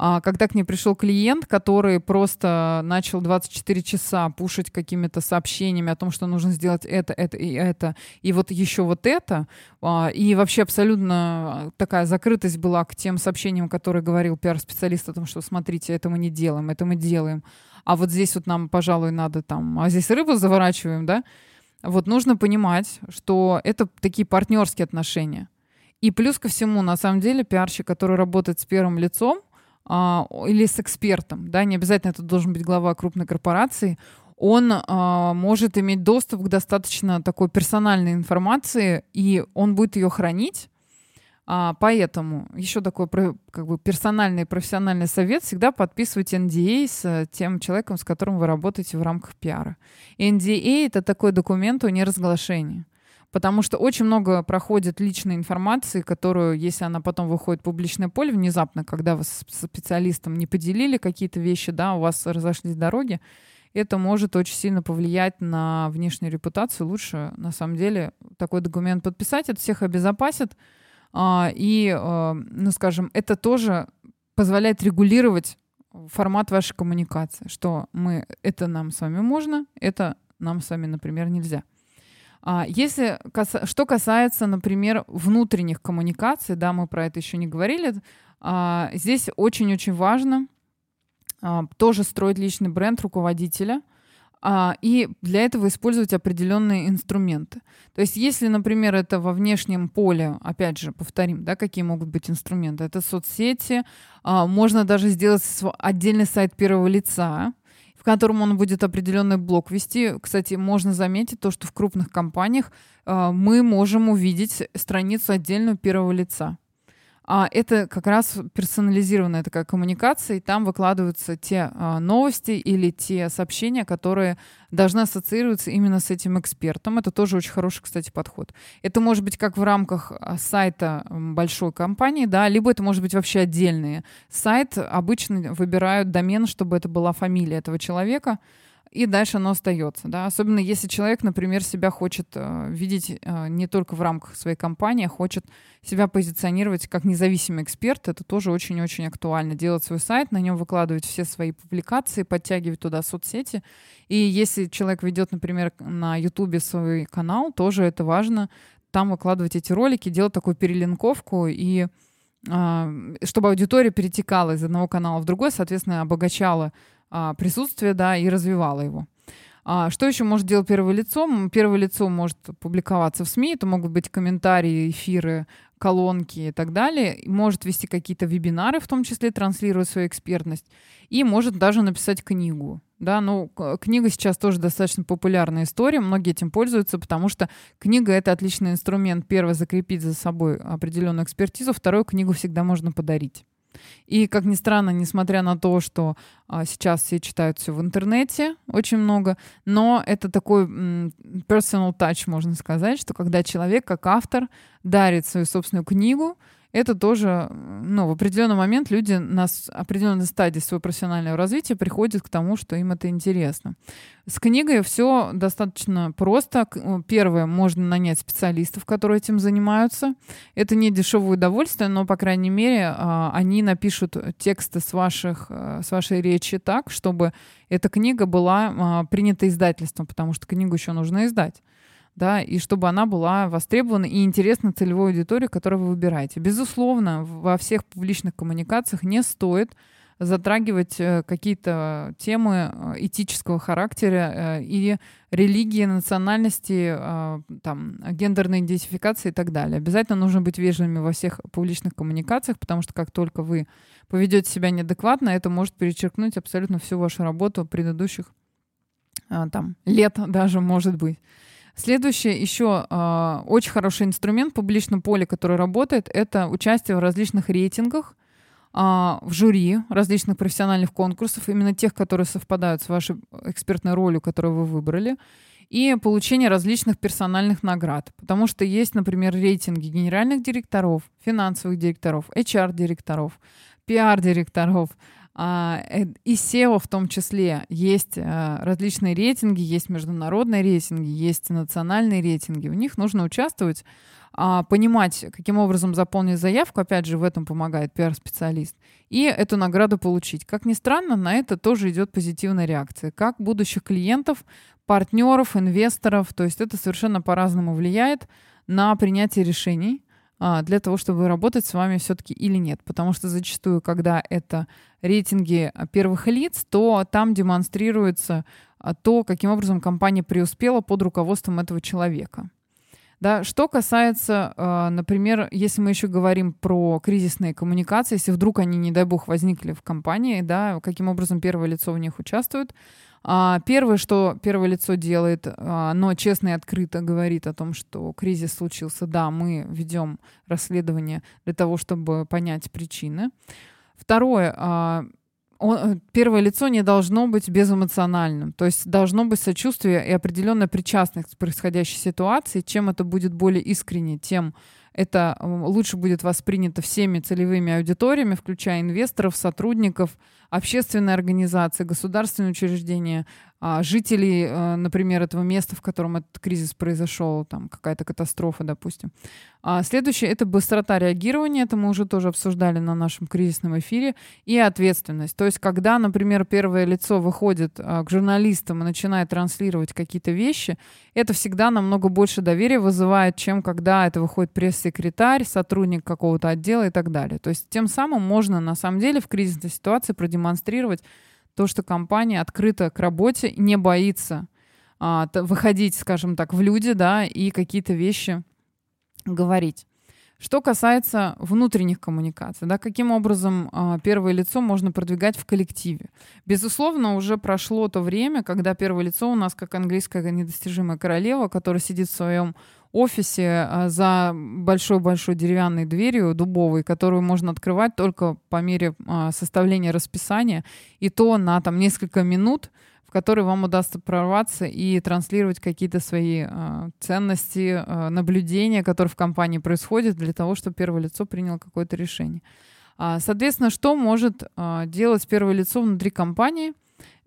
а, 0.00 0.20
когда 0.20 0.46
к 0.46 0.54
ней 0.54 0.62
пришел 0.62 0.94
клиент, 0.94 1.46
который 1.46 1.98
просто 1.98 2.82
начал 2.84 3.20
24 3.20 3.82
часа 3.82 4.30
пушить 4.30 4.70
какими-то 4.70 5.20
сообщениями 5.20 5.90
о 5.90 5.96
том, 5.96 6.12
что 6.12 6.26
нужно 6.26 6.52
сделать 6.52 6.84
это, 6.84 7.12
это 7.12 7.36
и 7.36 7.52
это, 7.52 7.96
и 8.22 8.32
вот 8.32 8.52
еще 8.52 8.82
вот 8.82 9.06
это, 9.06 9.48
а, 9.82 10.08
и 10.08 10.36
вообще 10.36 10.62
абсолютно 10.62 11.72
такая 11.76 12.06
закрытость 12.06 12.58
была 12.58 12.84
к 12.84 12.94
тем 12.94 13.18
сообщениям, 13.18 13.68
которые 13.68 14.02
говорил 14.02 14.36
пиар-специалист 14.36 15.08
о 15.08 15.14
том, 15.14 15.26
что 15.26 15.40
смотрите, 15.40 15.92
это 15.92 16.08
мы 16.08 16.18
не 16.18 16.30
делаем, 16.30 16.70
это 16.70 16.84
мы 16.84 16.94
делаем, 16.94 17.42
а 17.84 17.96
вот 17.96 18.10
здесь 18.10 18.36
вот 18.36 18.46
нам, 18.46 18.68
пожалуй, 18.68 19.10
надо 19.10 19.42
там, 19.42 19.80
а 19.80 19.90
здесь 19.90 20.10
рыбу 20.10 20.36
заворачиваем, 20.36 21.06
да, 21.06 21.24
вот 21.82 22.06
нужно 22.06 22.36
понимать, 22.36 23.00
что 23.08 23.60
это 23.64 23.88
такие 24.00 24.26
партнерские 24.26 24.84
отношения. 24.84 25.48
И 26.00 26.10
плюс 26.10 26.38
ко 26.38 26.48
всему, 26.48 26.82
на 26.82 26.96
самом 26.96 27.20
деле, 27.20 27.44
пиарщик, 27.44 27.86
который 27.86 28.16
работает 28.16 28.60
с 28.60 28.66
первым 28.66 28.98
лицом 28.98 29.40
а, 29.84 30.26
или 30.46 30.66
с 30.66 30.78
экспертом, 30.78 31.50
да, 31.50 31.64
не 31.64 31.76
обязательно 31.76 32.10
это 32.10 32.22
должен 32.22 32.52
быть 32.52 32.62
глава 32.62 32.94
крупной 32.94 33.26
корпорации, 33.26 33.98
он 34.36 34.72
а, 34.72 35.34
может 35.34 35.76
иметь 35.78 36.04
доступ 36.04 36.44
к 36.44 36.48
достаточно 36.48 37.20
такой 37.20 37.48
персональной 37.48 38.12
информации, 38.12 39.04
и 39.12 39.44
он 39.54 39.74
будет 39.74 39.96
ее 39.96 40.08
хранить, 40.10 40.70
а, 41.50 41.72
поэтому 41.80 42.46
еще 42.54 42.82
такой 42.82 43.08
как 43.50 43.66
бы 43.66 43.78
персональный 43.78 44.44
профессиональный 44.44 45.06
совет 45.06 45.42
всегда 45.42 45.72
подписывайте 45.72 46.36
NDA 46.36 46.86
с 46.86 47.04
э, 47.06 47.26
тем 47.32 47.58
человеком, 47.58 47.96
с 47.96 48.04
которым 48.04 48.38
вы 48.38 48.46
работаете 48.46 48.98
в 48.98 49.02
рамках 49.02 49.34
пиара. 49.34 49.78
NDA 50.18 50.84
это 50.84 51.00
такой 51.00 51.32
документ 51.32 51.84
о 51.84 51.90
неразглашении. 51.90 52.84
Потому 53.32 53.62
что 53.62 53.78
очень 53.78 54.04
много 54.04 54.42
проходит 54.42 55.00
личной 55.00 55.36
информации, 55.36 56.02
которую, 56.02 56.58
если 56.58 56.84
она 56.84 57.00
потом 57.00 57.28
выходит 57.30 57.62
в 57.62 57.64
публичное 57.64 58.10
поле 58.10 58.30
внезапно, 58.30 58.84
когда 58.84 59.16
вы 59.16 59.24
с 59.24 59.42
специалистом 59.48 60.36
не 60.36 60.46
поделили 60.46 60.98
какие-то 60.98 61.40
вещи, 61.40 61.72
да, 61.72 61.94
у 61.94 62.00
вас 62.00 62.26
разошлись 62.26 62.76
дороги, 62.76 63.22
это 63.72 63.96
может 63.96 64.36
очень 64.36 64.54
сильно 64.54 64.82
повлиять 64.82 65.40
на 65.40 65.88
внешнюю 65.88 66.30
репутацию. 66.30 66.86
Лучше, 66.86 67.32
на 67.38 67.52
самом 67.52 67.76
деле, 67.76 68.12
такой 68.36 68.60
документ 68.60 69.02
подписать, 69.02 69.48
это 69.48 69.58
всех 69.58 69.82
обезопасит. 69.82 70.54
А, 71.20 71.50
и, 71.52 71.92
а, 71.98 72.34
ну, 72.34 72.70
скажем, 72.70 73.10
это 73.12 73.34
тоже 73.34 73.88
позволяет 74.36 74.84
регулировать 74.84 75.58
формат 76.06 76.52
вашей 76.52 76.76
коммуникации, 76.76 77.48
что 77.48 77.86
мы, 77.92 78.24
это 78.44 78.68
нам 78.68 78.92
с 78.92 79.00
вами 79.00 79.18
можно, 79.18 79.66
это 79.80 80.16
нам 80.38 80.60
с 80.60 80.70
вами, 80.70 80.86
например, 80.86 81.28
нельзя. 81.28 81.64
А 82.40 82.64
если 82.68 83.18
что 83.64 83.84
касается, 83.84 84.46
например, 84.46 85.02
внутренних 85.08 85.82
коммуникаций, 85.82 86.54
да, 86.54 86.72
мы 86.72 86.86
про 86.86 87.06
это 87.06 87.18
еще 87.18 87.36
не 87.36 87.48
говорили, 87.48 87.94
а, 88.40 88.90
здесь 88.94 89.28
очень-очень 89.34 89.94
важно 89.94 90.46
а, 91.42 91.64
тоже 91.78 92.04
строить 92.04 92.38
личный 92.38 92.68
бренд 92.68 93.00
руководителя 93.00 93.82
а, 94.40 94.76
и 94.82 95.08
для 95.22 95.44
этого 95.44 95.68
использовать 95.68 96.12
определенные 96.12 96.88
инструменты. 96.88 97.60
То 97.94 98.00
есть, 98.00 98.16
если, 98.16 98.48
например, 98.48 98.94
это 98.94 99.20
во 99.20 99.32
внешнем 99.32 99.88
поле, 99.88 100.36
опять 100.40 100.78
же, 100.78 100.92
повторим, 100.92 101.44
да, 101.44 101.56
какие 101.56 101.82
могут 101.82 102.08
быть 102.08 102.30
инструменты, 102.30 102.84
это 102.84 103.00
соцсети, 103.00 103.82
можно 104.24 104.84
даже 104.84 105.08
сделать 105.08 105.42
отдельный 105.78 106.26
сайт 106.26 106.54
первого 106.56 106.86
лица, 106.86 107.52
в 107.98 108.04
котором 108.04 108.42
он 108.42 108.56
будет 108.56 108.84
определенный 108.84 109.36
блок 109.36 109.70
вести. 109.70 110.14
Кстати, 110.20 110.54
можно 110.54 110.92
заметить 110.92 111.40
то, 111.40 111.50
что 111.50 111.66
в 111.66 111.72
крупных 111.72 112.10
компаниях 112.10 112.70
э, 113.04 113.30
мы 113.32 113.62
можем 113.62 114.08
увидеть 114.08 114.62
страницу 114.74 115.32
отдельную 115.32 115.76
первого 115.76 116.12
лица. 116.12 116.58
А 117.30 117.46
это 117.50 117.86
как 117.86 118.06
раз 118.06 118.38
персонализированная 118.54 119.42
такая 119.42 119.66
коммуникация, 119.66 120.38
и 120.38 120.40
там 120.40 120.64
выкладываются 120.64 121.36
те 121.36 121.70
а, 121.74 122.00
новости 122.00 122.52
или 122.52 122.90
те 122.90 123.28
сообщения, 123.28 123.84
которые 123.84 124.38
должны 124.70 125.00
ассоциироваться 125.00 125.70
именно 125.70 126.00
с 126.00 126.10
этим 126.10 126.40
экспертом. 126.40 126.96
Это 126.96 127.10
тоже 127.10 127.36
очень 127.36 127.50
хороший, 127.50 127.82
кстати, 127.82 128.10
подход. 128.10 128.54
Это 128.80 129.02
может 129.02 129.24
быть 129.24 129.36
как 129.36 129.58
в 129.58 129.62
рамках 129.62 130.10
а, 130.10 130.38
сайта 130.38 131.04
большой 131.10 131.70
компании, 131.70 132.24
да, 132.24 132.48
либо 132.48 132.70
это 132.70 132.82
может 132.82 133.02
быть 133.02 133.12
вообще 133.12 133.40
отдельные. 133.40 134.04
Сайт 134.30 134.78
обычно 134.78 135.52
выбирают 135.52 136.10
домен, 136.10 136.46
чтобы 136.46 136.78
это 136.78 136.88
была 136.88 137.12
фамилия 137.12 137.58
этого 137.58 137.78
человека, 137.78 138.38
и 138.90 139.06
дальше 139.06 139.36
оно 139.36 139.50
остается. 139.50 140.08
Да? 140.08 140.26
Особенно 140.26 140.58
если 140.58 140.88
человек, 140.88 141.22
например, 141.22 141.62
себя 141.62 141.90
хочет 141.90 142.28
э, 142.34 142.68
видеть 142.70 143.18
э, 143.20 143.48
не 143.48 143.66
только 143.66 143.94
в 143.94 144.00
рамках 144.00 144.34
своей 144.34 144.56
компании, 144.56 145.06
а 145.06 145.08
хочет 145.08 145.44
себя 145.82 146.08
позиционировать 146.08 146.86
как 146.88 147.04
независимый 147.04 147.64
эксперт. 147.64 148.08
Это 148.08 148.24
тоже 148.24 148.50
очень-очень 148.50 149.06
актуально. 149.06 149.54
Делать 149.54 149.84
свой 149.84 149.98
сайт, 149.98 150.32
на 150.32 150.40
нем 150.40 150.56
выкладывать 150.56 151.04
все 151.04 151.24
свои 151.24 151.52
публикации, 151.52 152.22
подтягивать 152.22 152.80
туда 152.80 153.02
соцсети. 153.02 153.62
И 154.08 154.16
если 154.16 154.66
человек 154.66 155.02
ведет, 155.02 155.32
например, 155.32 155.72
на 155.80 156.16
Ютубе 156.16 156.60
свой 156.60 157.04
канал, 157.04 157.52
тоже 157.52 157.84
это 157.84 158.04
важно. 158.04 158.48
Там 158.90 159.10
выкладывать 159.10 159.54
эти 159.54 159.72
ролики, 159.72 160.08
делать 160.08 160.32
такую 160.32 160.56
перелинковку 160.56 161.46
и 161.46 161.88
э, 162.48 163.14
чтобы 163.22 163.48
аудитория 163.48 163.90
перетекала 163.90 164.52
из 164.52 164.64
одного 164.64 164.88
канала 164.88 165.20
в 165.20 165.26
другой, 165.26 165.50
соответственно, 165.50 166.00
обогащала 166.00 166.72
а, 167.10 167.34
присутствие, 167.34 167.94
да, 167.94 168.16
и 168.16 168.28
развивала 168.28 168.80
его. 168.80 169.06
А, 169.70 169.90
что 169.90 170.06
еще 170.06 170.24
может 170.24 170.46
делать 170.46 170.66
первое 170.66 170.94
лицо? 170.94 171.28
Первое 171.50 171.78
лицо 171.78 172.08
может 172.08 172.38
публиковаться 172.58 173.24
в 173.24 173.28
СМИ, 173.28 173.54
это 173.54 173.66
могут 173.66 173.90
быть 173.90 174.08
комментарии, 174.08 174.88
эфиры, 174.88 175.46
колонки 175.78 176.40
и 176.40 176.52
так 176.52 176.72
далее. 176.72 177.18
Может 177.26 177.64
вести 177.64 177.86
какие-то 177.86 178.26
вебинары, 178.26 178.80
в 178.80 178.88
том 178.88 179.04
числе 179.04 179.30
транслировать 179.30 179.88
свою 179.88 180.08
экспертность. 180.08 180.66
И 181.08 181.22
может 181.22 181.58
даже 181.58 181.82
написать 181.82 182.24
книгу. 182.24 182.80
Да, 182.98 183.20
ну, 183.20 183.52
книга 183.80 184.08
сейчас 184.08 184.38
тоже 184.38 184.58
достаточно 184.58 185.04
популярная 185.04 185.64
история, 185.64 186.00
многие 186.00 186.30
этим 186.30 186.50
пользуются, 186.50 186.98
потому 186.98 187.28
что 187.28 187.48
книга— 187.78 188.12
это 188.14 188.32
отличный 188.32 188.72
инструмент. 188.72 189.28
Первое— 189.28 189.52
закрепить 189.54 190.02
за 190.02 190.14
собой 190.14 190.56
определенную 190.56 191.24
экспертизу, 191.24 191.72
второе— 191.72 192.04
книгу 192.04 192.32
всегда 192.32 192.64
можно 192.64 192.90
подарить. 192.90 193.44
И, 194.06 194.26
как 194.26 194.44
ни 194.44 194.54
странно, 194.54 194.90
несмотря 194.90 195.42
на 195.42 195.56
то, 195.56 195.80
что 195.80 196.16
а, 196.46 196.64
сейчас 196.64 197.02
все 197.02 197.20
читают 197.20 197.58
все 197.58 197.72
в 197.72 197.80
интернете, 197.80 198.56
очень 198.72 198.98
много, 198.98 199.36
но 199.64 200.02
это 200.04 200.30
такой 200.30 200.64
м, 200.64 201.12
personal 201.46 201.96
touch, 201.96 202.24
можно 202.26 202.54
сказать, 202.54 202.98
что 202.98 203.14
когда 203.14 203.42
человек, 203.42 203.84
как 203.84 204.06
автор, 204.06 204.48
дарит 204.82 205.26
свою 205.26 205.46
собственную 205.46 205.84
книгу, 205.84 206.36
это 206.72 206.94
тоже, 206.94 207.48
ну, 207.50 208.06
в 208.08 208.10
определенный 208.10 208.54
момент 208.54 208.90
люди 208.90 209.14
на 209.14 209.46
определенной 209.72 210.26
стадии 210.26 210.58
своего 210.58 210.80
профессионального 210.80 211.36
развития 211.36 211.76
приходят 211.76 212.20
к 212.22 212.28
тому, 212.28 212.56
что 212.56 212.76
им 212.76 212.92
это 212.92 213.08
интересно. 213.08 213.74
С 214.26 214.38
книгой 214.38 214.82
все 214.82 215.30
достаточно 215.32 216.12
просто. 216.12 216.66
Первое, 217.06 217.46
можно 217.46 217.86
нанять 217.86 218.18
специалистов, 218.18 218.84
которые 218.84 219.16
этим 219.16 219.38
занимаются. 219.38 220.14
Это 220.54 220.74
не 220.74 220.90
дешевое 220.90 221.38
удовольствие, 221.38 221.88
но, 221.88 222.04
по 222.04 222.18
крайней 222.18 222.50
мере, 222.50 222.92
а, 222.94 223.30
они 223.32 223.62
напишут 223.62 224.16
тексты 224.36 224.80
с, 224.80 224.92
ваших, 224.92 225.46
э, 225.48 225.80
с 225.82 225.90
вашей 225.90 226.20
речи 226.20 226.58
так, 226.58 226.90
чтобы 226.90 227.32
эта 227.70 227.88
книга 227.88 228.26
была 228.26 228.74
а, 228.78 229.04
принята 229.04 229.48
издательством, 229.48 230.06
потому 230.06 230.34
что 230.34 230.46
книгу 230.46 230.74
еще 230.74 230.92
нужно 230.92 231.24
издать 231.24 231.62
да, 232.18 232.42
и 232.42 232.58
чтобы 232.58 232.88
она 232.88 233.06
была 233.06 233.48
востребована 233.48 234.04
и 234.04 234.24
интересна 234.24 234.72
целевой 234.72 235.12
аудитории, 235.12 235.46
которую 235.46 235.80
вы 235.80 235.88
выбираете. 235.88 236.40
Безусловно, 236.40 237.24
во 237.24 237.56
всех 237.56 237.84
публичных 237.84 238.34
коммуникациях 238.34 239.02
не 239.02 239.22
стоит 239.22 239.74
затрагивать 240.18 240.96
э, 240.98 241.22
какие-то 241.24 242.14
темы 242.18 242.72
э, 242.72 242.94
этического 242.98 243.58
характера 243.58 244.32
э, 244.58 244.62
и 244.62 244.96
религии, 245.30 245.84
национальности, 245.84 246.96
там, 247.62 247.98
гендерной 248.12 248.60
идентификации 248.60 249.28
и 249.28 249.32
так 249.32 249.52
далее. 249.52 249.76
Обязательно 249.76 250.16
нужно 250.16 250.40
быть 250.40 250.56
вежливыми 250.58 250.98
во 250.98 251.12
всех 251.12 251.40
публичных 251.52 251.94
коммуникациях, 251.94 252.58
потому 252.58 252.80
что 252.80 252.94
как 252.94 253.10
только 253.10 253.42
вы 253.42 253.68
поведете 254.08 254.50
себя 254.50 254.70
неадекватно, 254.70 255.28
это 255.28 255.50
может 255.50 255.74
перечеркнуть 255.74 256.38
абсолютно 256.38 256.78
всю 256.78 256.98
вашу 256.98 257.22
работу 257.24 257.66
предыдущих 257.66 258.32
там, 259.28 259.76
лет 259.84 260.14
даже, 260.28 260.60
может 260.62 260.96
быть. 260.96 261.18
Следующий 261.78 262.36
еще 262.36 262.86
э, 262.90 263.42
очень 263.46 263.70
хороший 263.70 264.06
инструмент 264.06 264.50
в 264.50 264.54
публичном 264.54 265.00
поле, 265.00 265.26
который 265.26 265.56
работает, 265.56 266.10
это 266.12 266.48
участие 266.48 266.96
в 266.96 267.00
различных 267.00 267.48
рейтингах, 267.48 268.16
э, 268.74 268.78
в 268.78 269.30
жюри 269.30 269.78
различных 269.88 270.36
профессиональных 270.36 270.92
конкурсов, 270.92 271.48
именно 271.48 271.72
тех, 271.72 271.94
которые 271.94 272.26
совпадают 272.26 272.82
с 272.82 272.88
вашей 272.88 273.16
экспертной 273.44 273.94
ролью, 273.94 274.20
которую 274.20 274.54
вы 274.54 274.64
выбрали, 274.64 275.16
и 275.70 275.94
получение 276.02 276.48
различных 276.48 276.98
персональных 276.98 277.62
наград. 277.62 278.10
Потому 278.16 278.48
что 278.48 278.64
есть, 278.64 278.96
например, 278.96 279.34
рейтинги 279.34 279.86
генеральных 279.86 280.42
директоров, 280.42 281.02
финансовых 281.24 281.78
директоров, 281.78 282.28
HR-директоров, 282.34 283.38
PR-директоров, 283.86 284.90
а, 284.90 285.17
и 285.38 286.34
SEO 286.34 286.80
в 286.80 286.88
том 286.88 287.06
числе. 287.06 287.64
Есть 287.68 288.18
э, 288.18 288.56
различные 288.60 289.14
рейтинги, 289.14 289.60
есть 289.60 289.88
международные 289.88 290.62
рейтинги, 290.62 291.08
есть 291.08 291.48
национальные 291.50 292.22
рейтинги. 292.22 292.66
В 292.68 292.74
них 292.74 292.98
нужно 292.98 293.22
участвовать, 293.22 293.84
а, 294.32 294.64
понимать, 294.64 295.26
каким 295.32 295.58
образом 295.58 295.94
заполнить 295.94 296.38
заявку. 296.38 296.80
Опять 296.80 297.06
же, 297.06 297.18
в 297.18 297.22
этом 297.22 297.46
помогает 297.46 297.92
пиар-специалист. 297.92 298.76
И 299.10 299.22
эту 299.22 299.56
награду 299.56 299.96
получить. 299.96 300.44
Как 300.44 300.64
ни 300.64 300.72
странно, 300.72 301.16
на 301.16 301.34
это 301.34 301.56
тоже 301.56 301.90
идет 301.90 302.10
позитивная 302.10 302.64
реакция. 302.64 303.10
Как 303.12 303.36
будущих 303.38 303.84
клиентов, 303.84 304.44
партнеров, 304.86 305.56
инвесторов. 305.56 306.32
То 306.34 306.44
есть 306.44 306.60
это 306.60 306.76
совершенно 306.76 307.20
по-разному 307.22 307.74
влияет 307.74 308.28
на 308.66 308.94
принятие 308.96 309.44
решений 309.44 310.02
а, 310.02 310.07
для 310.38 310.80
того, 310.80 310.96
чтобы 310.96 311.26
работать 311.26 311.66
с 311.66 311.74
вами 311.74 311.98
все-таки 311.98 312.32
или 312.32 312.56
нет. 312.56 312.80
Потому 312.84 313.12
что 313.12 313.28
зачастую, 313.28 313.80
когда 313.80 314.22
это 314.30 314.68
рейтинги 315.02 315.70
а, 315.74 315.86
первых 315.86 316.26
лиц, 316.26 316.64
то 316.68 317.04
там 317.10 317.34
демонстрируется 317.34 318.44
а, 318.78 318.94
то, 318.94 319.24
каким 319.24 319.50
образом 319.50 319.80
компания 319.80 320.22
преуспела 320.22 320.80
под 320.80 321.02
руководством 321.02 321.58
этого 321.60 321.80
человека. 321.80 322.50
Да, 323.20 323.42
что 323.42 323.66
касается, 323.66 324.54
например, 324.92 325.48
если 325.50 325.80
мы 325.80 325.90
еще 325.90 326.06
говорим 326.06 326.52
про 326.52 327.00
кризисные 327.00 327.52
коммуникации, 327.52 328.14
если 328.14 328.30
вдруг 328.30 328.60
они, 328.60 328.78
не 328.78 328.92
дай 328.92 329.02
бог, 329.02 329.26
возникли 329.26 329.72
в 329.72 329.82
компании, 329.82 330.40
да, 330.40 330.78
каким 330.80 331.08
образом 331.08 331.40
первое 331.40 331.66
лицо 331.66 331.92
в 331.92 331.98
них 331.98 332.20
участвует, 332.20 332.72
а, 333.22 333.60
первое, 333.60 333.96
что 333.96 334.38
первое 334.42 334.68
лицо 334.68 334.94
делает, 334.94 335.46
а, 335.46 335.94
но 335.94 336.14
честно 336.14 336.48
и 336.48 336.52
открыто 336.52 337.00
говорит 337.00 337.46
о 337.46 337.54
том, 337.54 337.74
что 337.74 338.12
кризис 338.12 338.54
случился. 338.54 339.06
Да, 339.06 339.30
мы 339.30 339.66
ведем 339.68 340.18
расследование 340.46 341.22
для 341.44 341.54
того, 341.54 341.76
чтобы 341.76 342.26
понять 342.26 342.70
причины. 342.70 343.30
Второе, 343.96 344.54
а, 344.56 345.04
он, 345.58 346.00
первое 346.12 346.40
лицо 346.40 346.68
не 346.68 346.82
должно 346.82 347.26
быть 347.26 347.48
безэмоциональным. 347.48 348.52
То 348.52 348.64
есть 348.64 348.88
должно 348.88 349.24
быть 349.24 349.40
сочувствие 349.40 350.06
и 350.06 350.12
определенная 350.12 350.68
причастность 350.68 351.34
к 351.34 351.38
происходящей 351.38 351.98
ситуации. 351.98 352.60
Чем 352.60 352.88
это 352.88 353.04
будет 353.04 353.34
более 353.34 353.62
искренне, 353.62 354.18
тем 354.18 354.54
это 354.92 355.36
лучше 355.40 355.96
будет 355.96 356.22
воспринято 356.22 356.82
всеми 356.82 357.20
целевыми 357.20 357.72
аудиториями, 357.72 358.34
включая 358.34 358.80
инвесторов, 358.80 359.36
сотрудников, 359.36 360.16
общественные 360.50 361.14
организации, 361.14 361.84
государственные 361.84 362.52
учреждения, 362.52 363.26
а, 363.60 363.82
жителей, 363.82 364.44
э, 364.44 364.76
например, 364.76 365.20
этого 365.22 365.42
места, 365.42 365.74
в 365.74 365.82
котором 365.82 366.16
этот 366.16 366.38
кризис 366.38 366.74
произошел, 366.74 367.44
там 367.44 367.68
какая-то 367.68 368.04
катастрофа, 368.04 368.62
допустим. 368.62 369.10
А 369.62 369.82
следующее— 369.82 370.30
это 370.32 370.46
быстрота 370.46 371.00
реагирования, 371.00 371.62
это 371.62 371.76
мы 371.76 371.88
уже 371.88 372.06
тоже 372.06 372.28
обсуждали 372.28 372.78
на 372.78 372.94
нашем 372.94 373.26
кризисном 373.26 373.76
эфире, 373.80 374.14
и 374.44 374.56
ответственность. 374.56 375.36
То 375.36 375.44
есть 375.44 375.58
когда, 375.58 375.98
например, 375.98 376.44
первое 376.44 376.84
лицо 376.84 377.20
выходит 377.20 377.80
а, 377.80 378.04
к 378.04 378.10
журналистам 378.10 378.82
и 378.82 378.84
начинает 378.84 379.30
транслировать 379.30 379.92
какие-то 379.92 380.30
вещи, 380.30 380.78
это 381.14 381.32
всегда 381.32 381.72
намного 381.72 382.08
больше 382.08 382.42
доверия 382.42 382.78
вызывает, 382.78 383.34
чем 383.34 383.64
когда 383.64 384.06
это 384.06 384.20
выходит 384.20 384.52
пресс-секретарь, 384.52 385.44
сотрудник 385.44 386.04
какого-то 386.04 386.48
отдела 386.48 386.86
и 386.86 386.90
так 386.90 387.10
далее. 387.10 387.40
То 387.40 387.50
есть 387.50 387.68
тем 387.68 387.88
самым 387.88 388.22
можно 388.22 388.60
на 388.60 388.76
самом 388.76 389.00
деле 389.00 389.20
в 389.20 389.26
кризисной 389.26 389.70
ситуации 389.70 390.12
продемонстрировать 390.12 390.37
то, 391.54 391.66
что 391.66 391.82
компания 391.82 392.40
открыта 392.40 392.90
к 392.90 392.98
работе, 392.98 393.52
не 393.56 393.76
боится 393.76 394.46
а, 395.00 395.28
выходить, 395.34 395.94
скажем 395.94 396.36
так, 396.36 396.54
в 396.54 396.60
люди, 396.60 396.92
да, 396.92 397.24
и 397.24 397.50
какие-то 397.50 397.92
вещи 397.92 398.42
говорить. 399.24 399.86
Что 400.40 400.60
касается 400.62 401.34
внутренних 401.40 401.98
коммуникаций, 401.98 402.68
да, 402.68 402.78
каким 402.78 403.10
образом 403.10 403.68
э, 403.72 403.98
первое 404.04 404.32
лицо 404.32 404.60
можно 404.60 404.92
продвигать 404.92 405.36
в 405.36 405.44
коллективе? 405.44 406.10
Безусловно, 406.46 407.16
уже 407.16 407.38
прошло 407.38 407.88
то 407.88 408.02
время, 408.02 408.44
когда 408.44 408.76
первое 408.76 409.02
лицо 409.02 409.28
у 409.28 409.34
нас 409.34 409.56
как 409.56 409.74
английская 409.74 410.30
недостижимая 410.30 410.96
королева, 410.96 411.48
которая 411.48 411.80
сидит 411.80 412.08
в 412.08 412.14
своем 412.14 412.54
офисе 412.92 413.66
э, 413.68 413.88
за 413.88 414.32
большой-большой 414.34 415.34
деревянной 415.34 415.84
дверью 415.84 416.34
дубовой, 416.34 416.82
которую 416.82 417.22
можно 417.22 417.50
открывать 417.50 417.96
только 417.96 418.36
по 418.48 418.60
мере 418.60 418.94
э, 419.06 419.30
составления 419.32 419.90
расписания, 419.90 420.64
и 421.00 421.10
то 421.10 421.36
на 421.38 421.60
там 421.60 421.78
несколько 421.78 422.22
минут, 422.22 422.70
в 423.06 423.10
которые 423.10 423.44
вам 423.44 423.64
удастся 423.64 423.98
прорваться 423.98 424.66
и 424.66 425.00
транслировать 425.00 425.60
какие-то 425.60 426.00
свои 426.00 426.44
э, 426.48 426.90
ценности, 427.00 427.82
э, 427.84 428.08
наблюдения, 428.10 428.82
которые 428.82 429.10
в 429.10 429.16
компании 429.16 429.58
происходят, 429.58 430.16
для 430.16 430.32
того, 430.32 430.54
чтобы 430.54 430.74
первое 430.74 431.02
лицо 431.02 431.24
приняло 431.24 431.58
какое-то 431.58 431.96
решение. 431.96 432.42
А, 432.98 433.20
соответственно, 433.20 433.70
что 433.70 433.94
может 433.94 434.42
э, 434.42 434.82
делать 434.86 435.26
первое 435.28 435.54
лицо 435.54 435.80
внутри 435.80 436.10
компании? 436.10 436.72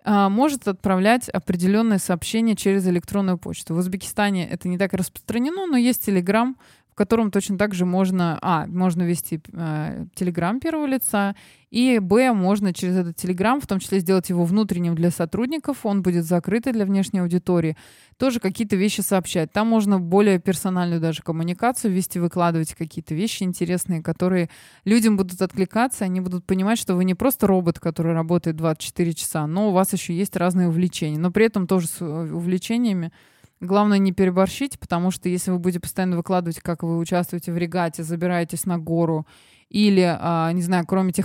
А, 0.03 0.29
может 0.29 0.67
отправлять 0.67 1.29
определенные 1.29 1.99
сообщения 1.99 2.55
через 2.55 2.87
электронную 2.87 3.37
почту. 3.37 3.75
В 3.75 3.77
Узбекистане 3.77 4.49
это 4.49 4.67
не 4.67 4.77
так 4.77 4.93
распространено, 4.93 5.67
но 5.67 5.77
есть 5.77 6.07
Telegram, 6.07 6.55
в 6.91 6.95
котором 6.95 7.31
точно 7.31 7.57
так 7.57 7.73
же 7.73 7.85
можно, 7.85 8.37
а, 8.41 8.67
можно 8.67 9.03
вести 9.03 9.41
э, 9.53 10.05
Telegram 10.15 10.59
первого 10.59 10.85
лица, 10.85 11.35
и, 11.69 11.99
б, 11.99 12.33
можно 12.33 12.73
через 12.73 12.97
этот 12.97 13.17
Telegram, 13.23 13.61
в 13.61 13.65
том 13.65 13.79
числе 13.79 13.99
сделать 13.99 14.29
его 14.29 14.43
внутренним 14.43 14.93
для 14.93 15.09
сотрудников, 15.09 15.85
он 15.85 16.01
будет 16.01 16.25
закрытый 16.25 16.73
для 16.73 16.85
внешней 16.85 17.19
аудитории, 17.19 17.77
тоже 18.17 18.41
какие-то 18.41 18.75
вещи 18.75 18.99
сообщать. 18.99 19.53
Там 19.53 19.67
можно 19.67 19.97
более 19.97 20.37
персональную 20.37 20.99
даже 20.99 21.21
коммуникацию 21.21 21.93
вести, 21.93 22.19
выкладывать 22.19 22.75
какие-то 22.75 23.15
вещи 23.15 23.43
интересные, 23.43 24.03
которые 24.03 24.49
людям 24.83 25.15
будут 25.15 25.41
откликаться, 25.41 26.03
они 26.03 26.19
будут 26.19 26.45
понимать, 26.45 26.77
что 26.77 26.95
вы 26.95 27.05
не 27.05 27.15
просто 27.15 27.47
робот, 27.47 27.79
который 27.79 28.13
работает 28.13 28.57
24 28.57 29.13
часа, 29.13 29.47
но 29.47 29.69
у 29.69 29.71
вас 29.71 29.93
еще 29.93 30.13
есть 30.13 30.35
разные 30.35 30.67
увлечения, 30.67 31.17
но 31.17 31.31
при 31.31 31.45
этом 31.45 31.67
тоже 31.67 31.87
с 31.87 32.01
э, 32.01 32.33
увлечениями 32.33 33.13
Главное 33.61 33.99
не 33.99 34.11
переборщить, 34.11 34.79
потому 34.79 35.11
что 35.11 35.29
если 35.29 35.51
вы 35.51 35.59
будете 35.59 35.79
постоянно 35.79 36.17
выкладывать, 36.17 36.59
как 36.59 36.81
вы 36.81 36.97
участвуете 36.97 37.53
в 37.53 37.57
регате, 37.57 38.01
забираетесь 38.01 38.65
на 38.65 38.79
гору 38.79 39.27
или, 39.69 40.17
а, 40.19 40.51
не 40.51 40.63
знаю, 40.63 40.85
кормите, 40.85 41.23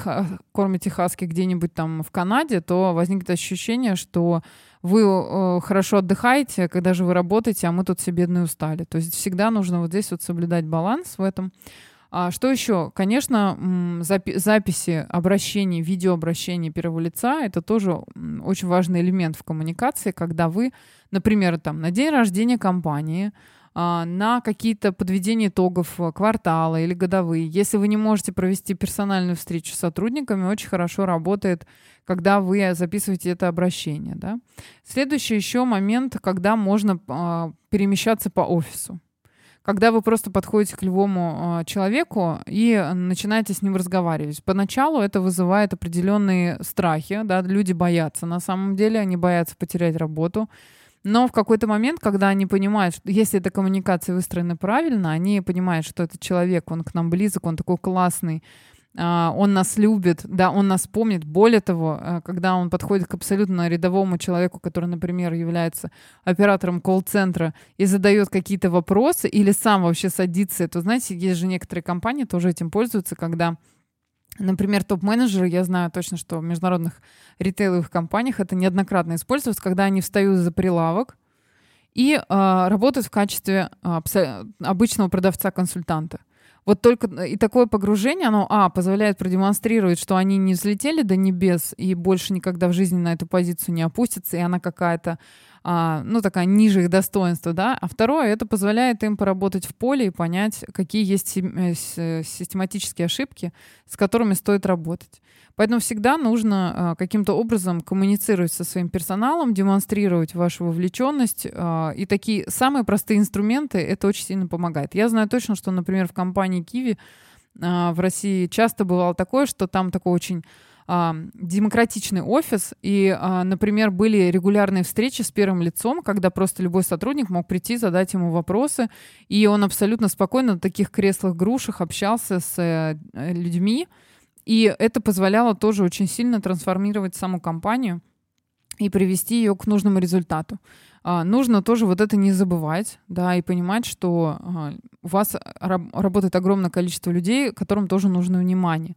кормите 0.53 0.91
хаски 0.91 1.25
где-нибудь 1.25 1.73
там 1.73 2.03
в 2.03 2.11
Канаде, 2.11 2.61
то 2.61 2.93
возникнет 2.93 3.31
ощущение, 3.31 3.97
что 3.97 4.43
вы 4.83 5.61
хорошо 5.63 5.97
отдыхаете, 5.97 6.69
когда 6.69 6.95
же 6.95 7.05
вы 7.05 7.15
работаете, 7.15 7.67
а 7.67 7.73
мы 7.73 7.85
тут 7.85 8.01
все 8.01 8.11
бедные 8.13 8.45
устали. 8.45 8.85
То 8.85 8.99
есть 8.99 9.15
всегда 9.15 9.51
нужно 9.51 9.81
вот 9.81 9.89
здесь 9.89 10.11
вот 10.11 10.23
соблюдать 10.23 10.67
баланс 10.67 11.19
в 11.19 11.23
этом. 11.23 11.53
А 12.11 12.31
что 12.31 12.51
еще? 12.51 12.93
Конечно, 12.95 13.57
запи- 14.01 14.39
записи 14.39 15.07
обращений, 15.09 15.83
видеообращений 15.83 16.71
первого 16.71 17.01
лица— 17.01 17.41
это 17.45 17.63
тоже 17.63 18.03
очень 18.43 18.69
важный 18.69 19.01
элемент 19.01 19.37
в 19.37 19.43
коммуникации, 19.43 20.13
когда 20.13 20.49
вы, 20.49 20.73
например, 21.11 21.59
там, 21.59 21.81
на 21.81 21.91
день 21.91 22.11
рождения 22.11 22.59
компании, 22.59 23.33
а, 23.75 24.07
на 24.07 24.41
какие-то 24.41 24.93
подведения 24.93 25.49
итогов 25.49 26.01
квартала 26.15 26.81
или 26.81 26.95
годовые. 26.95 27.47
Если 27.47 27.77
вы 27.77 27.89
не 27.89 27.99
можете 27.99 28.33
провести 28.33 28.73
персональную 28.73 29.37
встречу 29.37 29.75
с 29.75 29.79
сотрудниками, 29.79 30.47
очень 30.47 30.69
хорошо 30.69 31.05
работает, 31.05 31.67
когда 32.07 32.41
вы 32.41 32.73
записываете 32.75 33.31
это 33.31 33.49
обращение. 33.49 34.15
Да? 34.15 34.39
Следующий 34.83 35.35
еще 35.35 35.65
момент, 35.65 36.17
когда 36.23 36.57
можно 36.57 36.99
а, 37.09 37.53
перемещаться 37.69 38.31
по 38.31 38.41
офису 38.41 39.01
когда 39.67 39.91
вы 39.91 40.01
просто 40.01 40.31
подходите 40.31 40.77
к 40.77 40.83
любому 40.83 41.59
э, 41.61 41.65
человеку 41.65 42.39
и 42.47 42.81
начинаете 42.95 43.53
с 43.53 43.63
ним 43.63 43.75
разговаривать. 43.75 44.45
Поначалу 44.45 45.01
это 45.01 45.21
вызывает 45.21 45.75
определенные 45.75 46.63
страхи, 46.63 47.23
да, 47.25 47.43
люди 47.43 47.73
боятся 47.73 48.27
на 48.27 48.39
самом 48.39 48.77
деле, 48.77 49.01
они 49.01 49.17
боятся 49.17 49.57
потерять 49.57 49.97
работу. 49.97 50.49
Но 51.03 51.27
в 51.27 51.33
какой-то 51.33 51.67
момент, 51.67 51.99
когда 51.99 52.29
они 52.29 52.47
понимают, 52.47 52.95
что 52.95 53.11
если 53.11 53.41
эта 53.41 53.51
коммуникация 53.51 54.15
выстроена 54.15 54.57
правильно, 54.57 55.11
они 55.11 55.41
понимают, 55.41 55.85
что 55.85 56.05
этот 56.05 56.21
человек, 56.21 56.71
он 56.71 56.85
к 56.85 56.95
нам 56.95 57.11
близок, 57.11 57.45
он 57.45 57.57
такой 57.57 57.77
классный, 57.77 58.45
а, 58.45 58.76
он 58.99 59.53
нас 59.53 59.77
любит, 59.77 60.21
да, 60.25 60.51
он 60.51 60.69
нас 60.69 60.87
помнит. 60.87 61.25
Более 61.25 61.61
того, 61.61 61.99
а, 62.01 62.21
когда 62.23 62.55
он 62.55 62.71
подходит 62.71 63.07
к 63.07 63.15
абсолютно 63.15 63.69
рядовому 63.69 64.17
человеку, 64.17 64.59
который, 64.59 64.87
например, 64.87 65.35
является 65.35 65.91
оператором 66.25 66.81
колл-центра 66.81 67.55
и 67.77 67.85
задает 67.85 68.31
какие-то 68.31 68.71
вопросы 68.71 69.29
или 69.29 69.53
сам 69.53 69.83
вообще 69.83 70.09
садится, 70.09 70.67
то, 70.69 70.81
знаете, 70.81 71.17
есть 71.17 71.39
же 71.39 71.47
некоторые 71.47 71.83
компании 71.83 72.25
тоже 72.25 72.51
этим 72.51 72.71
пользуются, 72.71 73.17
когда 73.17 73.57
Например, 74.39 74.85
топ-менеджеры, 74.85 75.49
я 75.49 75.65
знаю 75.65 75.91
точно, 75.91 76.19
что 76.19 76.41
в 76.41 76.43
международных 76.43 77.01
ритейловых 77.39 77.91
компаниях 77.91 78.39
это 78.39 78.55
неоднократно 78.55 79.15
используется, 79.15 79.63
когда 79.63 79.85
они 79.85 80.03
встают 80.03 80.39
за 80.39 80.53
прилавок 80.53 81.17
и 81.95 82.13
э, 82.13 82.69
работают 82.69 83.07
в 83.07 83.11
качестве 83.11 83.71
э, 83.83 84.45
обычного 84.63 85.09
продавца-консультанта. 85.09 86.21
Вот 86.67 86.83
только 86.83 87.07
э, 87.07 87.29
и 87.29 87.37
такое 87.37 87.67
погружение, 87.67 88.29
оно, 88.29 88.47
а, 88.51 88.69
позволяет 88.69 89.17
продемонстрировать, 89.17 90.01
что 90.01 90.17
они 90.17 90.37
не 90.37 90.55
взлетели 90.55 91.03
до 91.03 91.17
небес 91.17 91.73
и 91.77 91.95
больше 91.95 92.33
никогда 92.33 92.69
в 92.69 92.73
жизни 92.73 92.99
на 92.99 93.13
эту 93.13 93.27
позицию 93.27 93.75
не 93.77 93.83
опустятся, 93.83 94.37
и 94.37 94.41
она 94.41 94.59
какая-то, 94.59 95.19
а, 95.69 96.03
ну, 96.05 96.21
такая 96.21 96.45
ниже 96.45 96.85
их 96.85 96.91
достоинства, 96.91 97.53
да. 97.53 97.77
А 97.81 97.89
второе, 97.89 98.29
это 98.29 98.47
позволяет 98.47 99.03
им 99.03 99.17
поработать 99.17 99.67
в 99.67 99.75
поле 99.75 100.07
и 100.07 100.11
понять, 100.11 100.65
какие 100.73 101.05
есть 101.05 101.37
э, 101.37 102.23
систематические 102.23 103.07
ошибки, 103.07 103.53
с 103.85 103.97
которыми 103.97 104.35
стоит 104.35 104.65
работать. 104.65 105.21
Поэтому 105.57 105.81
всегда 105.81 106.19
нужно 106.19 106.73
а, 106.93 106.95
каким-то 106.95 107.33
образом 107.33 107.81
коммуницировать 107.81 108.53
со 108.53 108.63
своим 108.63 108.89
персоналом, 108.89 109.55
демонстрировать 109.55 110.37
вашу 110.37 110.67
вовлеченность. 110.67 111.49
А, 111.53 111.91
и 111.97 112.07
такие 112.07 112.49
самые 112.49 112.85
простые 112.85 113.19
инструменты 113.19 113.79
это 113.79 114.07
очень 114.07 114.25
сильно 114.25 114.47
помогает. 114.47 114.95
Я 114.95 115.09
знаю 115.09 115.29
точно, 115.29 115.57
что, 115.57 115.73
например, 115.73 116.07
в 116.07 116.13
компании 116.13 116.65
а, 117.61 117.93
в 117.93 117.99
России 117.99 118.47
часто 118.47 118.85
бывало 118.85 119.17
такое, 119.17 119.47
что 119.47 119.67
там 119.67 119.91
такой 119.91 120.13
очень 120.13 120.45
демократичный 120.89 122.23
офис, 122.23 122.73
и, 122.81 123.17
например, 123.45 123.91
были 123.91 124.31
регулярные 124.31 124.85
встречи 124.85 125.23
с 125.23 125.33
первым 125.33 125.63
лицом, 125.63 126.03
когда 126.03 126.31
просто 126.31 126.63
любой 126.63 126.85
сотрудник 126.85 127.29
мог 127.29 127.49
прийти, 127.49 127.77
задать 127.77 128.13
ему 128.13 128.31
вопросы, 128.31 128.89
и 129.29 129.47
он 129.47 129.65
абсолютно 129.65 130.09
спокойно 130.09 130.55
на 130.55 130.61
таких 130.61 130.91
креслах-грушах 130.91 131.81
общался 131.81 132.41
с 132.41 132.55
э, 132.59 132.97
людьми, 133.33 133.89
и 134.45 134.75
это 134.79 135.01
позволяло 135.01 135.55
тоже 135.55 135.83
очень 135.83 136.07
сильно 136.07 136.41
трансформировать 136.41 137.17
саму 137.17 137.41
компанию 137.41 138.01
и 138.79 138.89
привести 138.89 139.39
ее 139.39 139.57
к 139.57 139.67
нужному 139.67 139.99
результату. 139.99 140.59
А, 141.03 141.25
нужно 141.25 141.63
тоже 141.63 141.87
вот 141.87 142.01
это 142.01 142.17
не 142.17 142.33
забывать, 142.33 142.99
да, 143.09 143.37
и 143.37 143.43
понимать, 143.43 143.87
что 143.87 144.39
а, 144.39 144.73
у 145.03 145.09
вас 145.09 145.37
раб- 145.61 145.95
работает 145.95 146.37
огромное 146.37 146.71
количество 146.71 147.11
людей, 147.11 147.53
которым 147.53 147.89
тоже 147.89 148.09
нужно 148.09 148.39
внимание. 148.39 148.97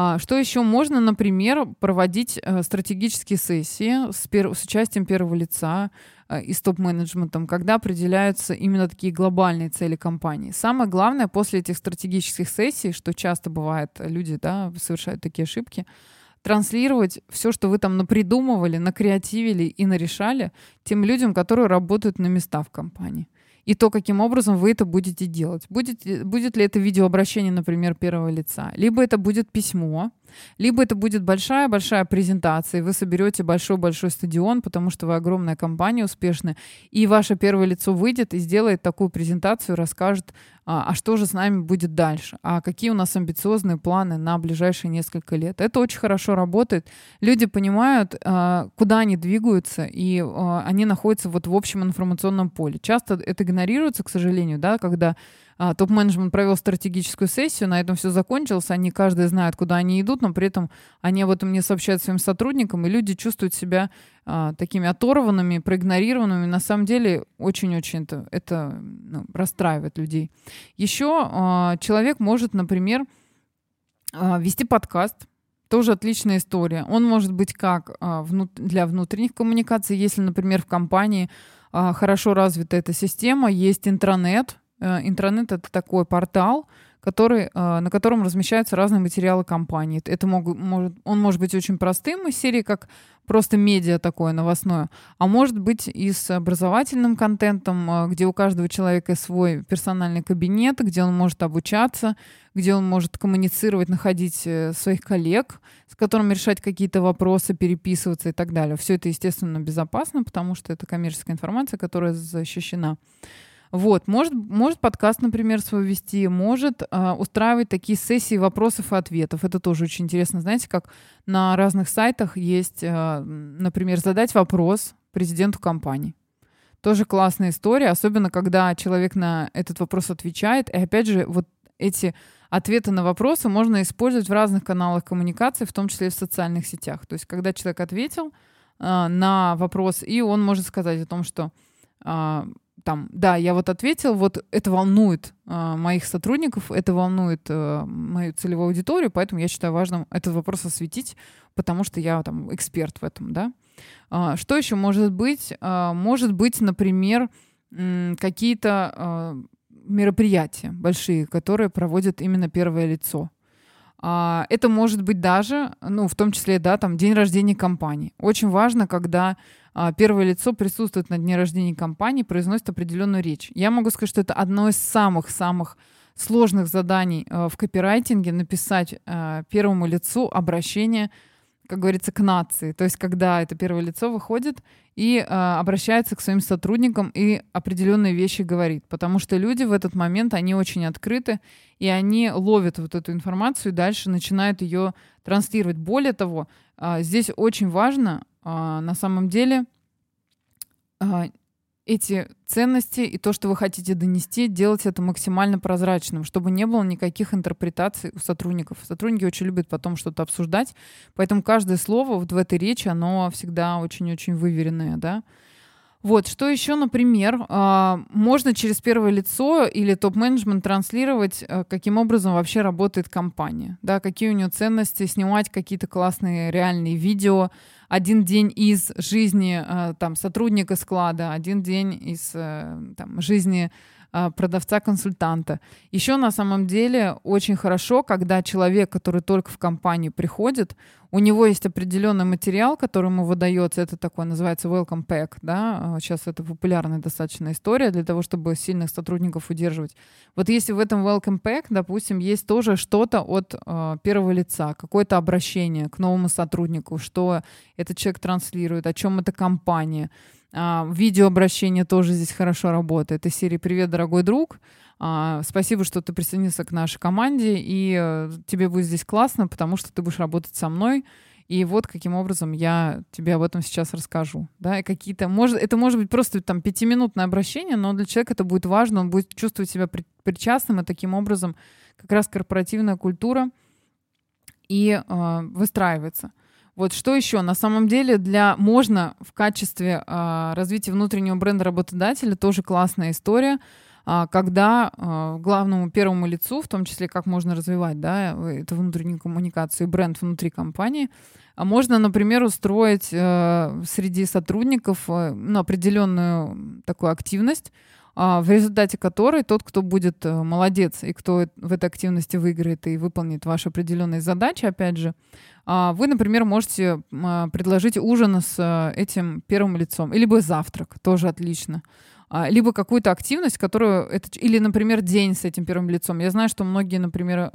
А, 0.00 0.18
что 0.18 0.36
еще 0.36 0.62
можно, 0.62 1.00
например, 1.00 1.66
проводить 1.80 2.38
а, 2.38 2.62
стратегические 2.62 3.38
сессии 3.38 4.12
с, 4.12 4.28
пер- 4.28 4.54
с 4.54 4.62
участием 4.62 5.06
первого 5.06 5.34
лица, 5.34 5.90
Э, 6.28 6.42
и 6.42 6.52
с 6.52 6.60
топ-менеджментом, 6.60 7.46
когда 7.46 7.76
определяются 7.76 8.54
именно 8.54 8.88
такие 8.88 9.12
глобальные 9.12 9.70
цели 9.70 9.96
компании. 9.96 10.50
Самое 10.50 10.88
главное 10.88 11.28
после 11.28 11.60
этих 11.60 11.76
стратегических 11.76 12.48
сессий, 12.48 12.92
что 12.92 13.14
часто 13.14 13.50
бывает, 13.50 13.90
люди 13.98 14.38
да, 14.40 14.72
совершают 14.80 15.22
такие 15.22 15.44
ошибки, 15.44 15.86
транслировать 16.42 17.20
все, 17.28 17.50
что 17.50 17.68
вы 17.68 17.78
там 17.78 17.96
напридумывали, 17.96 18.76
накреативили 18.76 19.64
и 19.64 19.86
нарешали 19.86 20.52
тем 20.84 21.04
людям, 21.04 21.34
которые 21.34 21.66
работают 21.66 22.18
на 22.18 22.26
места 22.26 22.62
в 22.62 22.70
компании 22.70 23.28
и 23.68 23.74
то, 23.74 23.90
каким 23.90 24.22
образом 24.22 24.56
вы 24.56 24.70
это 24.70 24.86
будете 24.86 25.26
делать. 25.26 25.66
Будет, 25.68 26.00
будет 26.24 26.56
ли 26.56 26.64
это 26.64 26.78
видеообращение, 26.78 27.52
например, 27.52 27.94
первого 27.94 28.30
лица, 28.30 28.72
либо 28.76 29.04
это 29.04 29.18
будет 29.18 29.52
письмо, 29.52 30.10
либо 30.58 30.82
это 30.82 30.94
будет 30.94 31.22
большая-большая 31.22 32.04
презентация, 32.04 32.78
и 32.78 32.82
вы 32.82 32.92
соберете 32.92 33.42
большой-большой 33.42 34.10
стадион, 34.10 34.62
потому 34.62 34.90
что 34.90 35.06
вы 35.06 35.14
огромная 35.14 35.56
компания, 35.56 36.04
успешная, 36.04 36.56
и 36.90 37.06
ваше 37.06 37.36
первое 37.36 37.66
лицо 37.66 37.92
выйдет 37.92 38.34
и 38.34 38.38
сделает 38.38 38.82
такую 38.82 39.10
презентацию, 39.10 39.76
расскажет, 39.76 40.32
а, 40.70 40.84
а 40.90 40.94
что 40.94 41.16
же 41.16 41.24
с 41.24 41.32
нами 41.32 41.60
будет 41.60 41.94
дальше, 41.94 42.38
а 42.42 42.60
какие 42.60 42.90
у 42.90 42.94
нас 42.94 43.16
амбициозные 43.16 43.78
планы 43.78 44.18
на 44.18 44.36
ближайшие 44.36 44.90
несколько 44.90 45.34
лет. 45.34 45.62
Это 45.62 45.80
очень 45.80 45.98
хорошо 45.98 46.34
работает. 46.34 46.86
Люди 47.22 47.46
понимают, 47.46 48.14
а, 48.22 48.68
куда 48.76 48.98
они 48.98 49.16
двигаются, 49.16 49.86
и 49.86 50.20
а, 50.20 50.62
они 50.66 50.84
находятся 50.84 51.30
вот 51.30 51.46
в 51.46 51.54
общем 51.54 51.84
информационном 51.84 52.50
поле. 52.50 52.78
Часто 52.82 53.14
это 53.14 53.44
игнорируется, 53.44 54.04
к 54.04 54.10
сожалению, 54.10 54.58
да, 54.58 54.76
когда 54.76 55.16
а, 55.60 55.74
топ-менеджмент 55.74 56.30
провел 56.30 56.56
стратегическую 56.56 57.26
сессию, 57.26 57.68
на 57.68 57.80
этом 57.80 57.96
все 57.96 58.10
закончилось, 58.10 58.70
они 58.70 58.92
каждый 58.92 59.26
знает, 59.26 59.56
куда 59.56 59.74
они 59.74 60.00
идут, 60.00 60.22
но 60.22 60.32
при 60.32 60.46
этом 60.46 60.70
они 61.00 61.22
об 61.22 61.30
этом 61.30 61.52
не 61.52 61.62
сообщают 61.62 62.00
своим 62.00 62.20
сотрудникам, 62.20 62.86
и 62.86 62.88
люди 62.88 63.14
чувствуют 63.14 63.54
себя 63.54 63.90
а, 64.24 64.54
такими 64.54 64.86
оторванными, 64.86 65.58
проигнорированными. 65.58 66.46
На 66.46 66.60
самом 66.60 66.84
деле 66.84 67.24
очень-очень 67.38 68.04
это, 68.04 68.28
это 68.30 68.80
ну, 68.80 69.24
расстраивает 69.34 69.98
людей. 69.98 70.30
Еще 70.76 71.10
а, 71.12 71.76
человек 71.78 72.20
может, 72.20 72.54
например, 72.54 73.04
вести 74.14 74.64
подкаст, 74.64 75.26
тоже 75.68 75.92
отличная 75.92 76.38
история. 76.38 76.86
Он 76.88 77.04
может 77.04 77.32
быть 77.32 77.52
как 77.52 77.98
для 78.54 78.86
внутренних 78.86 79.34
коммуникаций, 79.34 79.98
если, 79.98 80.22
например, 80.22 80.62
в 80.62 80.66
компании 80.66 81.28
хорошо 81.72 82.32
развита 82.32 82.78
эта 82.78 82.94
система, 82.94 83.50
есть 83.50 83.86
интранет, 83.86 84.56
интернет— 84.80 85.52
это 85.52 85.70
такой 85.70 86.04
портал, 86.04 86.68
который, 87.00 87.48
э, 87.54 87.80
на 87.80 87.90
котором 87.90 88.22
размещаются 88.22 88.76
разные 88.76 89.00
материалы 89.00 89.44
компании. 89.44 90.00
Это 90.04 90.26
могут, 90.26 90.58
может, 90.58 90.94
он 91.04 91.20
может 91.20 91.40
быть 91.40 91.54
очень 91.54 91.78
простым 91.78 92.28
из 92.28 92.36
серии, 92.36 92.62
как 92.62 92.88
просто 93.26 93.56
медиа 93.56 93.98
такое 93.98 94.32
новостное, 94.32 94.90
а 95.18 95.26
может 95.26 95.58
быть 95.58 95.86
и 95.86 96.12
с 96.12 96.30
образовательным 96.30 97.16
контентом, 97.16 97.88
э, 97.90 98.08
где 98.08 98.26
у 98.26 98.32
каждого 98.32 98.68
человека 98.68 99.14
свой 99.14 99.62
персональный 99.62 100.22
кабинет, 100.22 100.78
где 100.80 101.02
он 101.04 101.16
может 101.16 101.42
обучаться, 101.42 102.16
где 102.54 102.74
он 102.74 102.88
может 102.88 103.16
коммуницировать, 103.16 103.88
находить 103.88 104.48
своих 104.76 105.00
коллег, 105.00 105.60
с 105.86 105.94
которыми 105.94 106.34
решать 106.34 106.60
какие-то 106.60 107.00
вопросы, 107.00 107.54
переписываться 107.54 108.30
и 108.30 108.32
так 108.32 108.52
далее. 108.52 108.76
Все 108.76 108.94
это, 108.94 109.08
естественно, 109.08 109.60
безопасно, 109.60 110.24
потому 110.24 110.56
что 110.56 110.72
это 110.72 110.84
коммерческая 110.84 111.34
информация, 111.34 111.78
которая 111.78 112.12
защищена. 112.12 112.96
Вот, 113.70 114.08
может, 114.08 114.32
может 114.32 114.80
подкаст, 114.80 115.20
например, 115.20 115.60
свой 115.60 115.84
вести, 115.84 116.26
может 116.28 116.82
э, 116.82 117.10
устраивать 117.12 117.68
такие 117.68 117.98
сессии 117.98 118.36
вопросов 118.36 118.92
и 118.92 118.96
ответов. 118.96 119.44
Это 119.44 119.60
тоже 119.60 119.84
очень 119.84 120.06
интересно. 120.06 120.40
Знаете, 120.40 120.68
как 120.68 120.90
на 121.26 121.54
разных 121.56 121.88
сайтах 121.88 122.36
есть, 122.36 122.82
э, 122.82 123.20
например, 123.20 123.98
задать 123.98 124.34
вопрос 124.34 124.94
президенту 125.12 125.58
компании. 125.58 126.14
Тоже 126.80 127.04
классная 127.04 127.50
история, 127.50 127.88
особенно 127.88 128.30
когда 128.30 128.74
человек 128.74 129.14
на 129.14 129.50
этот 129.52 129.80
вопрос 129.80 130.10
отвечает. 130.10 130.70
И 130.70 130.76
опять 130.76 131.06
же, 131.06 131.26
вот 131.26 131.46
эти 131.76 132.14
ответы 132.50 132.90
на 132.90 133.02
вопросы 133.02 133.48
можно 133.48 133.82
использовать 133.82 134.28
в 134.28 134.32
разных 134.32 134.64
каналах 134.64 135.04
коммуникации, 135.04 135.64
в 135.64 135.72
том 135.72 135.88
числе 135.88 136.06
и 136.06 136.10
в 136.10 136.14
социальных 136.14 136.66
сетях. 136.66 137.06
То 137.06 137.14
есть, 137.14 137.26
когда 137.26 137.52
человек 137.52 137.80
ответил 137.80 138.32
э, 138.78 139.08
на 139.08 139.56
вопрос, 139.56 140.02
и 140.02 140.22
он 140.22 140.42
может 140.42 140.66
сказать 140.66 141.02
о 141.02 141.06
том, 141.06 141.22
что 141.22 141.52
э, 142.04 142.44
там, 142.88 143.06
да, 143.12 143.36
я 143.36 143.52
вот 143.52 143.68
ответил, 143.68 144.14
вот 144.14 144.42
это 144.50 144.70
волнует 144.70 145.34
э, 145.46 145.76
моих 145.76 146.06
сотрудников, 146.06 146.72
это 146.72 146.94
волнует 146.94 147.42
э, 147.50 147.82
мою 147.84 148.32
целевую 148.32 148.68
аудиторию, 148.68 149.10
поэтому 149.10 149.42
я 149.42 149.48
считаю 149.48 149.74
важным 149.74 150.06
этот 150.08 150.32
вопрос 150.32 150.64
осветить, 150.64 151.14
потому 151.54 151.84
что 151.84 152.00
я 152.00 152.22
там 152.22 152.50
эксперт 152.54 152.96
в 153.02 153.04
этом, 153.04 153.34
да. 153.34 153.52
Э, 154.10 154.36
что 154.36 154.56
еще 154.56 154.74
может 154.74 155.12
быть? 155.12 155.52
Э, 155.60 155.92
может 155.92 156.32
быть, 156.32 156.62
например, 156.62 157.28
э, 157.72 158.14
какие-то 158.18 158.94
э, 158.96 159.34
мероприятия 159.68 160.70
большие, 160.72 161.26
которые 161.26 161.68
проводит 161.68 162.22
именно 162.22 162.48
первое 162.48 162.86
лицо. 162.86 163.28
Uh, 164.00 164.44
это 164.48 164.68
может 164.68 165.02
быть 165.02 165.20
даже, 165.20 165.72
ну, 165.80 166.06
в 166.06 166.14
том 166.14 166.30
числе, 166.30 166.60
да, 166.60 166.78
там, 166.78 166.96
день 166.96 167.14
рождения 167.14 167.56
компании. 167.56 168.14
Очень 168.20 168.48
важно, 168.48 168.86
когда 168.86 169.36
а, 169.80 169.92
первое 169.92 170.24
лицо 170.24 170.52
присутствует 170.52 171.08
на 171.08 171.18
дне 171.18 171.36
рождения 171.36 171.72
компании, 171.72 172.24
произносит 172.24 172.68
определенную 172.68 173.22
речь. 173.22 173.52
Я 173.54 173.70
могу 173.70 173.90
сказать, 173.90 174.10
что 174.10 174.20
это 174.20 174.34
одно 174.34 174.68
из 174.68 174.76
самых-самых 174.76 175.76
сложных 176.16 176.66
заданий 176.66 177.24
а, 177.30 177.48
в 177.48 177.56
копирайтинге 177.56 178.32
написать 178.32 178.96
а, 179.06 179.44
первому 179.44 179.86
лицу 179.86 180.28
обращение, 180.32 181.12
как 181.68 181.78
говорится, 181.78 182.10
к 182.10 182.18
нации. 182.18 182.72
То 182.72 182.82
есть, 182.82 182.96
когда 182.96 183.40
это 183.40 183.54
первое 183.54 183.82
лицо 183.82 184.10
выходит 184.10 184.58
и 184.96 185.18
обращается 185.28 186.16
к 186.16 186.20
своим 186.20 186.40
сотрудникам 186.40 187.12
и 187.14 187.42
определенные 187.52 188.14
вещи 188.14 188.42
говорит. 188.42 188.84
Потому 188.88 189.20
что 189.20 189.36
люди 189.36 189.62
в 189.62 189.70
этот 189.70 189.94
момент, 189.94 190.34
они 190.34 190.56
очень 190.56 190.84
открыты, 190.86 191.38
и 191.78 191.86
они 191.86 192.32
ловят 192.32 192.80
вот 192.80 192.96
эту 192.96 193.12
информацию 193.12 193.70
и 193.72 193.76
дальше 193.76 194.10
начинают 194.10 194.60
ее 194.60 194.94
транслировать. 195.22 195.76
Более 195.76 196.14
того, 196.14 196.48
здесь 197.00 197.30
очень 197.36 197.68
важно 197.68 198.24
а, 198.50 198.80
на 198.80 198.94
самом 198.94 199.28
деле 199.28 199.66
а, 201.00 201.26
эти 201.88 202.28
ценности 202.46 203.00
и 203.00 203.16
то, 203.16 203.32
что 203.32 203.48
вы 203.48 203.56
хотите 203.56 203.94
донести, 203.94 204.46
делать 204.46 204.84
это 204.84 205.00
максимально 205.00 205.58
прозрачным, 205.58 206.22
чтобы 206.22 206.50
не 206.50 206.66
было 206.66 206.82
никаких 206.82 207.32
интерпретаций 207.32 208.12
у 208.14 208.18
сотрудников. 208.18 208.76
Сотрудники 208.82 209.24
очень 209.24 209.46
любят 209.46 209.68
потом 209.68 209.96
что-то 209.96 210.22
обсуждать, 210.22 210.74
поэтому 211.14 211.42
каждое 211.42 211.78
слово 211.78 212.18
вот 212.18 212.30
в 212.30 212.36
этой 212.36 212.58
речи, 212.58 212.88
оно 212.88 213.30
всегда 213.30 213.78
очень-очень 213.78 214.34
выверенное, 214.34 214.98
да. 214.98 215.22
Вот, 216.02 216.28
что 216.28 216.48
еще, 216.48 216.76
например, 216.76 217.44
а, 217.48 218.00
можно 218.10 218.54
через 218.54 218.80
первое 218.80 219.10
лицо 219.10 219.64
или 219.64 219.94
топ-менеджмент 219.94 220.62
транслировать, 220.62 221.44
а, 221.48 221.64
каким 221.64 221.98
образом 221.98 222.34
вообще 222.34 222.62
работает 222.62 223.08
компания, 223.08 223.78
да, 223.82 223.98
какие 223.98 224.28
у 224.28 224.32
нее 224.32 224.48
ценности, 224.48 225.06
снимать 225.06 225.50
какие-то 225.50 225.88
классные 225.88 226.52
реальные 226.52 226.94
видео, 226.94 227.50
один 227.88 228.24
день 228.24 228.52
из 228.54 228.92
жизни 228.96 229.60
а, 229.60 229.94
там 229.94 230.14
сотрудника 230.14 230.76
склада, 230.76 231.32
один 231.32 231.62
день 231.62 231.98
из 232.00 232.30
э, 232.34 232.78
там, 232.96 233.20
жизни 233.20 233.72
продавца-консультанта. 234.12 235.60
Еще 235.90 236.16
на 236.16 236.30
самом 236.30 236.66
деле 236.66 237.16
очень 237.24 237.56
хорошо, 237.56 238.02
когда 238.02 238.42
человек, 238.42 238.90
который 238.90 239.20
только 239.20 239.50
в 239.50 239.58
компанию 239.58 240.12
приходит, 240.12 240.76
у 241.10 241.20
него 241.20 241.46
есть 241.46 241.64
определенный 241.64 242.24
материал, 242.24 242.76
который 242.76 243.06
ему 243.06 243.24
выдается, 243.24 243.80
это 243.80 243.96
такой 243.96 244.26
называется 244.26 244.68
welcome 244.68 245.06
pack, 245.06 245.36
да, 245.40 245.96
сейчас 246.00 246.22
а, 246.26 246.30
это 246.30 246.44
популярная 246.44 246.98
достаточно 246.98 247.52
история 247.52 247.90
для 247.90 248.04
того, 248.04 248.20
чтобы 248.20 248.54
сильных 248.54 248.90
сотрудников 248.90 249.48
удерживать. 249.48 249.96
Вот 250.36 250.50
если 250.50 250.72
в 250.72 250.78
этом 250.78 251.06
welcome 251.06 251.40
pack, 251.40 251.66
допустим, 251.70 252.18
есть 252.18 252.46
тоже 252.46 252.76
что-то 252.76 253.22
от 253.22 253.54
э, 253.54 253.96
первого 254.02 254.32
лица, 254.32 254.74
какое-то 254.74 255.16
обращение 255.16 255.88
к 255.88 255.98
новому 255.98 256.28
сотруднику, 256.28 256.98
что 256.98 257.42
этот 257.78 257.96
человек 257.96 258.18
транслирует, 258.18 258.86
о 258.86 258.92
чем 258.92 259.18
эта 259.18 259.32
компания, 259.32 260.10
а, 260.52 260.88
видеообращение 260.90 261.84
тоже 261.84 262.12
здесь 262.12 262.32
хорошо 262.32 262.70
работает. 262.70 263.26
Из 263.26 263.34
серии 263.34 263.56
«Привет, 263.56 263.90
дорогой 263.90 264.22
друг». 264.22 264.60
А, 264.98 265.42
спасибо, 265.44 265.84
что 265.84 266.02
ты 266.02 266.12
присоединился 266.12 266.64
к 266.64 266.72
нашей 266.72 266.98
команде, 266.98 267.56
и 267.56 267.96
э, 267.98 268.30
тебе 268.46 268.68
будет 268.68 268.86
здесь 268.86 269.04
классно, 269.04 269.46
потому 269.46 269.76
что 269.76 269.92
ты 269.92 270.02
будешь 270.02 270.18
работать 270.18 270.56
со 270.56 270.68
мной. 270.68 271.04
И 271.46 271.64
вот 271.64 271.86
каким 271.86 272.14
образом 272.14 272.52
я 272.52 273.02
тебе 273.10 273.34
об 273.34 273.42
этом 273.42 273.62
сейчас 273.62 273.94
расскажу. 273.94 274.48
Да, 274.58 274.80
и 274.80 274.82
какие-то, 274.82 275.28
может, 275.28 275.58
это 275.58 275.76
может 275.76 275.98
быть 275.98 276.10
просто 276.10 276.42
там 276.42 276.60
пятиминутное 276.60 277.24
обращение, 277.24 277.76
но 277.76 277.92
для 277.92 278.06
человека 278.06 278.34
это 278.34 278.44
будет 278.44 278.66
важно, 278.66 279.00
он 279.00 279.10
будет 279.10 279.34
чувствовать 279.34 279.70
себя 279.70 279.86
при, 279.86 280.04
причастным, 280.24 280.80
и 280.80 280.84
таким 280.84 281.14
образом 281.14 281.56
как 281.96 282.10
раз 282.12 282.28
корпоративная 282.28 282.96
культура 282.96 283.50
и 284.68 284.90
э, 284.90 285.40
выстраивается. 285.42 286.32
Вот 286.78 286.92
что 286.92 287.16
еще? 287.16 287.42
На 287.42 287.54
самом 287.54 287.88
деле 287.88 288.18
для 288.18 288.54
можно 288.56 289.16
в 289.18 289.32
качестве 289.32 290.04
э, 290.06 290.52
развития 290.54 290.92
внутреннего 290.92 291.34
бренда 291.34 291.64
работодателя 291.64 292.36
тоже 292.36 292.62
классная 292.62 293.10
история, 293.10 293.58
э, 294.06 294.26
когда 294.30 294.92
э, 294.96 295.38
главному 295.40 295.90
первому 295.90 296.26
лицу, 296.26 296.62
в 296.62 296.68
том 296.68 296.84
числе 296.84 297.08
как 297.08 297.26
можно 297.26 297.56
развивать, 297.56 297.98
да, 297.98 298.30
это 298.48 298.76
внутреннюю 298.76 299.18
коммуникацию, 299.18 299.88
бренд 299.88 300.22
внутри 300.22 300.50
компании, 300.50 301.10
можно, 301.56 301.98
например, 301.98 302.44
устроить 302.44 303.08
э, 303.10 303.82
среди 303.84 304.24
сотрудников 304.24 305.00
э, 305.08 305.32
ну, 305.32 305.58
определенную 305.58 306.82
такую 306.84 307.10
активность, 307.10 307.72
в 308.18 308.50
результате 308.50 308.98
которой 308.98 309.44
тот, 309.44 309.62
кто 309.62 309.80
будет 309.80 310.26
э, 310.26 310.42
молодец 310.42 311.04
и 311.04 311.12
кто 311.12 311.46
в 311.54 311.72
этой 311.72 311.84
активности 311.86 312.36
выиграет 312.36 312.84
и 312.88 312.96
выполнит 312.96 313.46
ваши 313.46 313.68
определенные 313.68 314.20
задачи, 314.20 314.66
опять 314.66 314.96
же, 314.96 315.14
а, 315.66 315.92
вы, 315.92 316.08
например, 316.08 316.44
можете 316.44 317.00
а, 317.12 317.46
предложить 317.48 317.96
ужин 317.96 318.40
с 318.40 318.56
э, 318.58 319.00
этим 319.00 319.40
первым 319.46 319.76
лицом, 319.76 320.12
либо 320.12 320.40
завтрак, 320.40 320.98
тоже 321.00 321.28
отлично 321.28 321.82
либо 322.50 322.74
какую-то 322.74 323.10
активность, 323.10 323.56
которую 323.56 324.06
или, 324.34 324.58
например, 324.58 325.00
день 325.00 325.34
с 325.34 325.46
этим 325.46 325.64
первым 325.64 325.88
лицом. 325.88 326.18
Я 326.18 326.30
знаю, 326.30 326.50
что 326.50 326.62
многие, 326.62 326.98
например, 326.98 327.50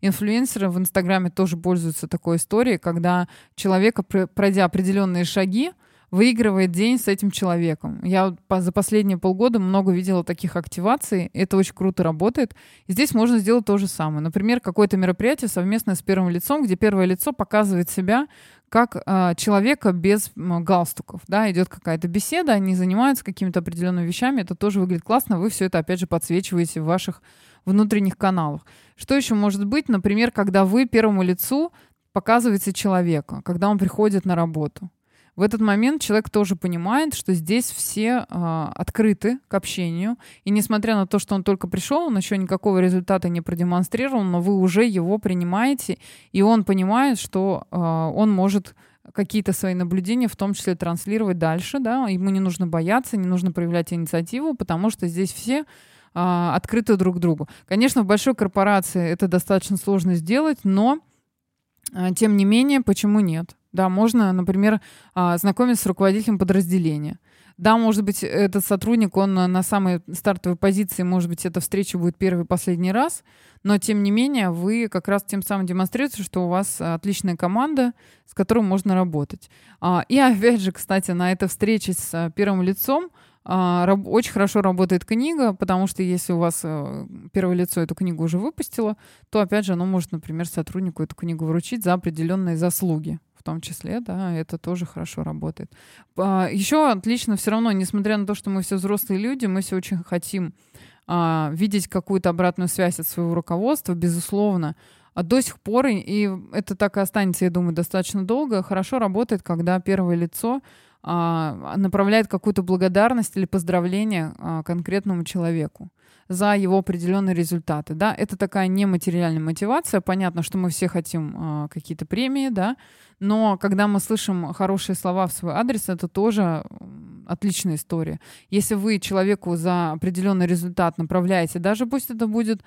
инфлюенсеры 0.00 0.70
в 0.70 0.78
Инстаграме 0.78 1.30
тоже 1.30 1.56
пользуются 1.56 2.06
такой 2.06 2.36
историей, 2.36 2.78
когда 2.78 3.26
человека, 3.56 4.04
пройдя 4.04 4.66
определенные 4.66 5.24
шаги, 5.24 5.72
выигрывает 6.10 6.70
день 6.70 6.98
с 6.98 7.08
этим 7.08 7.30
человеком. 7.30 8.00
Я 8.02 8.34
за 8.48 8.72
последние 8.72 9.18
полгода 9.18 9.58
много 9.58 9.92
видела 9.92 10.24
таких 10.24 10.56
активаций. 10.56 11.30
Это 11.34 11.56
очень 11.56 11.74
круто 11.74 12.02
работает. 12.02 12.54
И 12.86 12.92
здесь 12.92 13.14
можно 13.14 13.38
сделать 13.38 13.66
то 13.66 13.76
же 13.76 13.86
самое. 13.86 14.20
Например, 14.20 14.60
какое-то 14.60 14.96
мероприятие 14.96 15.48
совместное 15.48 15.94
с 15.94 16.02
первым 16.02 16.30
лицом, 16.30 16.64
где 16.64 16.76
первое 16.76 17.04
лицо 17.04 17.32
показывает 17.32 17.90
себя 17.90 18.26
как 18.68 18.96
э, 18.96 19.34
человека 19.36 19.92
без 19.92 20.28
э, 20.28 20.30
галстуков. 20.36 21.22
Да, 21.26 21.50
идет 21.50 21.68
какая-то 21.68 22.06
беседа, 22.06 22.52
они 22.52 22.74
занимаются 22.74 23.24
какими-то 23.24 23.60
определенными 23.60 24.06
вещами. 24.06 24.42
Это 24.42 24.54
тоже 24.54 24.80
выглядит 24.80 25.04
классно. 25.04 25.38
Вы 25.38 25.50
все 25.50 25.66
это, 25.66 25.78
опять 25.78 26.00
же, 26.00 26.06
подсвечиваете 26.06 26.80
в 26.80 26.84
ваших 26.84 27.22
внутренних 27.64 28.16
каналах. 28.16 28.66
Что 28.96 29.14
еще 29.14 29.34
может 29.34 29.64
быть? 29.64 29.88
Например, 29.88 30.30
когда 30.30 30.64
вы 30.64 30.86
первому 30.86 31.22
лицу 31.22 31.72
показываете 32.12 32.72
человека, 32.72 33.42
когда 33.44 33.68
он 33.68 33.78
приходит 33.78 34.24
на 34.24 34.34
работу. 34.34 34.90
В 35.38 35.42
этот 35.42 35.60
момент 35.60 36.02
человек 36.02 36.30
тоже 36.30 36.56
понимает, 36.56 37.14
что 37.14 37.32
здесь 37.32 37.70
все 37.70 38.26
э, 38.28 38.68
открыты 38.74 39.38
к 39.46 39.54
общению. 39.54 40.16
И 40.42 40.50
несмотря 40.50 40.96
на 40.96 41.06
то, 41.06 41.20
что 41.20 41.36
он 41.36 41.44
только 41.44 41.68
пришел, 41.68 42.08
он 42.08 42.16
еще 42.16 42.36
никакого 42.36 42.78
результата 42.78 43.28
не 43.28 43.40
продемонстрировал, 43.40 44.24
но 44.24 44.40
вы 44.40 44.58
уже 44.58 44.84
его 44.84 45.18
принимаете, 45.18 45.98
и 46.32 46.42
он 46.42 46.64
понимает, 46.64 47.20
что 47.20 47.68
э, 47.70 47.76
он 47.76 48.32
может 48.32 48.74
какие-то 49.12 49.52
свои 49.52 49.74
наблюдения, 49.74 50.26
в 50.26 50.34
том 50.34 50.54
числе 50.54 50.74
транслировать 50.74 51.38
дальше, 51.38 51.78
да, 51.78 52.08
ему 52.08 52.30
не 52.30 52.40
нужно 52.40 52.66
бояться, 52.66 53.16
не 53.16 53.28
нужно 53.28 53.52
проявлять 53.52 53.92
инициативу, 53.92 54.54
потому 54.54 54.90
что 54.90 55.06
здесь 55.06 55.32
все 55.32 55.66
а, 56.14 56.56
открыты 56.56 56.96
друг 56.96 57.20
другу. 57.20 57.48
Конечно, 57.68 58.02
в 58.02 58.06
большой 58.06 58.34
корпорации 58.34 59.08
это 59.08 59.28
достаточно 59.28 59.76
сложно 59.76 60.14
сделать, 60.16 60.58
но 60.64 60.98
а, 61.94 62.12
тем 62.12 62.36
не 62.36 62.44
менее, 62.44 62.80
почему 62.80 63.20
нет? 63.20 63.54
Да, 63.72 63.88
можно, 63.88 64.32
например, 64.32 64.80
а, 65.14 65.36
знакомиться 65.38 65.84
с 65.84 65.86
руководителем 65.86 66.38
подразделения. 66.38 67.18
Да, 67.58 67.76
может 67.76 68.04
быть, 68.04 68.22
этот 68.22 68.64
сотрудник, 68.64 69.16
он 69.16 69.34
на 69.34 69.62
самой 69.64 70.00
стартовой 70.12 70.56
позиции, 70.56 71.02
может 71.02 71.28
быть, 71.28 71.44
эта 71.44 71.58
встреча 71.58 71.98
будет 71.98 72.16
первый 72.16 72.44
и 72.44 72.46
последний 72.46 72.92
раз, 72.92 73.24
но 73.64 73.78
тем 73.78 74.04
не 74.04 74.12
менее 74.12 74.50
вы 74.50 74.86
как 74.88 75.08
раз 75.08 75.24
тем 75.24 75.42
самым 75.42 75.66
демонстрируете, 75.66 76.22
что 76.22 76.46
у 76.46 76.48
вас 76.48 76.80
отличная 76.80 77.36
команда, 77.36 77.94
с 78.26 78.34
которой 78.34 78.60
можно 78.60 78.94
работать. 78.94 79.50
А, 79.80 80.04
и 80.08 80.18
опять 80.18 80.60
же, 80.60 80.70
кстати, 80.70 81.10
на 81.10 81.32
этой 81.32 81.48
встрече 81.48 81.94
с 81.94 82.32
первым 82.36 82.62
лицом 82.62 83.10
а, 83.44 83.92
очень 84.04 84.32
хорошо 84.32 84.62
работает 84.62 85.04
книга, 85.04 85.52
потому 85.52 85.88
что 85.88 86.02
если 86.02 86.32
у 86.32 86.38
вас 86.38 86.60
э, 86.62 87.06
первое 87.32 87.56
лицо 87.56 87.80
эту 87.80 87.94
книгу 87.94 88.22
уже 88.22 88.38
выпустило, 88.38 88.96
то, 89.30 89.40
опять 89.40 89.64
же, 89.64 89.72
оно 89.72 89.84
может, 89.86 90.12
например, 90.12 90.46
сотруднику 90.46 91.02
эту 91.02 91.16
книгу 91.16 91.44
вручить 91.44 91.82
за 91.82 91.94
определенные 91.94 92.56
заслуги 92.56 93.18
в 93.38 93.42
том 93.42 93.60
числе, 93.60 94.00
да, 94.00 94.34
это 94.34 94.58
тоже 94.58 94.84
хорошо 94.86 95.22
работает. 95.22 95.72
А, 96.16 96.48
Еще 96.50 96.90
отлично 96.90 97.36
все 97.36 97.50
равно, 97.50 97.72
несмотря 97.72 98.16
на 98.16 98.26
то, 98.26 98.34
что 98.34 98.50
мы 98.50 98.62
все 98.62 98.76
взрослые 98.76 99.20
люди, 99.20 99.46
мы 99.46 99.60
все 99.60 99.76
очень 99.76 99.98
хотим 99.98 100.52
а, 101.06 101.50
видеть 101.54 101.88
какую-то 101.88 102.30
обратную 102.30 102.68
связь 102.68 102.98
от 102.98 103.06
своего 103.06 103.34
руководства, 103.34 103.94
безусловно. 103.94 104.76
А 105.14 105.22
до 105.22 105.40
сих 105.40 105.58
пор, 105.60 105.86
и 105.86 106.30
это 106.52 106.76
так 106.76 106.96
и 106.96 107.00
останется, 107.00 107.44
я 107.44 107.50
думаю, 107.50 107.74
достаточно 107.74 108.24
долго, 108.24 108.62
хорошо 108.62 108.98
работает, 108.98 109.42
когда 109.42 109.80
первое 109.80 110.14
лицо 110.16 110.60
направляет 111.02 112.28
какую-то 112.28 112.62
благодарность 112.62 113.36
или 113.36 113.46
поздравление 113.46 114.32
а, 114.38 114.62
конкретному 114.62 115.24
человеку 115.24 115.90
за 116.28 116.54
его 116.56 116.78
определенные 116.78 117.34
результаты. 117.34 117.94
Да? 117.94 118.14
Это 118.14 118.36
такая 118.36 118.68
нематериальная 118.68 119.40
мотивация. 119.40 120.00
Понятно, 120.00 120.42
что 120.42 120.58
мы 120.58 120.70
все 120.70 120.88
хотим 120.88 121.34
а, 121.36 121.68
какие-то 121.68 122.04
премии, 122.04 122.48
да, 122.50 122.76
но 123.20 123.56
когда 123.58 123.88
мы 123.88 124.00
слышим 124.00 124.52
хорошие 124.52 124.94
слова 124.94 125.26
в 125.26 125.32
свой 125.32 125.54
адрес, 125.54 125.88
это 125.88 126.08
тоже 126.08 126.64
отличная 127.26 127.74
история. 127.74 128.20
Если 128.48 128.74
вы 128.74 128.98
человеку 128.98 129.56
за 129.56 129.92
определенный 129.92 130.46
результат 130.46 130.98
направляете, 130.98 131.58
даже 131.58 131.86
пусть 131.86 132.10
это 132.10 132.26
будет 132.26 132.62
а, 132.62 132.64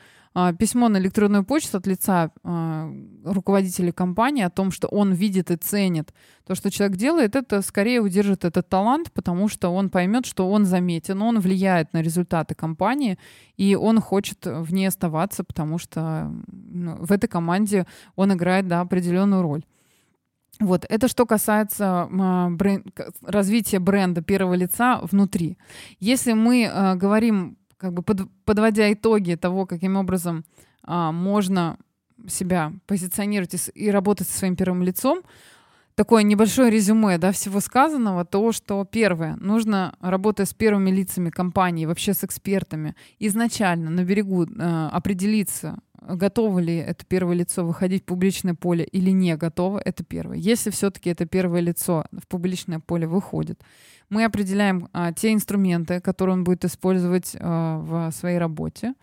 письмо 0.57 0.87
на 0.89 0.97
электронную 0.97 1.43
почту 1.43 1.77
от 1.77 1.87
лица 1.87 2.31
а, 2.43 2.89
руководителя 3.25 3.91
компании 3.91 4.43
о 4.43 4.49
том, 4.49 4.71
что 4.71 4.87
он 4.87 5.13
видит 5.13 5.51
и 5.51 5.57
ценит 5.57 6.13
то, 6.45 6.55
что 6.55 6.71
человек 6.71 6.97
делает, 6.97 7.35
это 7.35 7.61
скорее 7.61 8.01
удержит 8.01 8.45
этот 8.45 8.67
талант, 8.67 9.11
потому 9.11 9.47
что 9.47 9.69
он 9.69 9.89
поймет, 9.89 10.25
что 10.25 10.49
он 10.49 10.65
заметен, 10.65 11.21
он 11.21 11.39
влияет 11.39 11.93
на 11.93 12.01
результаты 12.01 12.55
компании, 12.55 13.17
и 13.57 13.75
он 13.75 13.99
хочет 13.99 14.45
в 14.45 14.73
ней 14.73 14.87
оставаться, 14.87 15.43
потому 15.43 15.77
что 15.77 16.31
ну, 16.47 16.95
в 16.97 17.11
этой 17.11 17.27
команде 17.27 17.85
он 18.15 18.33
играет 18.33 18.67
да, 18.67 18.81
определенную 18.81 19.41
роль. 19.41 19.63
Вот, 20.59 20.85
это 20.89 21.07
что 21.07 21.25
касается 21.25 22.07
э, 22.11 22.49
брен... 22.51 22.85
развития 23.21 23.79
бренда 23.79 24.21
первого 24.21 24.53
лица 24.53 24.99
внутри. 25.01 25.57
Если 25.99 26.33
мы 26.33 26.63
э, 26.63 26.95
говорим, 26.95 27.57
как 27.81 27.93
бы 27.93 28.03
под, 28.03 28.29
подводя 28.45 28.93
итоги 28.93 29.33
того, 29.33 29.65
каким 29.65 29.97
образом 29.97 30.45
э, 30.87 31.11
можно 31.11 31.77
себя 32.27 32.73
позиционировать 32.85 33.55
и, 33.55 33.71
и 33.71 33.89
работать 33.89 34.27
со 34.27 34.37
своим 34.37 34.55
первым 34.55 34.83
лицом, 34.83 35.23
такое 35.95 36.21
небольшое 36.21 36.69
резюме 36.69 37.17
да, 37.17 37.31
всего 37.31 37.59
сказанного, 37.59 38.23
то, 38.23 38.51
что 38.51 38.85
первое, 38.85 39.35
нужно, 39.37 39.95
работая 39.99 40.45
с 40.45 40.53
первыми 40.53 40.91
лицами 40.91 41.31
компании, 41.31 41.87
вообще 41.87 42.13
с 42.13 42.23
экспертами, 42.23 42.95
изначально 43.17 43.89
на 43.89 44.03
берегу 44.03 44.45
э, 44.45 44.89
определиться, 44.91 45.79
готово 46.01 46.59
ли 46.59 46.75
это 46.77 47.05
первое 47.05 47.35
лицо 47.35 47.65
выходить 47.65 48.03
в 48.03 48.05
публичное 48.05 48.55
поле 48.55 48.83
или 48.83 49.11
не 49.11 49.35
готово, 49.37 49.79
это 49.79 50.03
первое. 50.03 50.37
Если 50.37 50.69
все-таки 50.69 51.09
это 51.09 51.25
первое 51.25 51.61
лицо 51.61 52.05
в 52.11 52.27
публичное 52.27 52.79
поле 52.79 53.07
выходит, 53.07 53.61
мы 54.09 54.25
определяем 54.25 54.89
а, 54.91 55.13
те 55.13 55.31
инструменты, 55.31 56.01
которые 56.01 56.33
он 56.33 56.43
будет 56.43 56.65
использовать 56.65 57.33
а, 57.39 57.79
в 57.79 58.11
своей 58.11 58.39
работе, 58.39 58.93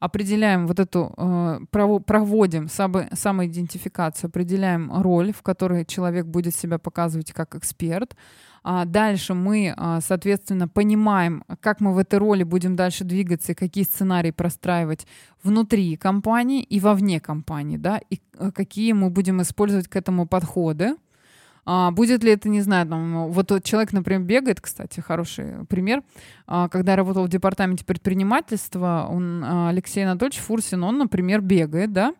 определяем 0.00 0.66
вот 0.66 0.80
эту, 0.80 1.14
а, 1.16 1.60
проводим 1.70 2.68
само, 2.68 3.04
самоидентификацию, 3.12 4.28
определяем 4.28 4.90
роль, 5.00 5.32
в 5.32 5.42
которой 5.42 5.84
человек 5.84 6.26
будет 6.26 6.54
себя 6.54 6.78
показывать 6.78 7.32
как 7.32 7.54
эксперт, 7.54 8.16
дальше 8.84 9.34
мы, 9.34 9.72
а, 9.76 10.00
соответственно, 10.00 10.66
понимаем, 10.66 11.44
как 11.60 11.80
мы 11.80 11.94
в 11.94 11.98
этой 11.98 12.18
роли 12.18 12.42
будем 12.42 12.74
дальше 12.74 13.04
двигаться 13.04 13.52
и 13.52 13.54
какие 13.54 13.84
сценарии 13.84 14.32
простраивать 14.32 15.06
внутри 15.42 15.96
компании 15.96 16.62
и 16.62 16.80
вовне 16.80 17.20
компании, 17.20 17.76
да, 17.76 18.00
и 18.10 18.20
э, 18.38 18.50
какие 18.50 18.92
мы 18.92 19.10
будем 19.10 19.40
использовать 19.40 19.86
к 19.86 19.94
этому 19.94 20.26
подходы. 20.26 20.96
А, 21.64 21.90
будет 21.90 22.24
ли 22.24 22.32
это, 22.32 22.48
не 22.48 22.60
знаю, 22.60 22.88
там, 22.88 23.30
вот 23.30 23.48
тот 23.48 23.64
человек, 23.64 23.92
например, 23.92 24.22
бегает, 24.22 24.60
кстати, 24.60 25.00
хороший 25.00 25.64
пример. 25.68 26.02
А, 26.46 26.68
когда 26.68 26.92
я 26.92 26.96
работал 26.96 27.24
в 27.24 27.28
департаменте 27.28 27.84
предпринимательства, 27.84 29.06
он, 29.08 29.44
а, 29.44 29.68
Алексей 29.68 30.04
Анатольевич 30.04 30.40
Фурсин, 30.40 30.82
он, 30.84 30.98
например, 30.98 31.40
бегает, 31.40 31.92
да, 31.92 32.14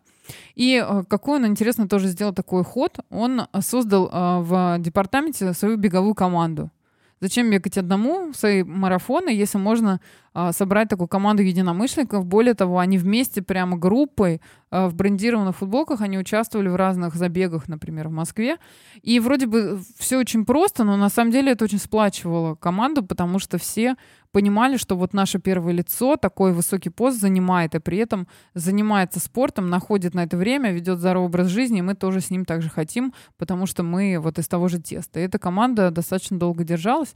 и 0.55 0.83
э, 0.85 1.03
какой 1.07 1.37
он, 1.37 1.47
интересно, 1.47 1.87
тоже 1.87 2.07
сделал 2.07 2.33
такой 2.33 2.63
ход. 2.63 2.99
Он 3.09 3.43
создал 3.61 4.07
э, 4.07 4.39
в 4.41 4.77
департаменте 4.79 5.53
свою 5.53 5.77
беговую 5.77 6.15
команду. 6.15 6.71
Зачем 7.19 7.49
бегать 7.49 7.77
одному 7.77 8.31
свои 8.33 8.63
марафоны, 8.63 9.29
если 9.29 9.57
можно 9.57 9.99
собрать 10.51 10.89
такую 10.89 11.07
команду 11.07 11.41
единомышленников? 11.41 12.25
Более 12.25 12.53
того, 12.53 12.79
они 12.79 12.97
вместе, 12.97 13.41
прямо 13.41 13.77
группой, 13.77 14.41
а, 14.69 14.89
в 14.89 14.95
брендированных 14.95 15.55
футболках, 15.55 16.01
они 16.01 16.17
участвовали 16.17 16.67
в 16.67 16.75
разных 16.75 17.15
забегах, 17.15 17.67
например, 17.67 18.09
в 18.09 18.11
Москве. 18.11 18.57
И 19.01 19.19
вроде 19.19 19.47
бы 19.47 19.79
все 19.97 20.17
очень 20.17 20.45
просто, 20.45 20.83
но 20.83 20.97
на 20.97 21.09
самом 21.09 21.31
деле 21.31 21.53
это 21.53 21.65
очень 21.65 21.79
сплачивало 21.79 22.55
команду, 22.55 23.03
потому 23.03 23.39
что 23.39 23.57
все 23.57 23.95
понимали, 24.31 24.77
что 24.77 24.95
вот 24.95 25.13
наше 25.13 25.39
первое 25.39 25.73
лицо 25.73 26.17
такой 26.17 26.51
высокий 26.51 26.89
пост 26.89 27.19
занимает, 27.19 27.75
и 27.75 27.79
при 27.79 27.97
этом 27.97 28.27
занимается 28.53 29.19
спортом, 29.19 29.69
находит 29.69 30.13
на 30.13 30.23
это 30.23 30.35
время, 30.37 30.71
ведет 30.71 30.99
здоровый 30.99 31.29
образ 31.29 31.47
жизни, 31.47 31.79
и 31.79 31.81
мы 31.81 31.95
тоже 31.95 32.19
с 32.19 32.29
ним 32.29 32.43
также 32.45 32.69
хотим, 32.69 33.13
потому 33.37 33.65
что 33.65 33.83
мы 33.83 34.19
вот 34.19 34.37
из 34.37 34.47
того 34.47 34.67
же 34.67 34.79
теста. 34.79 35.19
И 35.19 35.23
эта 35.23 35.39
команда 35.39 35.91
достаточно 35.91 36.37
долго 36.37 36.63
держалась. 36.63 37.15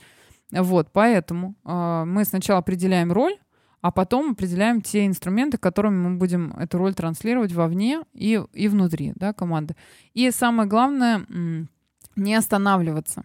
Вот, 0.52 0.92
поэтому 0.92 1.56
э, 1.66 2.04
мы 2.06 2.26
сначала 2.26 2.60
определяем 2.60 3.12
роль, 3.12 3.38
а 3.82 3.92
потом 3.92 4.32
определяем 4.32 4.82
те 4.82 5.06
инструменты, 5.06 5.58
которыми 5.58 6.10
мы 6.10 6.18
будем 6.18 6.52
эту 6.54 6.78
роль 6.78 6.94
транслировать 6.94 7.52
вовне 7.52 8.02
и, 8.14 8.42
и 8.54 8.68
внутри 8.68 9.14
да, 9.16 9.34
команды. 9.34 9.76
И 10.14 10.30
самое 10.32 10.70
главное, 10.70 11.26
не 12.16 12.36
останавливаться. 12.36 13.24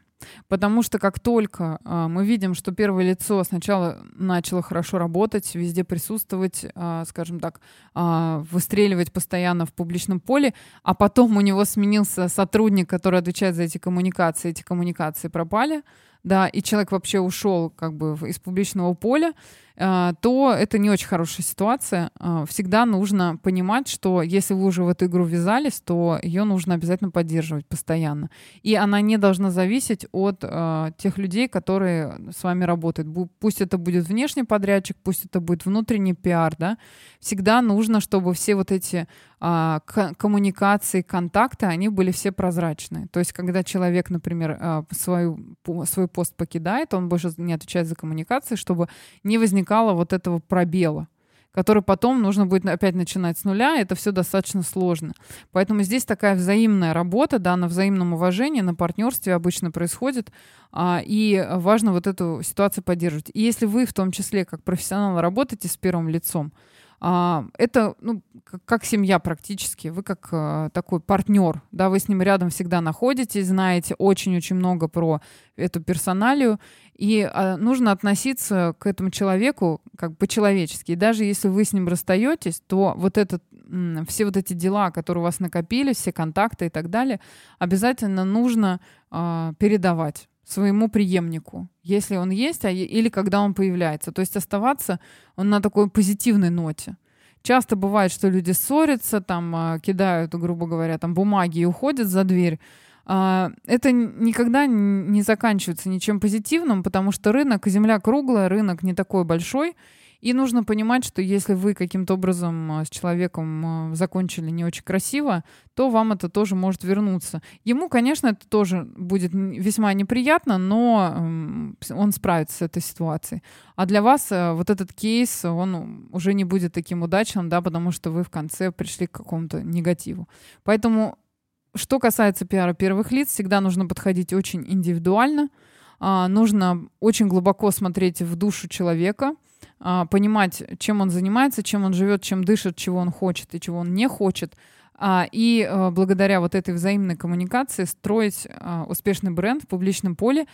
Потому 0.48 0.82
что 0.82 0.98
как 0.98 1.20
только 1.20 1.78
э, 1.84 2.06
мы 2.08 2.24
видим, 2.24 2.54
что 2.54 2.72
первое 2.72 3.04
лицо 3.04 3.44
сначала 3.44 3.98
начало 4.14 4.62
хорошо 4.62 4.98
работать, 4.98 5.54
везде 5.54 5.84
присутствовать, 5.84 6.64
э, 6.64 7.04
скажем 7.06 7.38
так, 7.38 7.60
э, 7.94 8.44
выстреливать 8.50 9.12
постоянно 9.12 9.66
в 9.66 9.74
публичном 9.74 10.20
поле, 10.20 10.54
а 10.82 10.94
потом 10.94 11.36
у 11.36 11.40
него 11.42 11.64
сменился 11.64 12.28
сотрудник, 12.28 12.88
который 12.88 13.20
отвечает 13.20 13.56
за 13.56 13.64
эти 13.64 13.78
коммуникации, 13.78 14.50
эти 14.50 14.62
коммуникации 14.62 15.28
пропали, 15.28 15.82
да, 16.26 16.48
и 16.48 16.60
человек 16.60 16.90
вообще 16.90 17.20
ушел 17.20 17.70
как 17.70 17.94
бы 17.94 18.18
из 18.28 18.40
публичного 18.40 18.94
поля, 18.94 19.32
э, 19.76 20.12
то 20.20 20.52
это 20.52 20.76
не 20.76 20.90
очень 20.90 21.06
хорошая 21.06 21.46
ситуация. 21.46 22.10
Э, 22.18 22.44
всегда 22.48 22.84
нужно 22.84 23.38
понимать, 23.40 23.86
что 23.86 24.22
если 24.22 24.52
вы 24.52 24.64
уже 24.64 24.82
в 24.82 24.88
эту 24.88 25.06
игру 25.06 25.24
ввязались, 25.24 25.80
то 25.80 26.18
ее 26.20 26.42
нужно 26.42 26.74
обязательно 26.74 27.12
поддерживать 27.12 27.64
постоянно. 27.68 28.28
И 28.64 28.74
она 28.74 29.00
не 29.02 29.18
должна 29.18 29.52
зависеть 29.52 30.06
от 30.10 30.40
э, 30.42 30.90
тех 30.98 31.16
людей, 31.16 31.46
которые 31.46 32.18
с 32.36 32.42
вами 32.42 32.64
работают. 32.64 33.08
Пусть 33.38 33.60
это 33.60 33.78
будет 33.78 34.08
внешний 34.08 34.42
подрядчик, 34.42 34.96
пусть 35.04 35.26
это 35.26 35.38
будет 35.38 35.64
внутренний 35.64 36.14
пиар, 36.14 36.56
да. 36.58 36.76
Всегда 37.20 37.62
нужно, 37.62 38.00
чтобы 38.00 38.34
все 38.34 38.56
вот 38.56 38.72
эти 38.72 39.06
а, 39.35 39.35
коммуникации, 39.38 41.02
контакты, 41.02 41.66
они 41.66 41.88
были 41.88 42.10
все 42.10 42.32
прозрачные. 42.32 43.06
То 43.08 43.18
есть, 43.18 43.32
когда 43.32 43.62
человек, 43.62 44.08
например, 44.08 44.56
а, 44.58 44.84
свою, 44.90 45.56
свой 45.84 46.08
пост 46.08 46.34
покидает, 46.34 46.94
он 46.94 47.08
больше 47.08 47.30
не 47.36 47.52
отвечает 47.52 47.86
за 47.86 47.94
коммуникации, 47.94 48.56
чтобы 48.56 48.88
не 49.24 49.38
возникало 49.38 49.92
вот 49.92 50.12
этого 50.12 50.38
пробела 50.38 51.08
который 51.56 51.82
потом 51.82 52.20
нужно 52.20 52.44
будет 52.44 52.66
опять 52.66 52.94
начинать 52.94 53.38
с 53.38 53.44
нуля, 53.44 53.80
это 53.80 53.94
все 53.94 54.12
достаточно 54.12 54.62
сложно. 54.62 55.14
Поэтому 55.52 55.82
здесь 55.84 56.04
такая 56.04 56.34
взаимная 56.34 56.92
работа, 56.92 57.38
да, 57.38 57.56
на 57.56 57.66
взаимном 57.66 58.12
уважении, 58.12 58.60
на 58.60 58.74
партнерстве 58.74 59.32
обычно 59.32 59.70
происходит, 59.70 60.30
а, 60.70 61.00
и 61.02 61.42
важно 61.54 61.92
вот 61.92 62.06
эту 62.06 62.42
ситуацию 62.44 62.84
поддерживать. 62.84 63.30
И 63.32 63.40
если 63.40 63.64
вы 63.64 63.86
в 63.86 63.94
том 63.94 64.12
числе 64.12 64.44
как 64.44 64.62
профессионал 64.64 65.18
работаете 65.18 65.68
с 65.68 65.78
первым 65.78 66.10
лицом, 66.10 66.52
а, 66.52 66.60
это 67.00 67.94
ну, 68.00 68.22
как 68.64 68.84
семья 68.84 69.18
практически. 69.18 69.88
Вы 69.88 70.02
как 70.02 70.28
а, 70.32 70.70
такой 70.70 71.00
партнер, 71.00 71.62
да, 71.72 71.90
вы 71.90 71.98
с 71.98 72.08
ним 72.08 72.22
рядом 72.22 72.50
всегда 72.50 72.80
находитесь, 72.80 73.48
знаете 73.48 73.94
очень-очень 73.98 74.56
много 74.56 74.88
про 74.88 75.20
эту 75.56 75.82
персоналию, 75.82 76.58
и 76.96 77.28
а, 77.30 77.56
нужно 77.56 77.92
относиться 77.92 78.74
к 78.78 78.86
этому 78.86 79.10
человеку 79.10 79.82
как 79.96 80.16
по-человечески. 80.16 80.92
И 80.92 80.96
даже 80.96 81.24
если 81.24 81.48
вы 81.48 81.64
с 81.64 81.72
ним 81.72 81.88
расстаетесь, 81.88 82.62
то 82.66 82.94
вот 82.96 83.18
этот 83.18 83.42
все 84.06 84.24
вот 84.24 84.36
эти 84.36 84.52
дела, 84.52 84.92
которые 84.92 85.22
у 85.22 85.24
вас 85.24 85.40
накопились, 85.40 85.96
все 85.96 86.12
контакты 86.12 86.66
и 86.66 86.70
так 86.70 86.88
далее, 86.88 87.20
обязательно 87.58 88.24
нужно 88.24 88.80
передавать 89.10 90.28
своему 90.46 90.88
преемнику, 90.88 91.68
если 91.82 92.16
он 92.16 92.30
есть, 92.30 92.64
а, 92.64 92.70
или 92.70 93.08
когда 93.08 93.40
он 93.40 93.52
появляется. 93.52 94.12
То 94.12 94.20
есть 94.20 94.36
оставаться 94.36 95.00
он 95.34 95.50
на 95.50 95.60
такой 95.60 95.90
позитивной 95.90 96.50
ноте. 96.50 96.96
Часто 97.42 97.76
бывает, 97.76 98.12
что 98.12 98.28
люди 98.28 98.52
ссорятся, 98.52 99.20
там 99.20 99.54
а, 99.54 99.78
кидают, 99.80 100.34
грубо 100.34 100.66
говоря, 100.66 100.98
там 100.98 101.14
бумаги 101.14 101.60
и 101.60 101.64
уходят 101.64 102.08
за 102.08 102.24
дверь. 102.24 102.58
А, 103.04 103.50
это 103.66 103.92
никогда 103.92 104.66
не 104.66 105.22
заканчивается 105.22 105.88
ничем 105.88 106.20
позитивным, 106.20 106.82
потому 106.82 107.12
что 107.12 107.32
рынок, 107.32 107.66
земля 107.66 108.00
круглая, 108.00 108.48
рынок 108.48 108.82
не 108.82 108.94
такой 108.94 109.24
большой, 109.24 109.76
и 110.26 110.32
нужно 110.32 110.64
понимать, 110.64 111.04
что 111.04 111.22
если 111.22 111.54
вы 111.54 111.72
каким-то 111.72 112.14
образом 112.14 112.80
э, 112.80 112.84
с 112.84 112.90
человеком 112.90 113.92
э, 113.92 113.94
закончили 113.94 114.50
не 114.50 114.64
очень 114.64 114.82
красиво, 114.82 115.44
то 115.74 115.88
вам 115.88 116.10
это 116.10 116.28
тоже 116.28 116.56
может 116.56 116.82
вернуться. 116.82 117.42
Ему, 117.62 117.88
конечно, 117.88 118.26
это 118.26 118.48
тоже 118.48 118.88
будет 118.96 119.30
весьма 119.32 119.92
неприятно, 119.92 120.58
но 120.58 121.76
он 121.90 122.12
справится 122.12 122.56
с 122.56 122.62
этой 122.62 122.82
ситуацией. 122.82 123.44
А 123.76 123.86
для 123.86 124.02
вас 124.02 124.32
э, 124.32 124.52
вот 124.52 124.68
этот 124.68 124.92
кейс, 124.92 125.44
он 125.44 126.08
уже 126.10 126.34
не 126.34 126.42
будет 126.42 126.72
таким 126.72 127.02
удачным, 127.02 127.48
да, 127.48 127.62
потому 127.62 127.92
что 127.92 128.10
вы 128.10 128.24
в 128.24 128.30
конце 128.30 128.72
пришли 128.72 129.06
к 129.06 129.12
какому-то 129.12 129.62
негативу. 129.62 130.28
Поэтому, 130.64 131.18
что 131.76 132.00
касается 132.00 132.46
пиара 132.46 132.74
первых 132.74 133.12
лиц, 133.12 133.28
всегда 133.28 133.60
нужно 133.60 133.86
подходить 133.86 134.32
очень 134.32 134.64
индивидуально, 134.66 135.50
а, 136.00 136.26
нужно 136.26 136.88
очень 136.98 137.28
глубоко 137.28 137.70
смотреть 137.70 138.22
в 138.22 138.34
душу 138.34 138.66
человека, 138.66 139.36
понимать, 139.78 140.62
чем 140.78 141.00
он 141.00 141.10
занимается, 141.10 141.62
чем 141.62 141.84
он 141.84 141.92
живет, 141.92 142.22
чем 142.22 142.44
дышит, 142.44 142.76
чего 142.76 142.98
он 142.98 143.10
хочет 143.10 143.54
и 143.54 143.60
чего 143.60 143.78
он 143.78 143.94
не 143.94 144.08
хочет. 144.08 144.56
А, 144.98 145.26
и 145.30 145.62
а, 145.68 145.90
благодаря 145.90 146.40
вот 146.40 146.54
этой 146.54 146.74
взаимной 146.74 147.16
коммуникации 147.16 147.84
строить 147.84 148.48
успешный 148.88 149.30
бренд 149.30 149.64
в 149.64 149.66
публичном 149.66 150.16
поле 150.16 150.46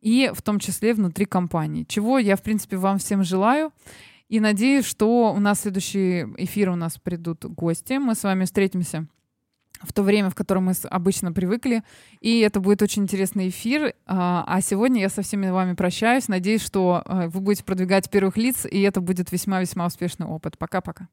и 0.00 0.30
в 0.32 0.42
том 0.42 0.58
числе 0.58 0.94
внутри 0.94 1.26
компании. 1.26 1.84
Чего 1.88 2.18
я, 2.18 2.36
в 2.36 2.42
принципе, 2.42 2.76
вам 2.76 2.98
всем 2.98 3.24
желаю. 3.24 3.72
И 4.28 4.38
надеюсь, 4.38 4.84
что 4.84 5.32
у 5.32 5.40
нас 5.40 5.62
следующий 5.62 6.26
эфир 6.36 6.70
у 6.70 6.76
нас 6.76 6.98
придут 6.98 7.44
гости. 7.44 7.94
Мы 7.94 8.14
с 8.14 8.22
вами 8.22 8.44
встретимся 8.44 9.08
в 9.80 9.92
то 9.92 10.02
время, 10.02 10.30
в 10.30 10.34
котором 10.34 10.64
мы 10.64 10.72
обычно 10.90 11.32
привыкли. 11.32 11.82
И 12.20 12.40
это 12.40 12.60
будет 12.60 12.82
очень 12.82 13.02
интересный 13.02 13.48
эфир. 13.48 13.94
А, 14.06 14.44
а 14.46 14.60
сегодня 14.60 15.00
я 15.00 15.08
со 15.08 15.22
всеми 15.22 15.48
вами 15.48 15.74
прощаюсь. 15.74 16.28
Надеюсь, 16.28 16.62
что 16.62 17.02
э, 17.04 17.28
вы 17.28 17.40
будете 17.40 17.64
продвигать 17.64 18.10
первых 18.10 18.36
лиц, 18.36 18.66
и 18.70 18.80
это 18.82 19.00
будет 19.00 19.32
весьма-весьма 19.32 19.86
успешный 19.86 20.26
опыт. 20.26 20.58
Пока-пока. 20.58 21.08